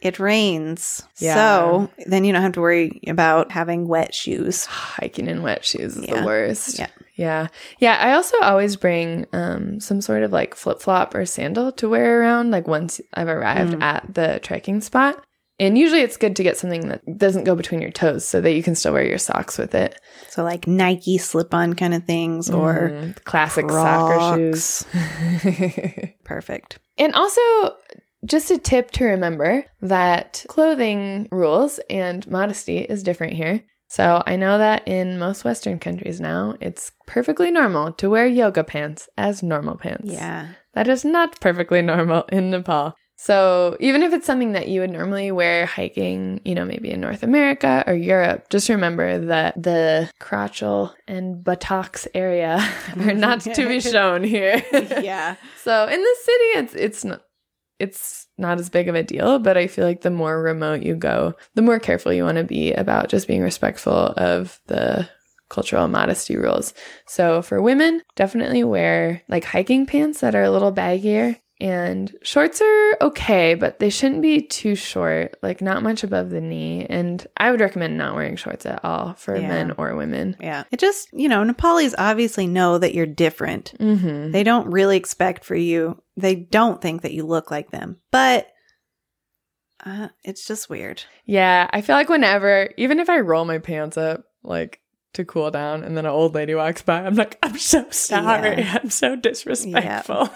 it 0.05 0.19
rains. 0.19 1.03
Yeah. 1.17 1.35
So, 1.35 1.91
then 2.05 2.23
you 2.23 2.31
don't 2.33 2.41
have 2.41 2.53
to 2.53 2.61
worry 2.61 3.01
about 3.07 3.51
having 3.51 3.87
wet 3.87 4.13
shoes. 4.13 4.65
hiking 4.69 5.27
in 5.27 5.41
wet 5.43 5.65
shoes 5.65 5.97
is 5.97 6.05
Yeah. 6.07 6.19
the 6.21 6.25
worst. 6.25 6.79
Yeah. 6.79 6.87
Yeah. 7.15 7.47
Yeah. 7.79 7.97
I 8.01 8.13
also 8.13 8.37
always 8.41 8.75
bring 8.75 9.25
um, 9.33 9.79
some 9.79 10.01
sort 10.01 10.23
of 10.23 10.31
like 10.31 10.53
flip 10.55 10.81
flop 10.81 11.15
or 11.15 11.25
sandal 11.25 11.71
to 11.73 11.89
wear 11.89 12.21
around, 12.21 12.51
like 12.51 12.67
once 12.67 12.99
I've 13.13 13.27
arrived 13.29 13.73
Mm. 13.73 13.81
at 13.81 14.13
the 14.13 14.39
trekking 14.43 14.81
spot. 14.81 15.23
And 15.57 15.77
usually 15.77 16.01
it's 16.01 16.17
good 16.17 16.35
to 16.35 16.43
get 16.43 16.57
something 16.57 16.89
that 16.89 17.17
doesn't 17.17 17.45
go 17.45 17.55
between 17.55 17.81
your 17.81 17.89
toes 17.91 18.27
so 18.27 18.41
that 18.41 18.51
you 18.51 18.61
can 18.61 18.75
still 18.75 18.91
wear 18.91 19.05
your 19.07 19.17
socks 19.17 19.57
with 19.57 19.73
it. 19.73 19.97
So 20.29 20.43
like 20.43 20.67
Nike 20.67 21.17
slip-on 21.17 21.75
kind 21.75 21.93
of 21.93 22.03
things 22.03 22.49
or 22.49 22.89
Mhm. 22.91 23.23
classic 23.23 23.69
soccer 23.71 24.35
shoes. 24.37 24.83
Perfect. 26.25 26.79
and 26.97 27.13
also, 27.13 27.41
just 28.25 28.51
a 28.51 28.57
tip 28.57 28.91
to 28.91 29.05
remember 29.05 29.65
that 29.81 30.45
clothing 30.47 31.27
rules 31.31 31.79
and 31.89 32.27
modesty 32.29 32.79
is 32.79 33.03
different 33.03 33.33
here. 33.33 33.63
So 33.87 34.23
I 34.25 34.35
know 34.35 34.57
that 34.57 34.87
in 34.87 35.19
most 35.19 35.43
Western 35.43 35.79
countries 35.79 36.19
now, 36.19 36.55
it's 36.59 36.91
perfectly 37.05 37.51
normal 37.51 37.93
to 37.93 38.09
wear 38.09 38.27
yoga 38.27 38.63
pants 38.63 39.07
as 39.17 39.43
normal 39.43 39.77
pants. 39.77 40.11
Yeah. 40.11 40.49
That 40.73 40.87
is 40.87 41.05
not 41.05 41.39
perfectly 41.39 41.81
normal 41.81 42.23
in 42.31 42.49
Nepal. 42.49 42.95
So 43.17 43.77
even 43.79 44.03
if 44.03 44.11
it's 44.11 44.25
something 44.25 44.51
that 44.51 44.67
you 44.67 44.81
would 44.81 44.89
normally 44.89 45.31
wear 45.31 45.65
hiking, 45.65 46.41
you 46.43 46.53
know, 46.53 46.65
maybe 46.65 46.91
in 46.91 46.99
North 46.99 47.23
America 47.23 47.83
or 47.87 47.93
Europe, 47.93 48.49
just 48.49 48.67
remember 48.67 49.27
that 49.27 49.61
the 49.61 50.11
crotchal 50.19 50.93
and 51.07 51.41
buttocks 51.41 52.07
area 52.13 52.57
are 52.99 53.13
not 53.13 53.39
to 53.41 53.67
be 53.67 53.79
shown 53.93 54.23
here. 54.23 54.61
yeah. 54.71 55.35
So 55.63 55.87
in 55.87 55.99
the 55.99 56.15
city, 56.21 56.43
it's 56.59 56.75
it's 56.75 57.03
not 57.03 57.24
it's 57.79 58.27
not 58.37 58.59
as 58.59 58.69
big 58.69 58.87
of 58.87 58.95
a 58.95 59.03
deal, 59.03 59.39
but 59.39 59.57
I 59.57 59.67
feel 59.67 59.85
like 59.85 60.01
the 60.01 60.09
more 60.11 60.41
remote 60.41 60.81
you 60.81 60.95
go, 60.95 61.33
the 61.55 61.61
more 61.61 61.79
careful 61.79 62.13
you 62.13 62.23
want 62.23 62.37
to 62.37 62.43
be 62.43 62.73
about 62.73 63.09
just 63.09 63.27
being 63.27 63.41
respectful 63.41 63.93
of 63.93 64.59
the 64.67 65.09
cultural 65.49 65.87
modesty 65.87 66.37
rules. 66.37 66.73
So 67.07 67.41
for 67.41 67.61
women, 67.61 68.01
definitely 68.15 68.63
wear 68.63 69.21
like 69.27 69.43
hiking 69.43 69.85
pants 69.85 70.21
that 70.21 70.35
are 70.35 70.43
a 70.43 70.51
little 70.51 70.73
baggier. 70.73 71.39
And 71.65 72.15
shorts 72.21 72.61
are 72.61 72.97
okay, 73.01 73.55
but 73.55 73.79
they 73.79 73.89
shouldn't 73.89 74.21
be 74.21 74.39
too 74.41 74.75
short, 74.75 75.35
like 75.41 75.61
not 75.61 75.81
much 75.81 76.03
above 76.03 76.29
the 76.29 76.39
knee. 76.39 76.85
And 76.87 77.25
I 77.37 77.49
would 77.49 77.59
recommend 77.59 77.97
not 77.97 78.13
wearing 78.13 78.35
shorts 78.35 78.67
at 78.67 78.85
all 78.85 79.15
for 79.15 79.35
Yeah. 79.35 79.47
men 79.47 79.71
or 79.79 79.95
women. 79.95 80.37
Yeah. 80.39 80.65
It 80.71 80.79
just, 80.79 81.07
you 81.11 81.27
know, 81.27 81.43
Nepalis 81.43 81.95
obviously 81.97 82.45
know 82.45 82.77
that 82.77 82.93
you're 82.93 83.07
different. 83.07 83.73
Mm-hmm. 83.79 84.29
They 84.31 84.43
don't 84.43 84.69
really 84.69 84.95
expect 84.95 85.43
for 85.43 85.55
you, 85.55 85.99
they 86.15 86.35
don't 86.35 86.79
think 86.83 87.01
that 87.01 87.13
you 87.13 87.25
look 87.25 87.49
like 87.49 87.71
them. 87.71 87.97
But 88.11 88.47
uh, 89.83 90.09
it's 90.23 90.45
just 90.45 90.69
weird. 90.69 91.03
Yeah, 91.25 91.67
I 91.73 91.81
feel 91.81 91.95
like 91.95 92.09
whenever, 92.09 92.69
even 92.77 92.99
if 92.99 93.09
I 93.09 93.21
roll 93.21 93.43
my 93.43 93.57
pants 93.57 93.97
up, 93.97 94.25
like 94.43 94.81
to 95.15 95.25
cool 95.25 95.51
down, 95.51 95.83
and 95.83 95.97
then 95.97 96.05
an 96.05 96.11
old 96.11 96.35
lady 96.35 96.55
walks 96.55 96.81
by, 96.81 97.01
I'm 97.01 97.15
like, 97.15 97.37
I'm 97.43 97.57
so 97.57 97.89
sorry. 97.89 98.57
Yeah. 98.59 98.79
I'm 98.83 98.89
so 98.89 99.15
disrespectful. 99.15 100.29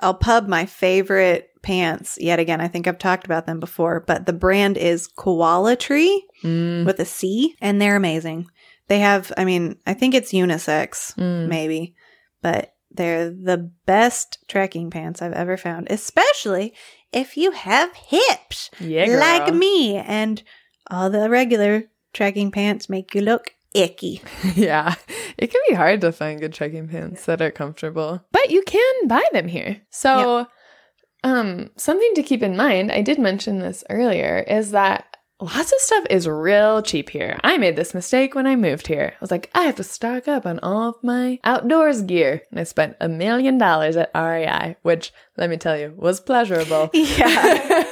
I'll 0.00 0.14
pub 0.14 0.48
my 0.48 0.66
favorite 0.66 1.50
pants 1.62 2.18
yet 2.20 2.38
again. 2.40 2.60
I 2.60 2.68
think 2.68 2.86
I've 2.88 2.98
talked 2.98 3.24
about 3.24 3.46
them 3.46 3.60
before, 3.60 4.00
but 4.00 4.26
the 4.26 4.32
brand 4.32 4.76
is 4.76 5.08
Coalatree 5.08 6.18
Mm, 6.42 6.84
with 6.84 6.98
a 6.98 7.04
C, 7.04 7.54
and 7.60 7.80
they're 7.80 7.94
amazing. 7.94 8.48
They 8.88 8.98
have, 8.98 9.32
I 9.36 9.44
mean, 9.44 9.76
I 9.86 9.94
think 9.94 10.12
it's 10.14 10.32
unisex, 10.32 11.14
mm. 11.14 11.46
maybe, 11.46 11.94
but 12.42 12.74
they're 12.90 13.30
the 13.30 13.70
best 13.86 14.38
trekking 14.48 14.90
pants 14.90 15.22
I've 15.22 15.32
ever 15.32 15.56
found, 15.56 15.86
especially 15.88 16.74
if 17.12 17.36
you 17.36 17.52
have 17.52 17.94
hips 17.94 18.70
Yeah, 18.80 19.06
like 19.06 19.54
me. 19.54 19.96
And 19.96 20.42
all 20.90 21.10
the 21.10 21.30
regular 21.30 21.84
trekking 22.12 22.50
pants 22.50 22.88
make 22.88 23.14
you 23.14 23.20
look 23.22 23.54
icky. 23.74 24.22
yeah, 24.54 24.94
it 25.38 25.50
can 25.50 25.60
be 25.68 25.74
hard 25.74 26.00
to 26.02 26.12
find 26.12 26.40
good 26.40 26.52
trekking 26.52 26.88
pants 26.88 27.24
that 27.26 27.42
are 27.42 27.50
comfortable, 27.50 28.24
but 28.32 28.50
you 28.50 28.62
can 28.62 29.08
buy 29.08 29.22
them 29.32 29.48
here. 29.48 29.80
So, 29.90 30.46
um, 31.24 31.70
something 31.76 32.12
to 32.14 32.22
keep 32.22 32.42
in 32.42 32.56
mind, 32.56 32.90
I 32.92 33.02
did 33.02 33.18
mention 33.18 33.58
this 33.58 33.84
earlier, 33.90 34.44
is 34.46 34.72
that 34.72 35.16
lots 35.42 35.72
of 35.72 35.80
stuff 35.80 36.04
is 36.08 36.28
real 36.28 36.82
cheap 36.82 37.10
here. 37.10 37.38
I 37.42 37.58
made 37.58 37.76
this 37.76 37.94
mistake 37.94 38.34
when 38.34 38.46
I 38.46 38.56
moved 38.56 38.86
here. 38.86 39.12
I 39.14 39.16
was 39.20 39.30
like, 39.30 39.50
I 39.54 39.62
have 39.64 39.76
to 39.76 39.84
stock 39.84 40.28
up 40.28 40.46
on 40.46 40.60
all 40.60 40.90
of 40.90 41.02
my 41.02 41.40
outdoors 41.44 42.02
gear, 42.02 42.42
and 42.50 42.60
I 42.60 42.64
spent 42.64 42.96
a 43.00 43.08
million 43.08 43.58
dollars 43.58 43.96
at 43.96 44.10
REI, 44.14 44.76
which 44.82 45.12
let 45.36 45.50
me 45.50 45.56
tell 45.56 45.76
you 45.76 45.92
was 45.96 46.20
pleasurable. 46.20 46.90
Yeah. 47.02 47.84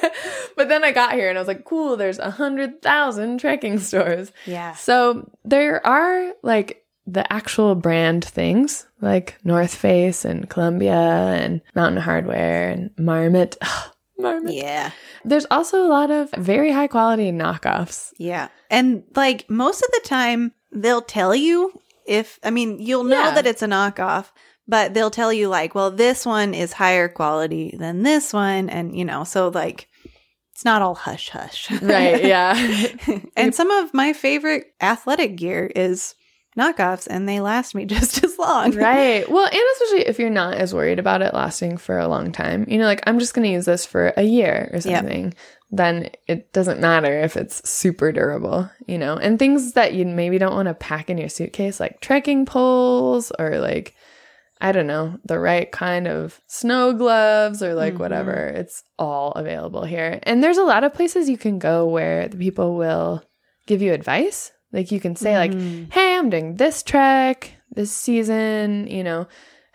but 0.60 0.68
then 0.68 0.84
I 0.84 0.92
got 0.92 1.12
here 1.14 1.28
and 1.28 1.38
I 1.38 1.40
was 1.40 1.48
like, 1.48 1.64
cool, 1.64 1.96
there's 1.96 2.18
a 2.18 2.30
hundred 2.30 2.82
thousand 2.82 3.38
trekking 3.38 3.78
stores. 3.78 4.30
Yeah. 4.46 4.74
So 4.74 5.30
there 5.44 5.84
are 5.86 6.32
like 6.42 6.84
the 7.06 7.30
actual 7.32 7.74
brand 7.74 8.24
things 8.24 8.86
like 9.00 9.36
North 9.42 9.74
Face 9.74 10.24
and 10.24 10.48
Columbia 10.50 10.92
and 10.94 11.60
Mountain 11.74 12.02
Hardwear 12.02 12.72
and 12.72 12.90
Marmot. 12.98 13.56
Marmot. 14.18 14.52
Yeah. 14.52 14.90
There's 15.24 15.46
also 15.50 15.82
a 15.84 15.88
lot 15.88 16.10
of 16.10 16.30
very 16.32 16.70
high 16.70 16.88
quality 16.88 17.32
knockoffs. 17.32 18.12
Yeah. 18.18 18.48
And 18.70 19.02
like 19.16 19.48
most 19.48 19.82
of 19.82 19.88
the 19.92 20.02
time, 20.08 20.52
they'll 20.70 21.00
tell 21.02 21.34
you 21.34 21.72
if, 22.06 22.38
I 22.44 22.50
mean, 22.50 22.78
you'll 22.80 23.04
know 23.04 23.24
Yeah. 23.24 23.34
that 23.34 23.46
it's 23.46 23.62
a 23.62 23.66
knockoff, 23.66 24.26
but 24.68 24.92
they'll 24.94 25.10
tell 25.10 25.32
you 25.32 25.48
like, 25.48 25.74
well, 25.74 25.90
this 25.90 26.24
one 26.26 26.52
is 26.54 26.74
higher 26.74 27.08
quality 27.08 27.74
than 27.76 28.02
this 28.02 28.32
one. 28.32 28.68
And, 28.68 28.94
you 28.96 29.04
know, 29.06 29.24
so 29.24 29.48
like, 29.48 29.88
it's 30.60 30.64
not 30.66 30.82
all 30.82 30.94
hush 30.94 31.30
hush. 31.30 31.70
Right, 31.80 32.22
yeah. 32.34 32.54
and 33.34 33.54
some 33.54 33.70
of 33.70 33.94
my 33.94 34.12
favorite 34.12 34.74
athletic 34.78 35.36
gear 35.36 35.72
is 35.74 36.14
knockoffs 36.54 37.06
and 37.08 37.26
they 37.26 37.40
last 37.40 37.74
me 37.74 37.84
just 37.86 38.22
as 38.22 38.38
long. 38.38 38.72
right. 38.72 39.26
Well, 39.30 39.46
and 39.46 39.62
especially 39.72 40.06
if 40.06 40.18
you're 40.18 40.28
not 40.28 40.52
as 40.58 40.74
worried 40.74 40.98
about 40.98 41.22
it 41.22 41.32
lasting 41.32 41.78
for 41.78 41.98
a 41.98 42.08
long 42.08 42.30
time. 42.30 42.66
You 42.68 42.76
know, 42.78 42.84
like 42.84 43.00
I'm 43.06 43.18
just 43.18 43.32
going 43.32 43.46
to 43.46 43.52
use 43.52 43.64
this 43.64 43.86
for 43.86 44.12
a 44.18 44.22
year 44.22 44.68
or 44.70 44.76
Yep. 44.76 44.82
something. 44.82 45.32
Then 45.70 46.10
it 46.28 46.52
doesn't 46.52 46.78
matter 46.78 47.18
if 47.20 47.38
it's 47.38 47.66
super 47.66 48.12
durable, 48.12 48.68
you 48.86 48.98
know. 48.98 49.16
And 49.16 49.38
things 49.38 49.72
that 49.72 49.94
you 49.94 50.04
maybe 50.04 50.36
don't 50.36 50.54
want 50.54 50.68
to 50.68 50.74
pack 50.74 51.08
in 51.08 51.16
your 51.16 51.30
suitcase 51.30 51.80
like 51.80 52.02
trekking 52.02 52.44
poles 52.44 53.32
or 53.38 53.60
like 53.60 53.94
I 54.60 54.72
don't 54.72 54.86
know, 54.86 55.18
the 55.24 55.38
right 55.38 55.70
kind 55.72 56.06
of 56.06 56.40
snow 56.46 56.92
gloves 56.92 57.62
or 57.62 57.74
like 57.74 57.94
Mhm. 57.94 57.98
whatever. 58.00 58.34
It's 58.54 58.82
all 58.98 59.32
available 59.32 59.84
here. 59.84 60.18
And 60.24 60.42
there's 60.44 60.58
a 60.58 60.64
lot 60.64 60.84
of 60.84 60.92
places 60.94 61.28
you 61.30 61.38
can 61.38 61.58
go 61.58 61.86
where 61.86 62.28
the 62.28 62.36
people 62.36 62.76
will 62.76 63.22
give 63.66 63.80
you 63.82 63.92
advice. 63.92 64.52
Like 64.72 64.92
you 64.92 65.00
can 65.00 65.16
say 65.16 65.36
like 65.36 65.52
Mhm. 65.52 65.92
hey, 65.92 66.14
I'm 66.16 66.30
doing 66.30 66.56
this 66.56 66.82
trek 66.82 67.52
this 67.74 67.90
season, 67.92 68.86
you 68.88 69.02
know, 69.04 69.26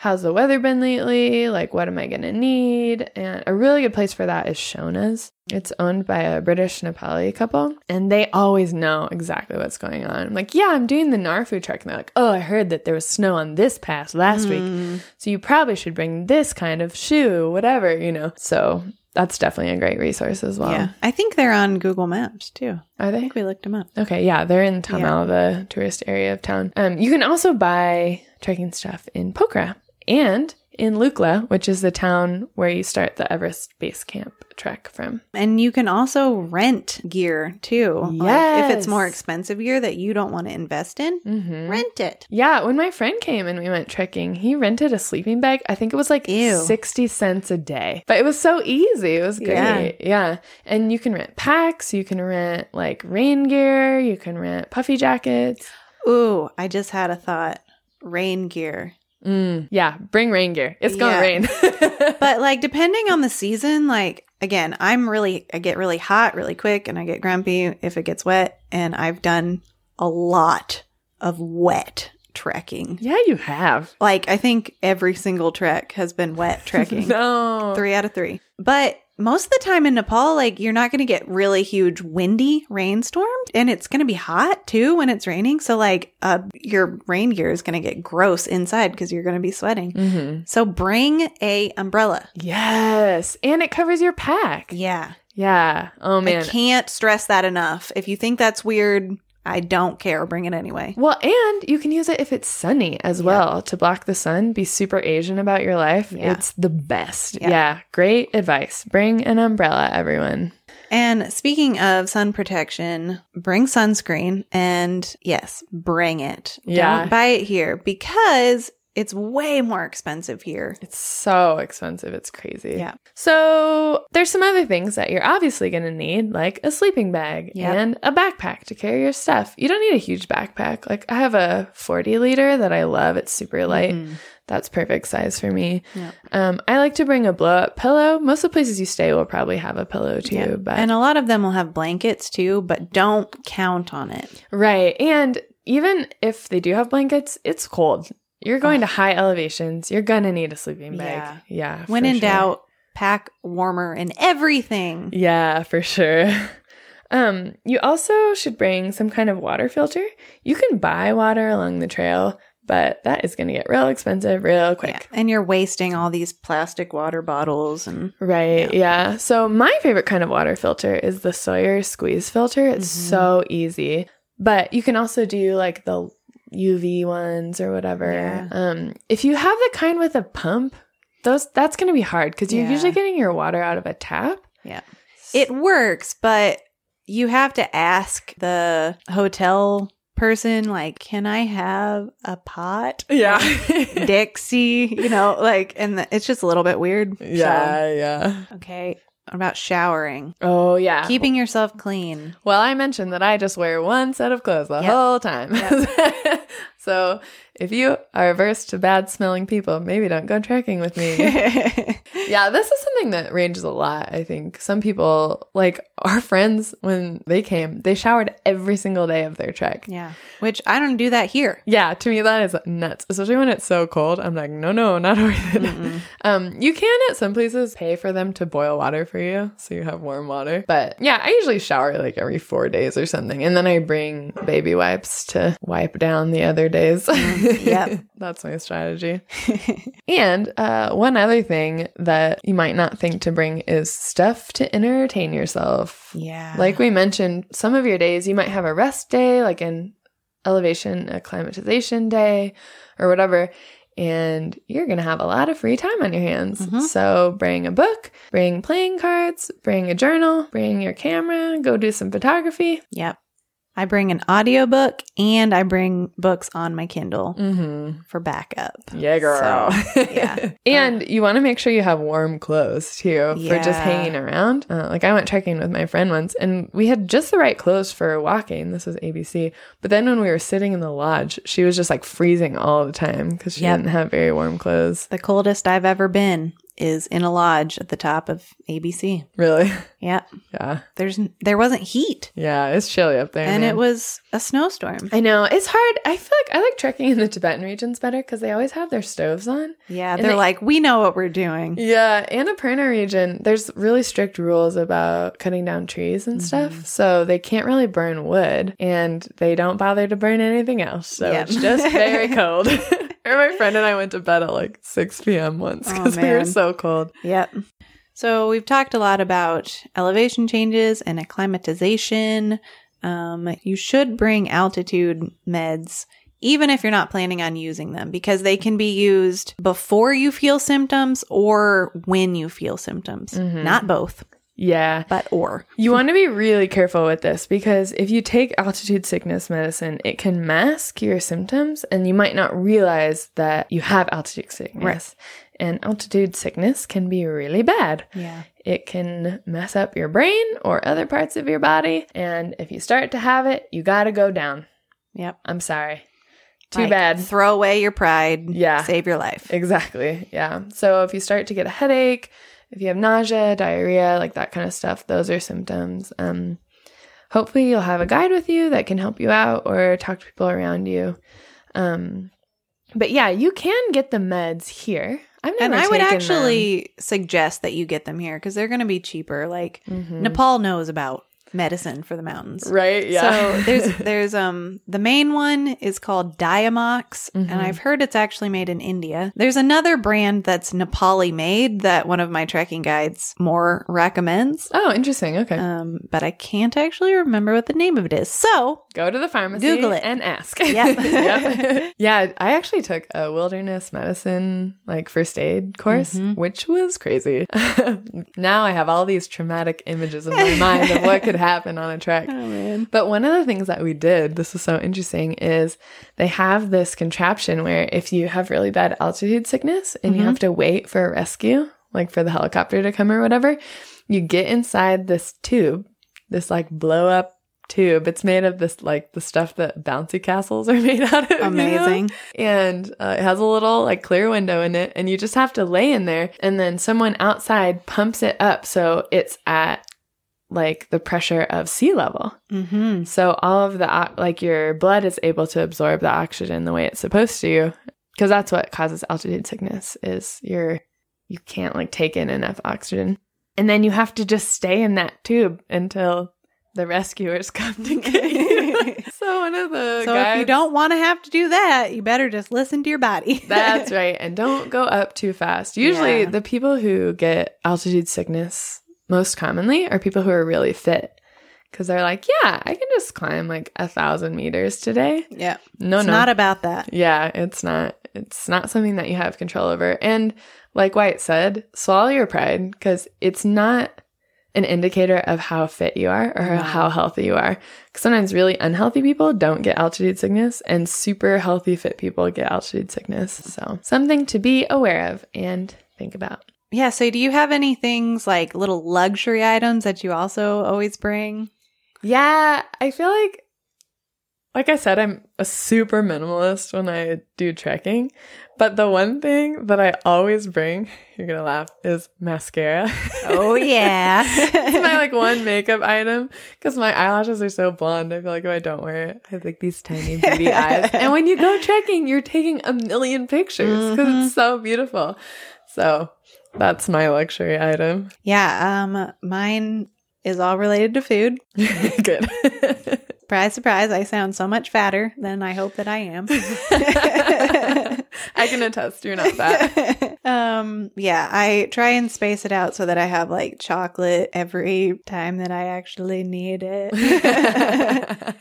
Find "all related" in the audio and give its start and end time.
530.40-530.94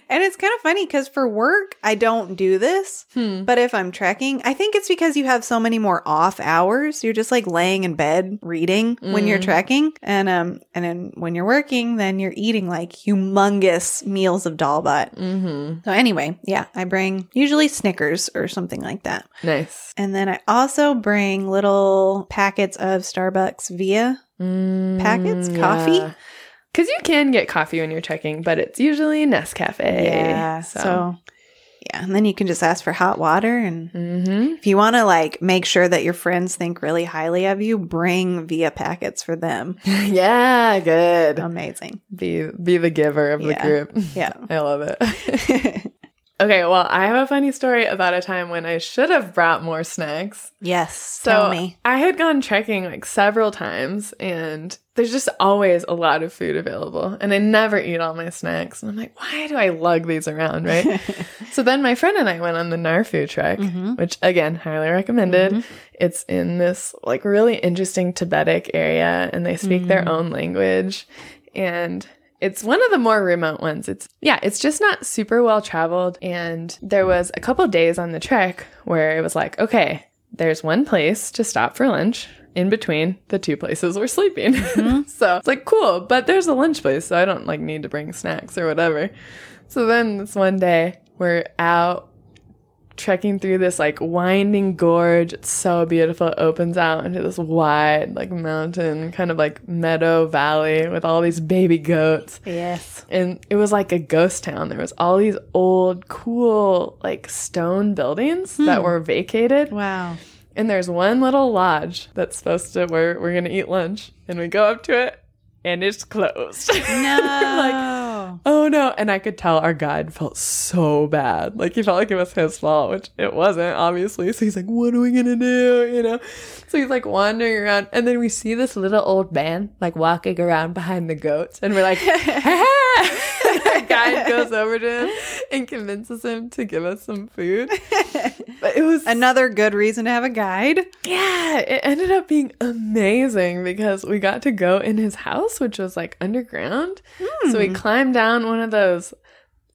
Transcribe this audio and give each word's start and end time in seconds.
and 0.09 0.23
it's 0.23 0.37
kind 0.37 0.53
of 0.55 0.61
funny 0.61 0.87
because 0.87 1.09
for 1.09 1.29
work, 1.29 1.77
I 1.83 1.95
don't 1.95 2.35
do 2.37 2.59
this. 2.59 3.07
Hmm. 3.15 3.45
But 3.45 3.59
if 3.59 3.75
I'm 3.75 3.91
trekking, 3.93 4.43
I 4.45 4.55
think 4.55 4.75
it's 4.75 4.89
because 4.89 5.17
you 5.17 5.25
have 5.25 5.45
so 5.45 5.59
many 5.61 5.79
more 5.79 6.03
off 6.07 6.41
hours. 6.41 7.03
You're 7.05 7.13
just 7.13 7.31
like 7.31 7.47
laying 7.47 7.85
in 7.85 7.95
bed 7.95 8.39
reading 8.43 8.99
when 9.01 9.27
you're 9.27 9.39
Mm. 9.39 9.43
trekking. 9.43 9.93
And 10.03 10.29
um 10.29 10.61
and 10.75 10.85
then 10.85 11.13
when 11.17 11.35
you're 11.35 11.45
working, 11.45 11.97
then 11.97 12.19
you're 12.19 12.35
eating 12.37 12.69
like 12.69 12.93
humongous 12.93 14.07
meals 14.07 14.47
of 14.47 14.57
dal 14.57 14.83
bhat. 14.83 15.15
Mm-hmm. 15.17 15.81
So 15.85 15.91
anyway, 15.93 16.39
yeah, 16.45 16.67
I 16.75 16.85
bring 16.85 17.29
usually 17.33 17.69
Snickers 17.69 18.31
or 18.35 18.47
something 18.49 18.81
like 18.81 19.03
that. 19.05 19.27
Nice. 19.43 19.74
And 19.97 20.15
then 20.15 20.29
I 20.29 20.41
also 20.49 20.95
bring 20.95 21.49
little 21.49 22.27
packets 22.31 22.77
of 22.77 23.03
Starbucks 23.03 23.77
Via. 23.77 24.21
Packets? 24.39 25.49
Coffee? 25.57 26.15
Because 26.73 26.89
you 26.89 26.97
can 27.05 27.31
get 27.31 27.47
coffee 27.47 27.81
when 27.81 27.91
you're 27.93 28.01
trekking, 28.01 28.43
but 28.43 28.59
it's 28.59 28.81
usually 28.81 29.25
Nescafe. 29.27 29.79
So. 30.63 31.17
yeah, 31.87 32.03
and 32.03 32.13
then 32.15 32.25
you 32.25 32.35
can 32.35 32.49
just 32.49 32.65
ask 32.65 32.83
for 32.83 32.93
hot 32.93 33.19
water 33.19 33.57
and 33.57 33.91
hmm 33.91 34.55
if 34.55 34.67
you 34.67 34.77
want 34.77 34.97
to 34.97 35.05
like 35.05 35.41
make 35.43 35.67
sure 35.67 35.87
that 35.87 36.03
your 36.03 36.15
friends 36.15 36.57
think 36.57 36.83
really 36.83 37.05
highly 37.05 37.47
of 37.47 37.61
you, 37.63 37.79
bring 37.79 38.47
Via 38.47 38.71
packets 38.73 39.23
for 39.23 39.37
them. 39.37 39.77
yeah, 39.85 40.81
good. 40.81 41.39
Amazing. 41.39 42.01
be 42.15 42.49
be 42.63 42.79
the 42.79 42.91
giver 42.91 43.31
of 43.33 43.43
the 43.43 43.55
group. 43.55 43.93
Yeah. 44.15 44.33
I 44.51 44.59
love 44.59 44.81
it. 44.83 45.93
okay, 46.41 46.63
well, 46.65 46.87
I 46.89 47.07
have 47.07 47.17
a 47.23 47.27
funny 47.27 47.53
story 47.53 47.85
about 47.87 48.15
a 48.15 48.21
time 48.21 48.51
when 48.51 48.67
I 48.67 48.79
should 48.79 49.11
have 49.11 49.33
brought 49.35 49.63
more 49.63 49.85
snacks. 49.85 50.51
yes. 50.61 50.97
So 51.23 51.31
tell 51.31 51.51
me. 51.51 51.77
I 51.85 51.99
had 51.99 52.19
gone 52.19 52.41
trekking 52.41 52.85
like 52.85 53.05
several 53.07 53.51
times 53.51 54.13
and 54.21 54.77
there's 54.95 55.11
just 55.11 55.29
always 55.41 55.85
a 55.89 55.95
lot 55.95 56.23
of 56.23 56.33
food 56.33 56.55
available 56.57 57.17
and 57.21 57.33
I 57.33 57.39
never 57.39 57.79
eat 57.79 57.99
all 57.99 58.15
my 58.15 58.31
snacks. 58.31 58.83
And 58.83 58.91
I'm 58.91 58.97
like, 58.97 59.19
why 59.19 59.47
do 59.49 59.57
I 59.57 59.71
lug 59.71 60.07
these 60.07 60.29
around, 60.29 60.67
right? 60.67 61.01
so 61.53 61.63
then 61.63 61.83
my 61.83 61.95
friend 61.95 62.17
and 62.19 62.29
I 62.29 62.41
went 62.41 62.57
on 62.57 62.71
the 62.71 62.77
Nar 62.77 63.03
Phu 63.05 63.29
trek, 63.29 63.59
Mhm. 63.59 63.97
which 63.99 64.19
again, 64.23 64.55
highly 64.57 64.91
recommended. 64.91 65.53
Mhm. 65.53 65.65
It's 65.95 66.25
in 66.25 66.59
this 66.59 66.95
like 67.03 67.25
really 67.25 67.57
interesting 67.57 68.13
Tibetic 68.13 68.71
area 68.75 69.31
and 69.33 69.47
they 69.47 69.57
speak 69.57 69.87
their 69.87 70.03
Mm. 70.03 70.09
own 70.09 70.31
language 70.31 71.07
and 71.55 72.07
it's 72.45 72.63
one 72.63 72.85
of 72.85 72.91
the 72.91 72.99
more 72.99 73.25
remote 73.25 73.63
ones. 73.63 73.89
It's 73.89 74.07
yeah, 74.21 74.39
it's 74.43 74.59
just 74.59 74.79
not 74.79 75.07
super 75.07 75.43
well 75.43 75.63
traveled 75.63 76.19
and 76.21 76.79
there 76.83 77.07
was 77.07 77.33
a 77.35 77.41
couple 77.41 77.67
days 77.69 77.99
on 77.99 78.13
the 78.13 78.21
trek 78.21 78.67
where 78.85 79.17
it 79.17 79.23
was 79.23 79.35
like, 79.35 79.59
okay, 79.59 80.05
there's 80.31 80.63
one 80.63 80.85
place 80.85 81.31
to 81.33 81.43
stop 81.43 81.75
for 81.75 81.89
lunch 81.89 82.29
in 82.55 82.69
between 82.69 83.17
the 83.29 83.39
two 83.39 83.57
places 83.57 83.97
we're 83.97 84.07
sleeping. 84.07 84.53
Mm-hmm. 84.53 85.03
so 85.09 85.39
it's 85.39 85.47
like 85.47 85.65
cool, 85.65 86.01
but 86.01 86.27
there's 86.27 86.47
a 86.47 86.53
lunch 86.53 86.83
place, 86.83 87.07
so 87.07 87.17
I 87.17 87.25
don't 87.25 87.47
like 87.47 87.61
need 87.61 87.83
to 87.83 87.89
bring 87.89 88.13
snacks 88.13 88.59
or 88.59 88.67
whatever. 88.67 89.11
So 89.69 89.87
then 89.87 90.19
this 90.19 90.35
one 90.35 90.59
day 90.59 90.99
we're 91.17 91.47
out 91.59 92.11
trekking 92.97 93.39
through 93.39 93.59
this 93.59 93.79
like 93.79 94.01
winding 94.01 94.77
gorge. 94.77 95.33
It's 95.33 95.51
so 95.51 95.87
beautiful. 95.87 96.29
It 96.29 96.39
opens 96.39 96.77
out 96.77 97.07
into 97.07 97.23
this 97.23 97.39
wide 97.39 98.15
like 98.15 98.31
mountain 98.31 99.13
kind 99.13 99.31
of 99.31 99.37
like 99.37 99.67
meadow 99.69 100.27
valley 100.27 100.89
with 100.89 101.05
all 101.05 101.21
these 101.21 101.41
baby 101.41 101.79
goats. 101.79 102.41
Yes. 102.45 103.05
And 103.09 103.45
it 103.51 103.57
was 103.57 103.73
like 103.73 103.93
a 103.93 103.99
ghost 103.99 104.45
town. 104.45 104.69
There 104.69 104.79
was 104.79 104.93
all 104.99 105.19
these 105.19 105.39
old 105.53 106.09
cool 106.09 106.99
like 107.03 107.29
stone 107.29 107.95
buildings 107.95 108.57
that 108.59 108.79
hmm. 108.79 108.85
were 108.85 109.01
vacated. 109.01 109.73
Wow. 109.73 110.17
And 110.57 110.71
there's 110.71 110.89
one 110.89 111.21
little 111.21 111.53
lodge 111.53 112.09
that's 112.15 112.37
supposed 112.37 112.73
to 112.75 112.87
where 112.87 113.19
we're 113.21 113.35
gonna 113.35 113.51
eat 113.51 113.69
lunch. 113.69 114.13
And 114.29 114.39
we 114.39 114.49
go 114.49 114.65
up 114.65 114.85
to 114.85 115.07
it 115.07 115.21
and 115.65 115.83
it's 115.83 116.05
closed. 116.05 116.71
No. 116.89 117.94
Oh 118.47 118.69
no. 118.69 118.95
And 118.97 119.11
I 119.11 119.19
could 119.19 119.39
tell 119.39 119.59
our 119.59 119.75
guide 119.75 120.13
felt 120.13 120.37
so 120.37 121.07
bad. 121.07 121.59
Like 121.59 121.75
he 121.75 121.83
felt 121.83 121.99
like 121.99 122.11
it 122.11 122.17
was 122.17 122.33
his 122.33 122.59
fault, 122.59 122.91
which 122.91 123.11
it 123.19 123.35
wasn't, 123.35 123.77
obviously. 123.77 124.33
So 124.33 124.45
he's 124.45 124.57
like, 124.57 124.67
What 124.67 124.95
are 124.95 125.01
we 125.01 125.13
gonna 125.13 125.37
do? 125.37 125.91
You 125.93 126.03
know? 126.03 126.21
So 126.69 126.79
he's 126.79 126.89
like 126.89 127.07
wandering 127.07 127.57
around 127.57 127.89
and 127.93 128.07
then 128.07 128.19
we 128.19 128.29
see 128.29 128.55
this 128.55 128.77
little 128.77 129.03
old 129.05 129.33
man 129.33 129.71
like 129.81 129.97
walking 129.97 130.41
around 130.41 130.75
behind 130.75 131.09
the 131.09 131.15
goats 131.15 131.61
and 131.63 131.75
we're 131.75 131.83
like, 131.83 131.99
guide 133.89 134.27
goes 134.29 134.53
over 134.53 134.79
to 134.79 135.07
him 135.07 135.11
and 135.53 135.69
convinces 135.69 136.25
him 136.25 136.51
to 136.51 136.65
give 136.65 136.85
us 136.85 137.03
some 137.03 137.29
food. 137.29 137.71
But 138.61 138.79
it 138.79 138.83
was 138.83 139.05
Another 139.07 139.51
good 139.51 139.75
reason 139.75 140.07
to 140.07 140.11
have 140.11 140.25
a 140.25 140.31
guide. 140.31 140.79
yeah, 141.05 141.59
it 141.59 141.81
ended 141.83 142.11
up 142.11 142.27
being 142.29 142.51
amazing 142.63 143.63
because 143.63 144.07
we 144.07 144.19
got 144.19 144.41
to 144.43 144.53
go 144.53 144.79
in 144.79 144.97
his 144.97 145.17
house, 145.17 145.61
which 145.61 145.79
was 145.79 145.99
like 145.99 146.17
underground. 146.19 147.03
So 147.51 147.59
we 147.59 147.67
hmm. 147.67 147.75
climbed 147.75 148.15
down 148.15 148.47
one 148.47 148.61
of 148.61 148.71
those 148.71 149.13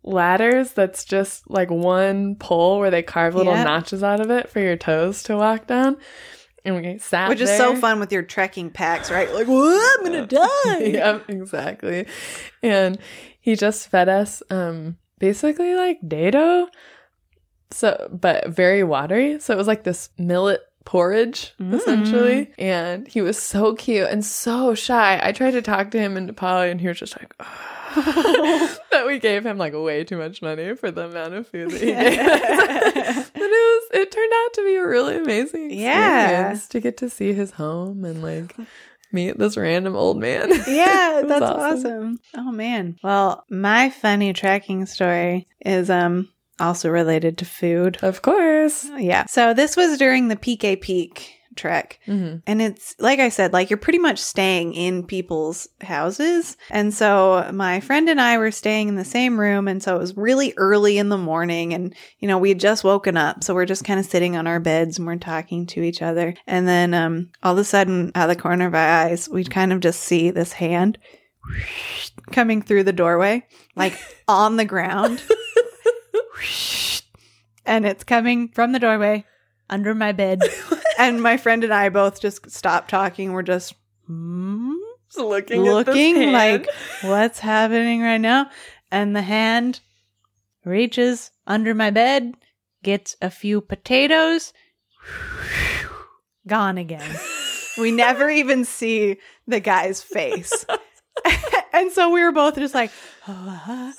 ladders 0.03 0.72
that's 0.72 1.05
just 1.05 1.49
like 1.49 1.70
one 1.70 2.36
pole 2.36 2.80
where 2.80 2.89
they 2.89 3.03
carve 3.03 3.36
little 3.36 3.53
Yeah. 3.53 3.64
notches 3.64 4.01
out 4.01 4.20
of 4.20 4.32
it 4.32 4.49
for 4.49 4.60
your 4.60 4.78
toes 4.78 5.22
to 5.24 5.36
walk 5.36 5.68
down. 5.68 5.97
And 6.66 6.76
we 6.76 6.97
sat 6.97 7.30
Which 7.30 7.41
is 7.41 7.55
so 7.55 7.76
fun 7.76 7.99
with 7.99 8.12
your 8.12 8.22
trekking 8.22 8.70
packs, 8.70 9.10
right? 9.10 9.34
Like, 9.34 9.47
what? 9.47 9.99
I'm 9.99 10.05
gonna 10.05 10.28
die. 10.28 10.78
yep, 10.80 11.30
exactly. 11.30 12.05
And 12.62 12.99
he 13.39 13.55
just 13.55 13.87
fed 13.89 14.09
us 14.09 14.41
um 14.49 14.97
basically 15.19 15.75
like 15.75 15.99
dhido. 16.01 16.67
So 17.71 18.09
but 18.11 18.49
very 18.49 18.83
watery. 18.83 19.39
So 19.39 19.53
it 19.53 19.57
was 19.57 19.67
like 19.67 19.83
this 19.83 20.09
millet 20.17 20.61
porridge 20.85 21.53
Mm. 21.59 21.73
essentially. 21.75 22.51
And 22.57 23.07
he 23.07 23.21
was 23.21 23.37
so 23.37 23.75
cute 23.75 24.07
and 24.09 24.25
so 24.25 24.73
shy. 24.73 25.19
I 25.21 25.31
tried 25.33 25.51
to 25.51 25.61
talk 25.61 25.91
to 25.91 25.99
him 25.99 26.17
in 26.17 26.27
Nepali 26.27 26.71
and 26.71 26.81
he 26.81 26.87
was 26.87 26.97
just 26.99 27.15
like 27.19 27.37
that 27.93 29.03
we 29.07 29.19
gave 29.19 29.45
him 29.45 29.57
like 29.57 29.73
way 29.73 30.03
too 30.03 30.17
much 30.17 30.41
money 30.41 30.75
for 30.75 30.89
the 30.91 31.05
amount 31.05 31.33
of 31.33 31.47
food 31.47 31.71
that 31.71 31.81
he 31.81 31.87
gave 31.91 32.19
us. 32.19 33.29
but 33.33 33.41
it 33.41 33.49
was 33.49 33.83
it 33.93 34.11
turned 34.11 34.31
out 34.45 34.53
to 34.53 34.63
be 34.63 34.75
a 34.75 34.87
really 34.87 35.17
amazing 35.17 35.65
experience 35.71 35.79
Yeah. 35.79 36.55
to 36.69 36.79
get 36.79 36.97
to 36.97 37.09
see 37.09 37.33
his 37.33 37.51
home 37.51 38.03
and 38.05 38.21
like 38.23 38.55
meet 39.12 39.38
this 39.38 39.57
random 39.57 39.95
old 39.95 40.18
man. 40.20 40.49
Yeah, 40.68 41.24
that's 41.26 41.41
awesome. 41.41 42.20
Oh 42.36 42.51
man. 42.51 42.97
Well, 43.03 43.43
my 43.49 43.89
funny 43.89 44.34
tracking 44.34 44.86
story 44.86 45.47
is 45.66 45.89
um 45.89 46.30
also 46.60 46.89
related 46.89 47.38
to 47.39 47.45
food. 47.45 47.97
Of 48.01 48.22
course. 48.22 48.88
Yeah. 48.97 49.26
So 49.26 49.53
this 49.53 49.76
was 49.76 49.97
during 49.97 50.28
the 50.28 50.36
Pikey 50.36 50.80
Peak 50.82 51.38
trek. 51.60 51.99
hmm 52.05 52.38
And 52.47 52.62
it's 52.62 52.95
like 52.99 53.20
I 53.20 53.30
said, 53.30 53.53
like 53.53 53.70
you're 53.70 53.78
pretty 53.78 53.99
much 53.99 54.18
staying 54.18 54.74
in 54.74 55.05
people's 55.05 55.68
houses. 55.82 56.57
And 56.70 56.93
so 56.93 57.49
my 57.53 57.82
friend 57.82 58.10
and 58.10 58.22
I 58.22 58.38
were 58.38 58.51
staying 58.51 58.88
in 58.88 58.95
the 58.95 59.05
same 59.05 59.39
room. 59.39 59.68
And 59.68 59.84
so 59.84 59.95
it 59.95 59.99
was 59.99 60.16
really 60.16 60.53
early 60.57 60.97
in 60.97 61.10
the 61.10 61.18
morning. 61.18 61.74
And, 61.74 61.93
you 62.20 62.28
know, 62.28 62.38
we 62.38 62.49
had 62.49 62.60
just 62.60 62.84
woken 62.84 63.18
up. 63.18 63.43
So 63.43 63.53
we're 63.53 63.66
just 63.66 63.84
kind 63.84 63.99
of 63.99 64.05
sitting 64.05 64.38
on 64.38 64.47
our 64.47 64.60
beds 64.60 64.97
and 64.97 65.05
we're 65.05 65.18
talking 65.18 65.66
to 65.68 65.84
each 65.84 66.01
other. 66.01 66.34
And 66.47 66.68
then 66.68 66.93
um, 66.93 67.30
all 67.43 67.53
of 67.53 67.60
a 67.60 67.64
sudden, 67.64 68.12
out 68.16 68.30
of 68.30 68.36
the 68.36 68.41
corner 68.41 68.68
of 68.68 68.74
our 68.74 68.80
eyes, 68.80 69.28
we'd 69.28 69.51
kind 69.51 69.74
of 69.74 69.82
just 69.82 69.99
see 69.99 70.32
this 70.32 70.53
hand 70.53 70.97
coming 72.32 72.62
through 72.62 72.86
the 72.86 72.93
doorway, 72.93 73.45
like 73.76 73.99
on 74.28 74.55
the 74.55 74.66
ground. 74.66 75.22
and 77.66 77.86
it's 77.86 78.05
coming 78.05 78.47
from 78.47 78.72
the 78.72 78.80
doorway 78.80 79.26
under 79.70 79.93
my 79.95 80.11
bed. 80.11 80.41
and 80.97 81.22
my 81.22 81.38
friend 81.38 81.63
and 81.63 81.74
I 81.74 81.89
both 81.89 82.22
just 82.22 82.49
stopped 82.49 82.89
talking. 82.89 83.34
We're 83.34 83.43
just 83.43 83.74
hmm? 84.07 84.74
Just 85.07 85.26
looking, 85.26 85.63
looking 85.63 86.17
at 86.17 86.20
this 86.20 86.34
like 86.34 86.70
hand. 86.70 86.70
what's 87.09 87.39
happening 87.39 88.01
right 88.01 88.17
now. 88.17 88.49
And 88.91 89.15
the 89.15 89.22
hand 89.22 89.82
reaches 90.65 91.32
under 91.47 91.74
my 91.74 91.89
bed, 91.89 92.36
gets 92.84 93.15
a 93.22 93.30
few 93.30 93.61
potatoes, 93.61 94.53
gone 96.47 96.78
again. 96.78 97.17
We 97.78 97.91
never 97.91 98.30
even 98.30 98.65
see 98.65 99.17
the 99.47 99.59
guy's 99.59 100.01
face. 100.01 100.65
and 101.74 101.91
so 101.91 102.09
we 102.11 102.22
were 102.22 102.32
both 102.32 102.55
just 102.55 102.76
like, 102.76 102.91
"Ah." 103.28 103.93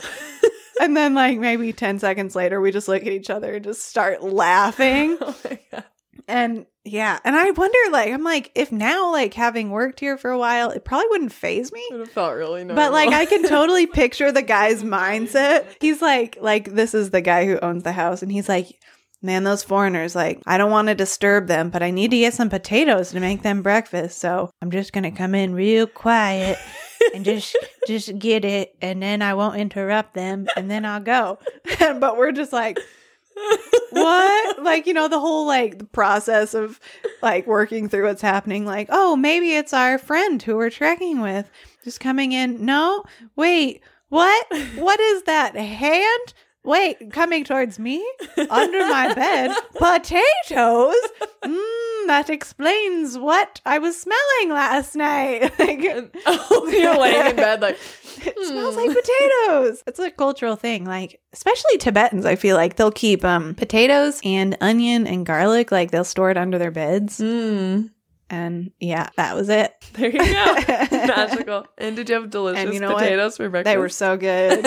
And 0.81 0.97
then 0.97 1.15
like 1.15 1.39
maybe 1.39 1.73
10 1.73 1.99
seconds 1.99 2.35
later, 2.35 2.61
we 2.61 2.73
just 2.73 2.89
look 2.89 3.03
at 3.03 3.09
each 3.09 3.31
other 3.31 3.55
and 3.55 3.65
just 3.65 3.83
start 3.83 4.23
laughing. 4.23 5.19
Oh 5.23 5.37
my 5.45 5.59
god. 5.71 5.85
And 6.29 6.67
yeah, 6.85 7.19
and 7.25 7.35
I 7.35 7.51
wonder, 7.51 7.79
like, 7.91 8.13
I'm 8.13 8.23
like, 8.23 8.53
if 8.55 8.71
now, 8.71 9.11
like, 9.11 9.35
having 9.35 9.71
worked 9.71 10.01
here 10.01 10.17
for 10.17 10.31
a 10.31 10.39
while, 10.39 10.71
it 10.71 10.85
probably 10.85 11.09
wouldn't 11.11 11.33
phase 11.33 11.73
me. 11.73 11.81
It 11.91 12.09
felt 12.09 12.35
really 12.37 12.65
normal. 12.65 12.77
But 12.77 12.93
like, 12.93 13.11
I 13.11 13.27
can 13.27 13.43
totally 13.47 13.87
picture 13.93 14.31
the 14.31 14.43
guy's 14.43 14.83
mindset. 14.83 15.67
He's 15.81 16.01
like, 16.01 16.39
like, 16.41 16.73
this 16.73 16.95
is 16.95 17.11
the 17.11 17.21
guy 17.21 17.47
who 17.47 17.59
owns 17.59 17.83
the 17.83 17.93
house, 17.93 18.23
and 18.23 18.31
he's 18.31 18.49
like, 18.49 18.79
man, 19.23 19.45
those 19.45 19.63
foreigners, 19.63 20.15
like, 20.15 20.41
I 20.47 20.57
don't 20.57 20.71
want 20.71 20.89
to 20.89 20.95
disturb 20.95 21.49
them, 21.49 21.69
but 21.71 21.83
I 21.83 21.91
need 21.91 22.13
to 22.13 22.19
get 22.19 22.35
some 22.35 22.49
potatoes 22.49 23.11
to 23.11 23.21
make 23.21 23.43
them 23.43 23.63
breakfast, 23.63 24.19
so 24.19 24.51
I'm 24.63 24.71
just 24.71 24.93
gonna 24.93 25.13
come 25.13 25.35
in 25.35 25.53
real 25.53 25.87
quiet 25.87 26.59
and 27.15 27.25
just 27.25 27.57
just 27.87 28.19
get 28.19 28.45
it, 28.45 28.75
and 28.81 29.03
then 29.03 29.23
I 29.23 29.35
won't 29.35 29.57
interrupt 29.57 30.15
them, 30.15 30.47
and 30.57 30.71
then 30.71 30.85
I'll 30.85 31.01
go. 31.01 31.39
but 31.79 32.17
we're 32.17 32.33
just 32.33 32.53
like 32.53 32.79
what? 33.91 34.63
Like 34.63 34.87
you 34.87 34.95
know 34.95 35.09
the 35.09 35.21
whole 35.21 35.47
like 35.47 35.79
the 35.79 35.85
process 35.85 36.55
of 36.55 36.81
like 37.23 37.47
working 37.47 37.89
through 37.89 38.07
what's 38.07 38.23
happening 38.23 38.65
like 38.65 38.89
oh 38.91 39.17
maybe 39.17 39.55
it's 39.55 39.73
our 39.73 39.99
friend 39.99 40.43
who 40.43 40.57
we're 40.57 40.71
trekking 40.71 41.21
with 41.21 41.49
just 41.85 42.01
coming 42.01 42.33
in. 42.33 42.65
No 42.65 43.05
wait 43.37 43.83
what? 44.11 44.47
What 44.75 44.99
is 45.01 45.23
that 45.23 45.55
hand 45.55 46.35
wait 46.65 47.13
coming 47.13 47.45
towards 47.45 47.79
me 47.79 47.97
under 48.51 48.81
my 48.81 49.13
bed 49.15 49.51
potatoes 49.77 50.95
mm, 51.45 52.07
that 52.07 52.29
explains 52.29 53.19
what 53.19 53.61
i 53.65 53.79
was 53.79 53.99
smelling 54.01 54.51
last 54.51 54.95
night 54.95 55.43
like 55.59 56.13
oh, 56.27 56.69
you're 56.73 56.99
laying 56.99 57.31
in 57.31 57.37
bed 57.37 57.61
like 57.63 57.79
it 58.23 58.37
smells 58.47 58.75
Hmm. 58.75 58.81
like 58.81 58.89
potatoes. 58.97 59.83
It's 59.87 59.99
a 59.99 60.11
cultural 60.11 60.55
thing. 60.55 60.85
Like, 60.85 61.21
especially 61.33 61.79
Tibetans, 61.79 62.27
I 62.27 62.37
feel 62.37 62.55
like 62.55 62.77
they'll 62.77 62.91
keep 62.91 63.25
um 63.25 63.55
potatoes 63.55 64.21
and 64.25 64.59
onion 64.61 65.07
and 65.07 65.25
garlic, 65.25 65.73
like 65.73 65.91
they'll 65.91 66.05
store 66.05 66.31
it 66.31 66.37
under 66.37 66.59
their 66.59 66.71
beds. 66.73 67.19
mm, 67.19 67.89
And 68.29 68.73
yeah, 68.79 69.09
that 69.17 69.35
was 69.37 69.49
it. 69.49 69.73
there 69.95 70.11
you 70.11 70.19
go. 70.19 70.25
Magical. 70.91 71.67
And 71.79 71.97
did 71.97 72.11
you 72.11 72.17
have 72.17 72.29
delicious 72.29 72.75
you 72.75 72.81
know 72.81 72.93
what? 72.93 72.99
potatoes 73.05 73.39
for 73.39 73.49
breakfast? 73.49 73.73
They 73.73 73.79
were 73.79 73.89
so 73.89 74.19
good. 74.19 74.67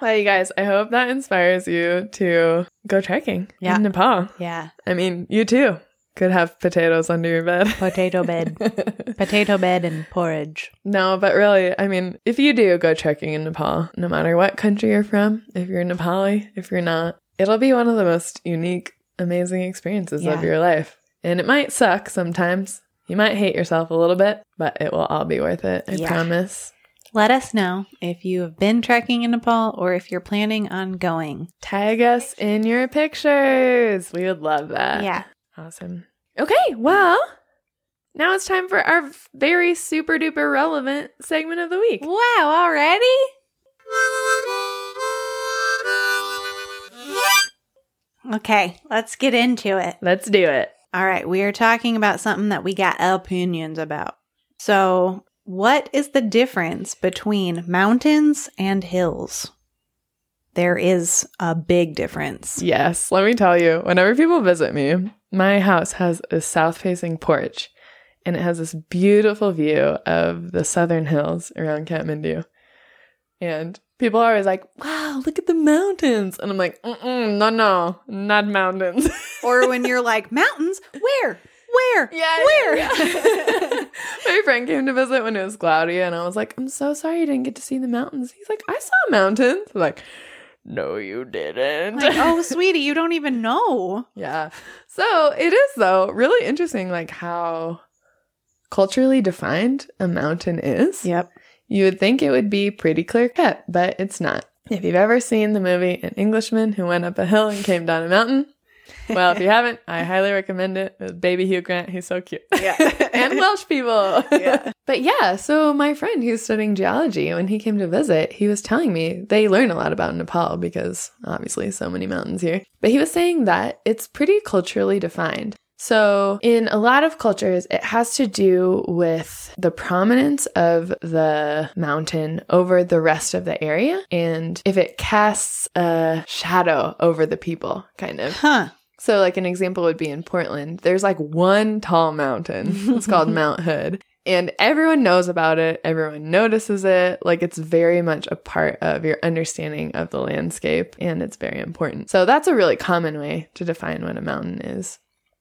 Well, 0.00 0.14
you 0.16 0.24
guys, 0.24 0.52
I 0.58 0.64
hope 0.64 0.90
that 0.90 1.08
inspires 1.08 1.66
you 1.66 2.08
to 2.12 2.66
go 2.86 3.00
trekking 3.00 3.48
Yeah. 3.60 3.76
in 3.76 3.82
Nepal. 3.82 4.28
yeah. 4.38 4.70
I 4.86 4.94
mean, 4.94 5.26
you 5.30 5.44
too 5.44 5.78
could 6.16 6.30
have 6.30 6.58
potatoes 6.60 7.10
under 7.10 7.28
your 7.28 7.42
bed. 7.44 7.66
Potato 7.78 8.24
bed. 8.24 8.56
Potato 9.18 9.58
bed 9.58 9.84
and 9.84 10.08
porridge. 10.10 10.70
no, 10.84 11.16
but 11.18 11.34
really, 11.34 11.78
I 11.78 11.88
mean, 11.88 12.18
if 12.24 12.38
you 12.38 12.52
do 12.54 12.78
go 12.78 12.94
trekking 12.94 13.34
in 13.34 13.44
Nepal, 13.44 13.90
no 13.96 14.08
matter 14.08 14.36
what 14.36 14.56
country 14.56 14.90
you're 14.90 15.04
from, 15.04 15.42
if 15.54 15.68
you're 15.68 15.84
Nepali, 15.84 16.48
if 16.56 16.70
you're 16.70 16.80
not, 16.80 17.16
it'll 17.38 17.58
be 17.58 17.72
one 17.72 17.88
of 17.88 17.96
the 17.96 18.04
most 18.04 18.40
unique, 18.44 18.92
amazing 19.18 19.62
experiences 19.62 20.24
Yeah. 20.24 20.34
of 20.34 20.42
your 20.42 20.58
life. 20.58 20.96
And 21.22 21.40
it 21.40 21.46
might 21.46 21.72
suck 21.72 22.08
sometimes. 22.08 22.80
You 23.08 23.16
might 23.16 23.36
hate 23.36 23.54
yourself 23.54 23.90
a 23.90 23.94
little 23.94 24.16
bit, 24.16 24.42
but 24.58 24.76
it 24.80 24.92
will 24.92 25.06
all 25.06 25.24
be 25.24 25.40
worth 25.40 25.64
it. 25.64 25.84
I 25.88 25.92
Yeah. 25.92 26.08
promise. 26.08 26.72
Let 27.16 27.30
us 27.30 27.54
know 27.54 27.86
if 28.02 28.26
you 28.26 28.42
have 28.42 28.58
been 28.58 28.82
trekking 28.82 29.22
in 29.22 29.30
Nepal 29.30 29.74
or 29.78 29.94
if 29.94 30.10
you're 30.10 30.20
planning 30.20 30.68
on 30.68 30.98
going. 30.98 31.48
Tag 31.62 32.02
us 32.02 32.34
in 32.34 32.66
your 32.66 32.88
pictures. 32.88 34.12
We 34.12 34.24
would 34.24 34.42
love 34.42 34.68
that. 34.68 35.02
Yeah. 35.02 35.24
Awesome. 35.56 36.04
Okay, 36.38 36.74
well, 36.76 37.18
now 38.14 38.34
it's 38.34 38.44
time 38.44 38.68
for 38.68 38.82
our 38.82 39.10
very 39.32 39.74
super 39.74 40.18
duper 40.18 40.52
relevant 40.52 41.10
segment 41.22 41.58
of 41.60 41.70
the 41.70 41.78
week. 41.78 42.02
Wow, 42.02 42.52
already? 42.52 43.06
Okay, 48.34 48.78
let's 48.90 49.16
get 49.16 49.32
into 49.32 49.78
it. 49.78 49.96
Let's 50.02 50.28
do 50.28 50.44
it. 50.44 50.70
All 50.92 51.06
right, 51.06 51.26
we 51.26 51.40
are 51.44 51.52
talking 51.52 51.96
about 51.96 52.20
something 52.20 52.50
that 52.50 52.62
we 52.62 52.74
got 52.74 52.96
opinions 53.00 53.78
about. 53.78 54.16
So, 54.58 55.24
what 55.46 55.88
is 55.92 56.10
the 56.10 56.20
difference 56.20 56.94
between 56.94 57.64
mountains 57.66 58.50
and 58.58 58.82
hills? 58.82 59.52
There 60.54 60.76
is 60.76 61.26
a 61.38 61.54
big 61.54 61.94
difference. 61.94 62.60
Yes, 62.60 63.12
let 63.12 63.24
me 63.24 63.34
tell 63.34 63.60
you, 63.60 63.80
whenever 63.84 64.14
people 64.14 64.40
visit 64.40 64.74
me, 64.74 65.12
my 65.30 65.60
house 65.60 65.92
has 65.92 66.20
a 66.30 66.40
south 66.40 66.78
facing 66.78 67.16
porch 67.16 67.70
and 68.24 68.34
it 68.34 68.42
has 68.42 68.58
this 68.58 68.74
beautiful 68.74 69.52
view 69.52 69.98
of 70.04 70.50
the 70.50 70.64
southern 70.64 71.06
hills 71.06 71.52
around 71.56 71.86
Kathmandu. 71.86 72.44
And 73.40 73.78
people 73.98 74.18
are 74.18 74.30
always 74.30 74.46
like, 74.46 74.64
wow, 74.82 75.22
look 75.24 75.38
at 75.38 75.46
the 75.46 75.54
mountains. 75.54 76.38
And 76.40 76.50
I'm 76.50 76.56
like, 76.56 76.82
Mm-mm, 76.82 77.38
no, 77.38 77.50
no, 77.50 78.00
not 78.08 78.48
mountains. 78.48 79.08
Or 79.44 79.68
when 79.68 79.84
you're 79.84 80.02
like, 80.02 80.32
mountains? 80.32 80.80
Where? 80.98 81.38
Where? 81.76 82.08
Yeah, 82.12 82.36
Where? 82.44 82.76
yeah. 82.76 83.84
My 84.26 84.40
friend 84.44 84.66
came 84.66 84.86
to 84.86 84.92
visit 84.92 85.22
when 85.22 85.36
it 85.36 85.44
was 85.44 85.56
cloudy, 85.56 86.00
and 86.00 86.14
I 86.14 86.24
was 86.26 86.36
like, 86.36 86.54
"I'm 86.58 86.68
so 86.68 86.94
sorry 86.94 87.20
you 87.20 87.26
didn't 87.26 87.44
get 87.44 87.56
to 87.56 87.62
see 87.62 87.78
the 87.78 87.88
mountains." 87.88 88.32
He's 88.32 88.48
like, 88.48 88.62
"I 88.68 88.78
saw 88.78 89.10
mountains." 89.10 89.68
I'm 89.74 89.80
like, 89.80 90.02
"No, 90.64 90.96
you 90.96 91.24
didn't." 91.24 91.96
like, 91.96 92.14
oh, 92.16 92.42
sweetie, 92.52 92.80
you 92.80 92.94
don't 92.94 93.12
even 93.12 93.42
know. 93.42 94.06
yeah. 94.14 94.50
So 94.88 95.32
it 95.38 95.52
is 95.52 95.70
though 95.76 96.08
really 96.10 96.46
interesting, 96.46 96.90
like 96.90 97.10
how 97.10 97.80
culturally 98.70 99.20
defined 99.20 99.86
a 100.00 100.08
mountain 100.08 100.58
is. 100.58 101.04
Yep. 101.04 101.30
You 101.68 101.84
would 101.84 101.98
think 102.00 102.22
it 102.22 102.30
would 102.30 102.48
be 102.50 102.70
pretty 102.70 103.04
clear 103.04 103.28
cut, 103.28 103.64
but 103.68 103.96
it's 103.98 104.20
not. 104.20 104.44
If 104.70 104.84
you've 104.84 104.94
ever 104.96 105.20
seen 105.20 105.52
the 105.52 105.60
movie 105.60 106.00
An 106.02 106.14
Englishman 106.16 106.72
Who 106.72 106.86
Went 106.86 107.04
Up 107.04 107.18
a 107.18 107.26
Hill 107.26 107.48
and 107.50 107.64
Came 107.64 107.86
Down 107.86 108.02
a 108.02 108.08
Mountain, 108.08 108.46
well, 109.08 109.32
if 109.32 109.40
you 109.40 109.48
haven't, 109.50 109.80
I 109.86 110.02
highly 110.02 110.32
recommend 110.32 110.78
it. 110.78 110.96
With 110.98 111.20
baby 111.20 111.46
Hugh 111.46 111.60
Grant, 111.60 111.90
he's 111.90 112.06
so 112.06 112.20
cute. 112.20 112.42
Yeah. 112.60 112.76
and 113.12 113.38
Welsh 113.38 113.66
people. 113.68 114.24
Yeah. 114.36 114.72
But 114.86 115.00
yeah, 115.02 115.36
so 115.36 115.72
my 115.72 115.94
friend 115.94 116.22
who's 116.22 116.42
studying 116.42 116.74
geology, 116.74 117.32
when 117.32 117.48
he 117.48 117.58
came 117.58 117.78
to 117.78 117.88
visit, 117.88 118.32
he 118.32 118.46
was 118.46 118.62
telling 118.62 118.92
me 118.92 119.24
they 119.28 119.48
learn 119.48 119.70
a 119.70 119.74
lot 119.74 119.92
about 119.92 120.14
Nepal 120.14 120.56
because 120.56 121.10
obviously 121.24 121.70
so 121.70 121.88
many 121.90 122.06
mountains 122.06 122.42
here. 122.42 122.62
But 122.80 122.90
he 122.90 122.98
was 122.98 123.10
saying 123.10 123.46
that 123.46 123.80
it's 123.84 124.06
pretty 124.06 124.40
culturally 124.40 125.00
defined. 125.00 125.56
So, 125.78 126.38
in 126.42 126.68
a 126.68 126.78
lot 126.78 127.04
of 127.04 127.18
cultures, 127.18 127.66
it 127.70 127.84
has 127.84 128.14
to 128.16 128.26
do 128.26 128.84
with 128.88 129.54
the 129.58 129.70
prominence 129.70 130.46
of 130.46 130.88
the 131.00 131.70
mountain 131.76 132.40
over 132.48 132.82
the 132.82 133.00
rest 133.00 133.34
of 133.34 133.44
the 133.44 133.62
area 133.62 134.02
and 134.10 134.60
if 134.64 134.76
it 134.76 134.96
casts 134.96 135.68
a 135.74 136.24
shadow 136.26 136.96
over 136.98 137.26
the 137.26 137.36
people, 137.36 137.84
kind 137.98 138.20
of. 138.20 138.32
Huh. 138.34 138.70
So, 138.98 139.18
like, 139.18 139.36
an 139.36 139.46
example 139.46 139.84
would 139.84 139.98
be 139.98 140.08
in 140.08 140.22
Portland, 140.22 140.80
there's 140.80 141.02
like 141.02 141.18
one 141.18 141.80
tall 141.80 142.12
mountain. 142.12 142.72
It's 142.96 143.06
called 143.06 143.28
Mount 143.32 143.60
Hood. 143.60 144.02
And 144.24 144.50
everyone 144.58 145.04
knows 145.04 145.28
about 145.28 145.58
it. 145.58 145.80
Everyone 145.84 146.30
notices 146.30 146.84
it. 146.84 147.20
Like, 147.22 147.42
it's 147.42 147.58
very 147.58 148.02
much 148.02 148.26
a 148.30 148.36
part 148.36 148.78
of 148.80 149.04
your 149.04 149.18
understanding 149.22 149.92
of 149.94 150.10
the 150.10 150.20
landscape, 150.20 150.96
and 150.98 151.22
it's 151.22 151.36
very 151.36 151.60
important. 151.60 152.10
So, 152.10 152.24
that's 152.24 152.48
a 152.48 152.54
really 152.54 152.76
common 152.76 153.18
way 153.18 153.48
to 153.54 153.64
define 153.64 154.02
what 154.02 154.16
a 154.16 154.22
mountain 154.22 154.60
is. 154.62 154.98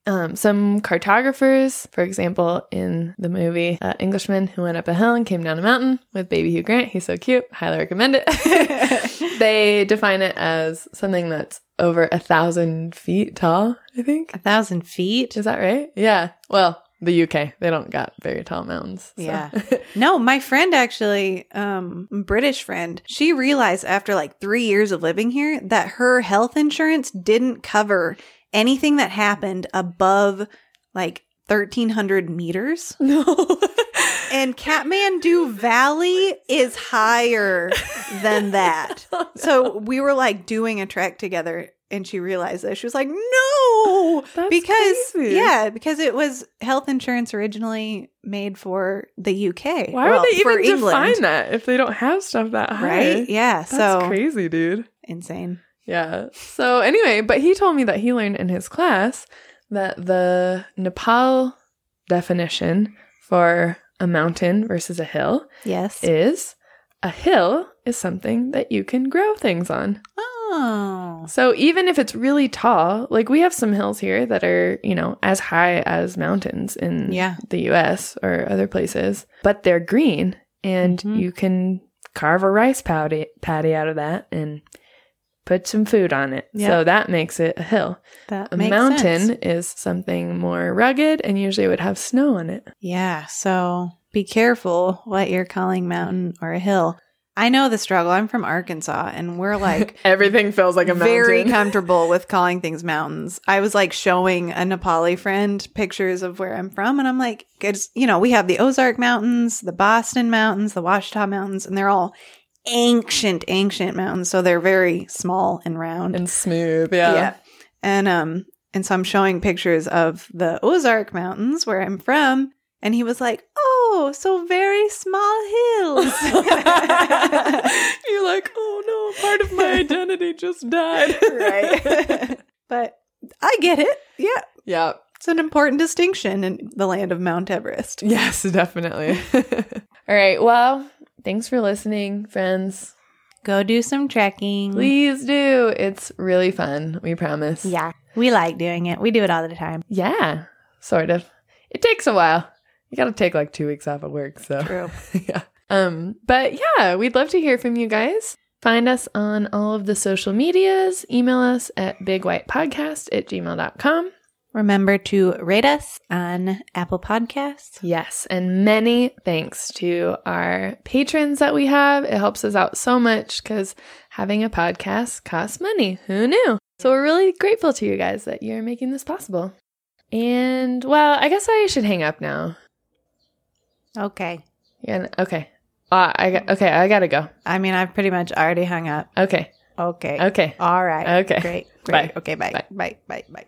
Um, 0.07 0.35
some 0.35 0.81
cartographers, 0.81 1.87
for 1.91 2.03
example, 2.03 2.67
in 2.69 3.15
the 3.17 3.29
movie 3.29 3.79
uh, 3.81 3.93
Englishman 3.99 4.45
Who 4.47 4.61
Went 4.61 4.77
Up 4.77 4.87
a 4.87 4.93
Hill 4.93 5.15
and 5.15 5.25
Came 5.25 5.43
Down 5.43 5.57
a 5.57 5.63
Mountain 5.63 5.99
with 6.13 6.29
baby 6.29 6.51
Hugh 6.51 6.61
Grant, 6.61 6.89
he's 6.89 7.05
so 7.05 7.17
cute, 7.17 7.45
highly 7.51 7.79
recommend 7.79 8.15
it. 8.15 9.39
they 9.39 9.83
define 9.85 10.21
it 10.21 10.35
as 10.37 10.87
something 10.93 11.29
that's 11.29 11.59
over 11.79 12.07
a 12.11 12.19
thousand 12.19 12.95
feet 12.95 13.35
tall, 13.35 13.75
I 13.97 14.01
think. 14.01 14.33
A 14.33 14.39
thousand 14.39 14.87
feet? 14.87 15.35
Is 15.37 15.45
that 15.45 15.59
right? 15.59 15.89
Yeah. 15.95 16.31
Well, 16.49 16.81
the 17.01 17.23
UK, 17.23 17.53
they 17.59 17.69
don't 17.69 17.89
got 17.91 18.13
very 18.21 18.43
tall 18.43 18.63
mountains. 18.63 19.13
so. 19.15 19.21
Yeah. 19.23 19.51
No, 19.97 20.19
my 20.19 20.39
friend 20.39 20.73
actually, 20.73 21.49
um, 21.51 22.09
British 22.11 22.63
friend, 22.63 23.01
she 23.05 23.31
realized 23.31 23.85
after 23.85 24.13
like 24.13 24.39
three 24.41 24.65
years 24.65 24.91
of 24.91 25.01
living 25.01 25.31
here 25.31 25.61
that 25.61 25.87
her 25.89 26.19
health 26.21 26.57
insurance 26.57 27.11
didn't 27.11 27.63
cover 27.63 28.17
anything 28.51 28.97
that 28.97 29.11
happened 29.11 29.67
above 29.73 30.47
like 30.93 31.24
1300 31.47 32.29
meters. 32.29 32.95
no. 32.99 33.23
And 34.31 34.57
Kathmandu 34.57 35.51
Valley 35.51 36.35
is 36.49 36.75
higher 36.75 37.71
than 38.21 38.51
that. 38.51 39.05
Oh, 39.11 39.29
so 39.35 39.77
we 39.77 40.01
were 40.01 40.13
like 40.13 40.45
doing 40.45 40.81
a 40.81 40.85
trek 40.85 41.17
together 41.17 41.69
and 41.91 42.05
she 42.05 42.19
realized 42.19 42.63
that. 42.63 42.77
She 42.77 42.85
was 42.85 42.95
like, 42.95 43.07
no, 43.07 44.23
That's 44.33 44.49
because, 44.49 44.97
crazy. 45.13 45.35
yeah, 45.35 45.69
because 45.69 45.99
it 45.99 46.13
was 46.15 46.43
health 46.59 46.89
insurance 46.89 47.33
originally 47.33 48.11
made 48.23 48.57
for 48.57 49.07
the 49.17 49.49
UK. 49.49 49.89
Why 49.91 50.09
Well, 50.09 50.21
would 50.21 50.25
they 50.33 50.39
even 50.39 50.61
define 50.79 51.21
that 51.21 51.53
if 51.53 51.65
they 51.65 51.77
don't 51.77 51.93
have 51.93 52.23
stuff 52.23 52.51
that 52.51 52.71
high? 52.71 52.87
Right? 52.87 53.29
Yeah. 53.29 53.57
That's 53.59 53.69
so 53.71 54.07
crazy, 54.07 54.49
dude. 54.49 54.89
insane. 55.03 55.59
Yeah. 55.85 56.29
So 56.33 56.79
anyway, 56.79 57.21
but 57.21 57.39
he 57.39 57.53
told 57.53 57.75
me 57.75 57.83
that 57.83 57.99
he 57.99 58.11
learned 58.11 58.37
in 58.37 58.49
his 58.49 58.67
class 58.67 59.27
that 59.69 59.97
the 60.05 60.65
Nepal 60.77 61.55
definition 62.07 62.95
for 63.21 63.77
a 63.99 64.07
mountain 64.07 64.67
versus 64.67 64.99
a 64.99 65.03
hill 65.05 65.47
Yes. 65.63 66.03
is 66.03 66.55
a 67.01 67.09
hill 67.09 67.67
is 67.85 67.97
something 67.97 68.51
that 68.51 68.71
you 68.71 68.83
can 68.83 69.09
grow 69.09 69.35
things 69.35 69.69
on. 69.69 70.01
oh. 70.17 71.25
So 71.27 71.53
even 71.55 71.87
if 71.87 71.97
it's 71.97 72.13
really 72.15 72.47
tall, 72.47 73.07
like 73.09 73.29
we 73.29 73.39
have 73.41 73.53
some 73.53 73.73
hills 73.73 73.99
here 73.99 74.25
that 74.27 74.43
are, 74.43 74.79
you 74.83 74.93
know, 74.95 75.17
as 75.23 75.39
high 75.39 75.79
as 75.81 76.17
mountains 76.17 76.75
in 76.75 77.11
Yeah. 77.11 77.35
the 77.49 77.61
US 77.71 78.17
or 78.21 78.45
other 78.49 78.67
places, 78.67 79.25
but 79.43 79.63
they're 79.63 79.79
green 79.79 80.35
and 80.63 80.99
Mhm. 80.99 81.19
you 81.19 81.31
can 81.31 81.81
carve 82.13 82.43
a 82.43 82.49
rice 82.49 82.81
paddy, 82.81 83.27
paddy 83.41 83.73
out 83.75 83.87
of 83.87 83.95
that 83.97 84.27
and 84.31 84.61
put 85.45 85.67
some 85.67 85.85
food 85.85 86.11
on 86.11 86.33
it. 86.33 86.47
Yeah. 86.53 86.67
So 86.69 86.83
that 86.83 87.09
makes 87.09 87.39
it 87.39 87.57
a 87.57 87.63
hill. 87.63 87.97
That 88.29 88.49
A 88.51 88.57
mountain 88.57 89.27
sense. 89.27 89.39
is 89.41 89.67
something 89.67 90.37
more 90.39 90.73
rugged 90.73 91.21
and 91.21 91.39
usually 91.39 91.67
would 91.67 91.79
have 91.79 91.97
snow 91.97 92.37
on 92.37 92.49
it. 92.49 92.67
Yeah. 92.79 93.25
So 93.27 93.89
be 94.11 94.23
careful 94.23 95.01
what 95.05 95.29
you're 95.29 95.45
calling 95.45 95.87
mountain 95.87 96.33
or 96.41 96.51
a 96.53 96.59
hill. 96.59 96.97
I 97.37 97.49
know 97.49 97.67
the 97.67 97.77
struggle. 97.77 98.13
I'm 98.13 98.29
from 98.29 98.45
Arkansas 98.45 99.11
and 99.13 99.37
we're 99.37 99.57
like 99.57 99.97
Everything 100.05 100.53
feels 100.53 100.77
like 100.77 100.87
a 100.87 100.95
mountain. 100.95 101.07
very 101.13 101.43
comfortable 101.51 102.07
with 102.07 102.29
calling 102.29 102.61
things 102.61 102.81
mountains. 102.81 103.41
I 103.45 103.59
was 103.59 103.75
like 103.75 103.91
showing 103.91 104.51
a 104.51 104.59
Nepali 104.63 105.19
friend 105.19 105.67
pictures 105.75 106.21
of 106.23 106.39
where 106.39 106.55
I'm 106.55 106.69
from, 106.69 106.97
and 106.97 107.05
I'm 107.09 107.19
like, 107.19 107.45
it's, 107.59 107.89
you 107.93 108.07
know, 108.07 108.19
we 108.19 108.31
have 108.31 108.47
the 108.47 108.59
Ozark 108.59 108.97
Mountains, 108.97 109.59
the 109.59 109.73
Boston 109.73 110.29
Mountains, 110.29 110.75
the 110.75 110.81
Ouachita 110.81 111.27
Mountains, 111.27 111.65
and 111.65 111.77
they're 111.77 111.89
all 111.89 112.13
ancient, 112.67 113.43
ancient 113.47 113.95
mountains. 113.95 114.29
So 114.29 114.41
they're 114.41 114.59
very 114.59 115.05
small 115.09 115.61
and 115.65 115.79
round. 115.79 116.15
and 116.15 116.29
smooth. 116.29 116.93
Yeah. 116.93 117.13
Yeah. 117.13 117.33
And 117.83 118.07
um, 118.07 118.45
and 118.73 118.85
so 118.85 118.93
I'm 118.93 119.03
showing 119.03 119.41
pictures 119.41 119.87
of 119.87 120.27
the 120.33 120.59
Ozark 120.63 121.13
Mountains 121.13 121.65
where 121.65 121.81
I'm 121.81 121.97
from, 121.97 122.51
and 122.81 122.93
he 122.93 123.03
was 123.03 123.21
like, 123.21 123.43
"Oh, 123.57 124.11
so 124.13 124.45
very 124.47 124.89
small 124.89 125.43
hills." 125.45 126.13
You're 128.09 128.25
like, 128.25 128.51
oh 128.57 128.83
no, 128.85 129.21
part 129.21 129.41
of 129.41 129.53
my 129.53 129.73
identity 129.79 130.33
just 130.33 130.69
died. 130.69 131.15
right. 131.33 132.39
but 132.69 132.97
I 133.41 133.57
get 133.61 133.79
it. 133.79 133.97
Yeah. 134.17 134.41
yeah. 134.65 134.93
It's 135.15 135.27
an 135.27 135.39
important 135.39 135.79
distinction 135.79 136.43
in 136.43 136.69
the 136.75 136.87
land 136.87 137.11
of 137.11 137.21
Mount 137.21 137.49
Everest. 137.49 138.03
Yes, 138.03 138.43
definitely. 138.43 139.17
All 139.33 140.15
right. 140.15 140.41
Well, 140.43 140.89
thanks 141.25 141.49
for 141.49 141.59
listening, 141.59 142.25
friends. 142.27 142.93
Go 143.43 143.63
do 143.63 143.81
some 143.81 144.07
trekking. 144.07 144.71
Please 144.71 145.25
do. 145.25 145.73
It's 145.75 146.11
really 146.17 146.51
fun. 146.51 146.99
We 147.03 147.15
promise. 147.15 147.65
Yeah. 147.65 147.91
We 148.15 148.31
like 148.31 148.57
doing 148.57 148.85
it. 148.85 148.99
We 148.99 149.11
do 149.11 149.23
it 149.23 149.29
all 149.29 149.47
the 149.47 149.55
time. 149.55 149.83
Yeah. 149.89 150.45
Sort 150.79 151.09
of. 151.09 151.25
It 151.69 151.81
takes 151.81 152.07
a 152.07 152.13
while. 152.13 152.49
You 152.89 152.95
got 152.95 153.05
to 153.05 153.11
take 153.11 153.33
like 153.33 153.51
two 153.51 153.67
weeks 153.67 153.87
off 153.87 154.03
of 154.03 154.11
work. 154.11 154.39
So, 154.39 154.61
True. 154.63 154.89
yeah. 155.27 155.41
Um, 155.69 156.15
but 156.25 156.53
yeah, 156.53 156.95
we'd 156.95 157.15
love 157.15 157.29
to 157.29 157.39
hear 157.39 157.57
from 157.57 157.75
you 157.75 157.87
guys. 157.87 158.37
Find 158.61 158.87
us 158.87 159.07
on 159.13 159.47
all 159.53 159.73
of 159.73 159.85
the 159.85 159.95
social 159.95 160.33
medias. 160.33 161.05
Email 161.11 161.39
us 161.39 161.69
at 161.77 161.99
bigwhitepodcast 161.99 163.09
at 163.11 163.27
gmail.com. 163.27 164.11
Remember 164.55 164.97
to 164.97 165.33
rate 165.41 165.65
us 165.65 165.99
on 166.09 166.61
Apple 166.73 166.97
Podcasts. 166.97 167.77
Yes, 167.81 168.25
and 168.29 168.63
many 168.63 169.13
thanks 169.25 169.67
to 169.73 170.15
our 170.25 170.77
patrons 170.85 171.39
that 171.39 171.53
we 171.53 171.65
have. 171.65 172.05
It 172.05 172.13
helps 172.13 172.45
us 172.45 172.55
out 172.55 172.77
so 172.77 172.97
much 172.97 173.43
because 173.43 173.75
having 174.11 174.45
a 174.45 174.49
podcast 174.49 175.25
costs 175.25 175.59
money. 175.59 175.99
Who 176.07 176.25
knew? 176.27 176.57
So 176.79 176.89
we're 176.89 177.03
really 177.03 177.33
grateful 177.33 177.73
to 177.73 177.85
you 177.85 177.97
guys 177.97 178.23
that 178.23 178.43
you're 178.43 178.63
making 178.63 178.91
this 178.91 179.03
possible. 179.03 179.51
And 180.13 180.81
well, 180.85 181.17
I 181.19 181.27
guess 181.27 181.47
I 181.49 181.65
should 181.65 181.83
hang 181.83 182.01
up 182.01 182.21
now. 182.21 182.55
Okay. 183.97 184.39
Yeah. 184.83 185.09
Okay. 185.19 185.49
Uh, 185.91 186.13
I 186.15 186.31
got, 186.31 186.49
okay. 186.51 186.69
I 186.69 186.87
gotta 186.87 187.09
go. 187.09 187.27
I 187.45 187.59
mean, 187.59 187.73
I've 187.73 187.93
pretty 187.93 188.09
much 188.09 188.31
already 188.31 188.63
hung 188.63 188.87
up. 188.87 189.09
Okay. 189.17 189.51
Okay. 189.77 190.17
Okay. 190.27 190.55
All 190.61 190.85
right. 190.85 191.25
Okay. 191.25 191.41
Great. 191.41 191.67
Bye. 191.83 191.91
Great. 191.91 192.17
Okay. 192.17 192.35
Bye. 192.35 192.51
Bye. 192.51 192.65
Bye. 192.71 192.97
Bye. 193.09 193.23
Bye. 193.29 193.45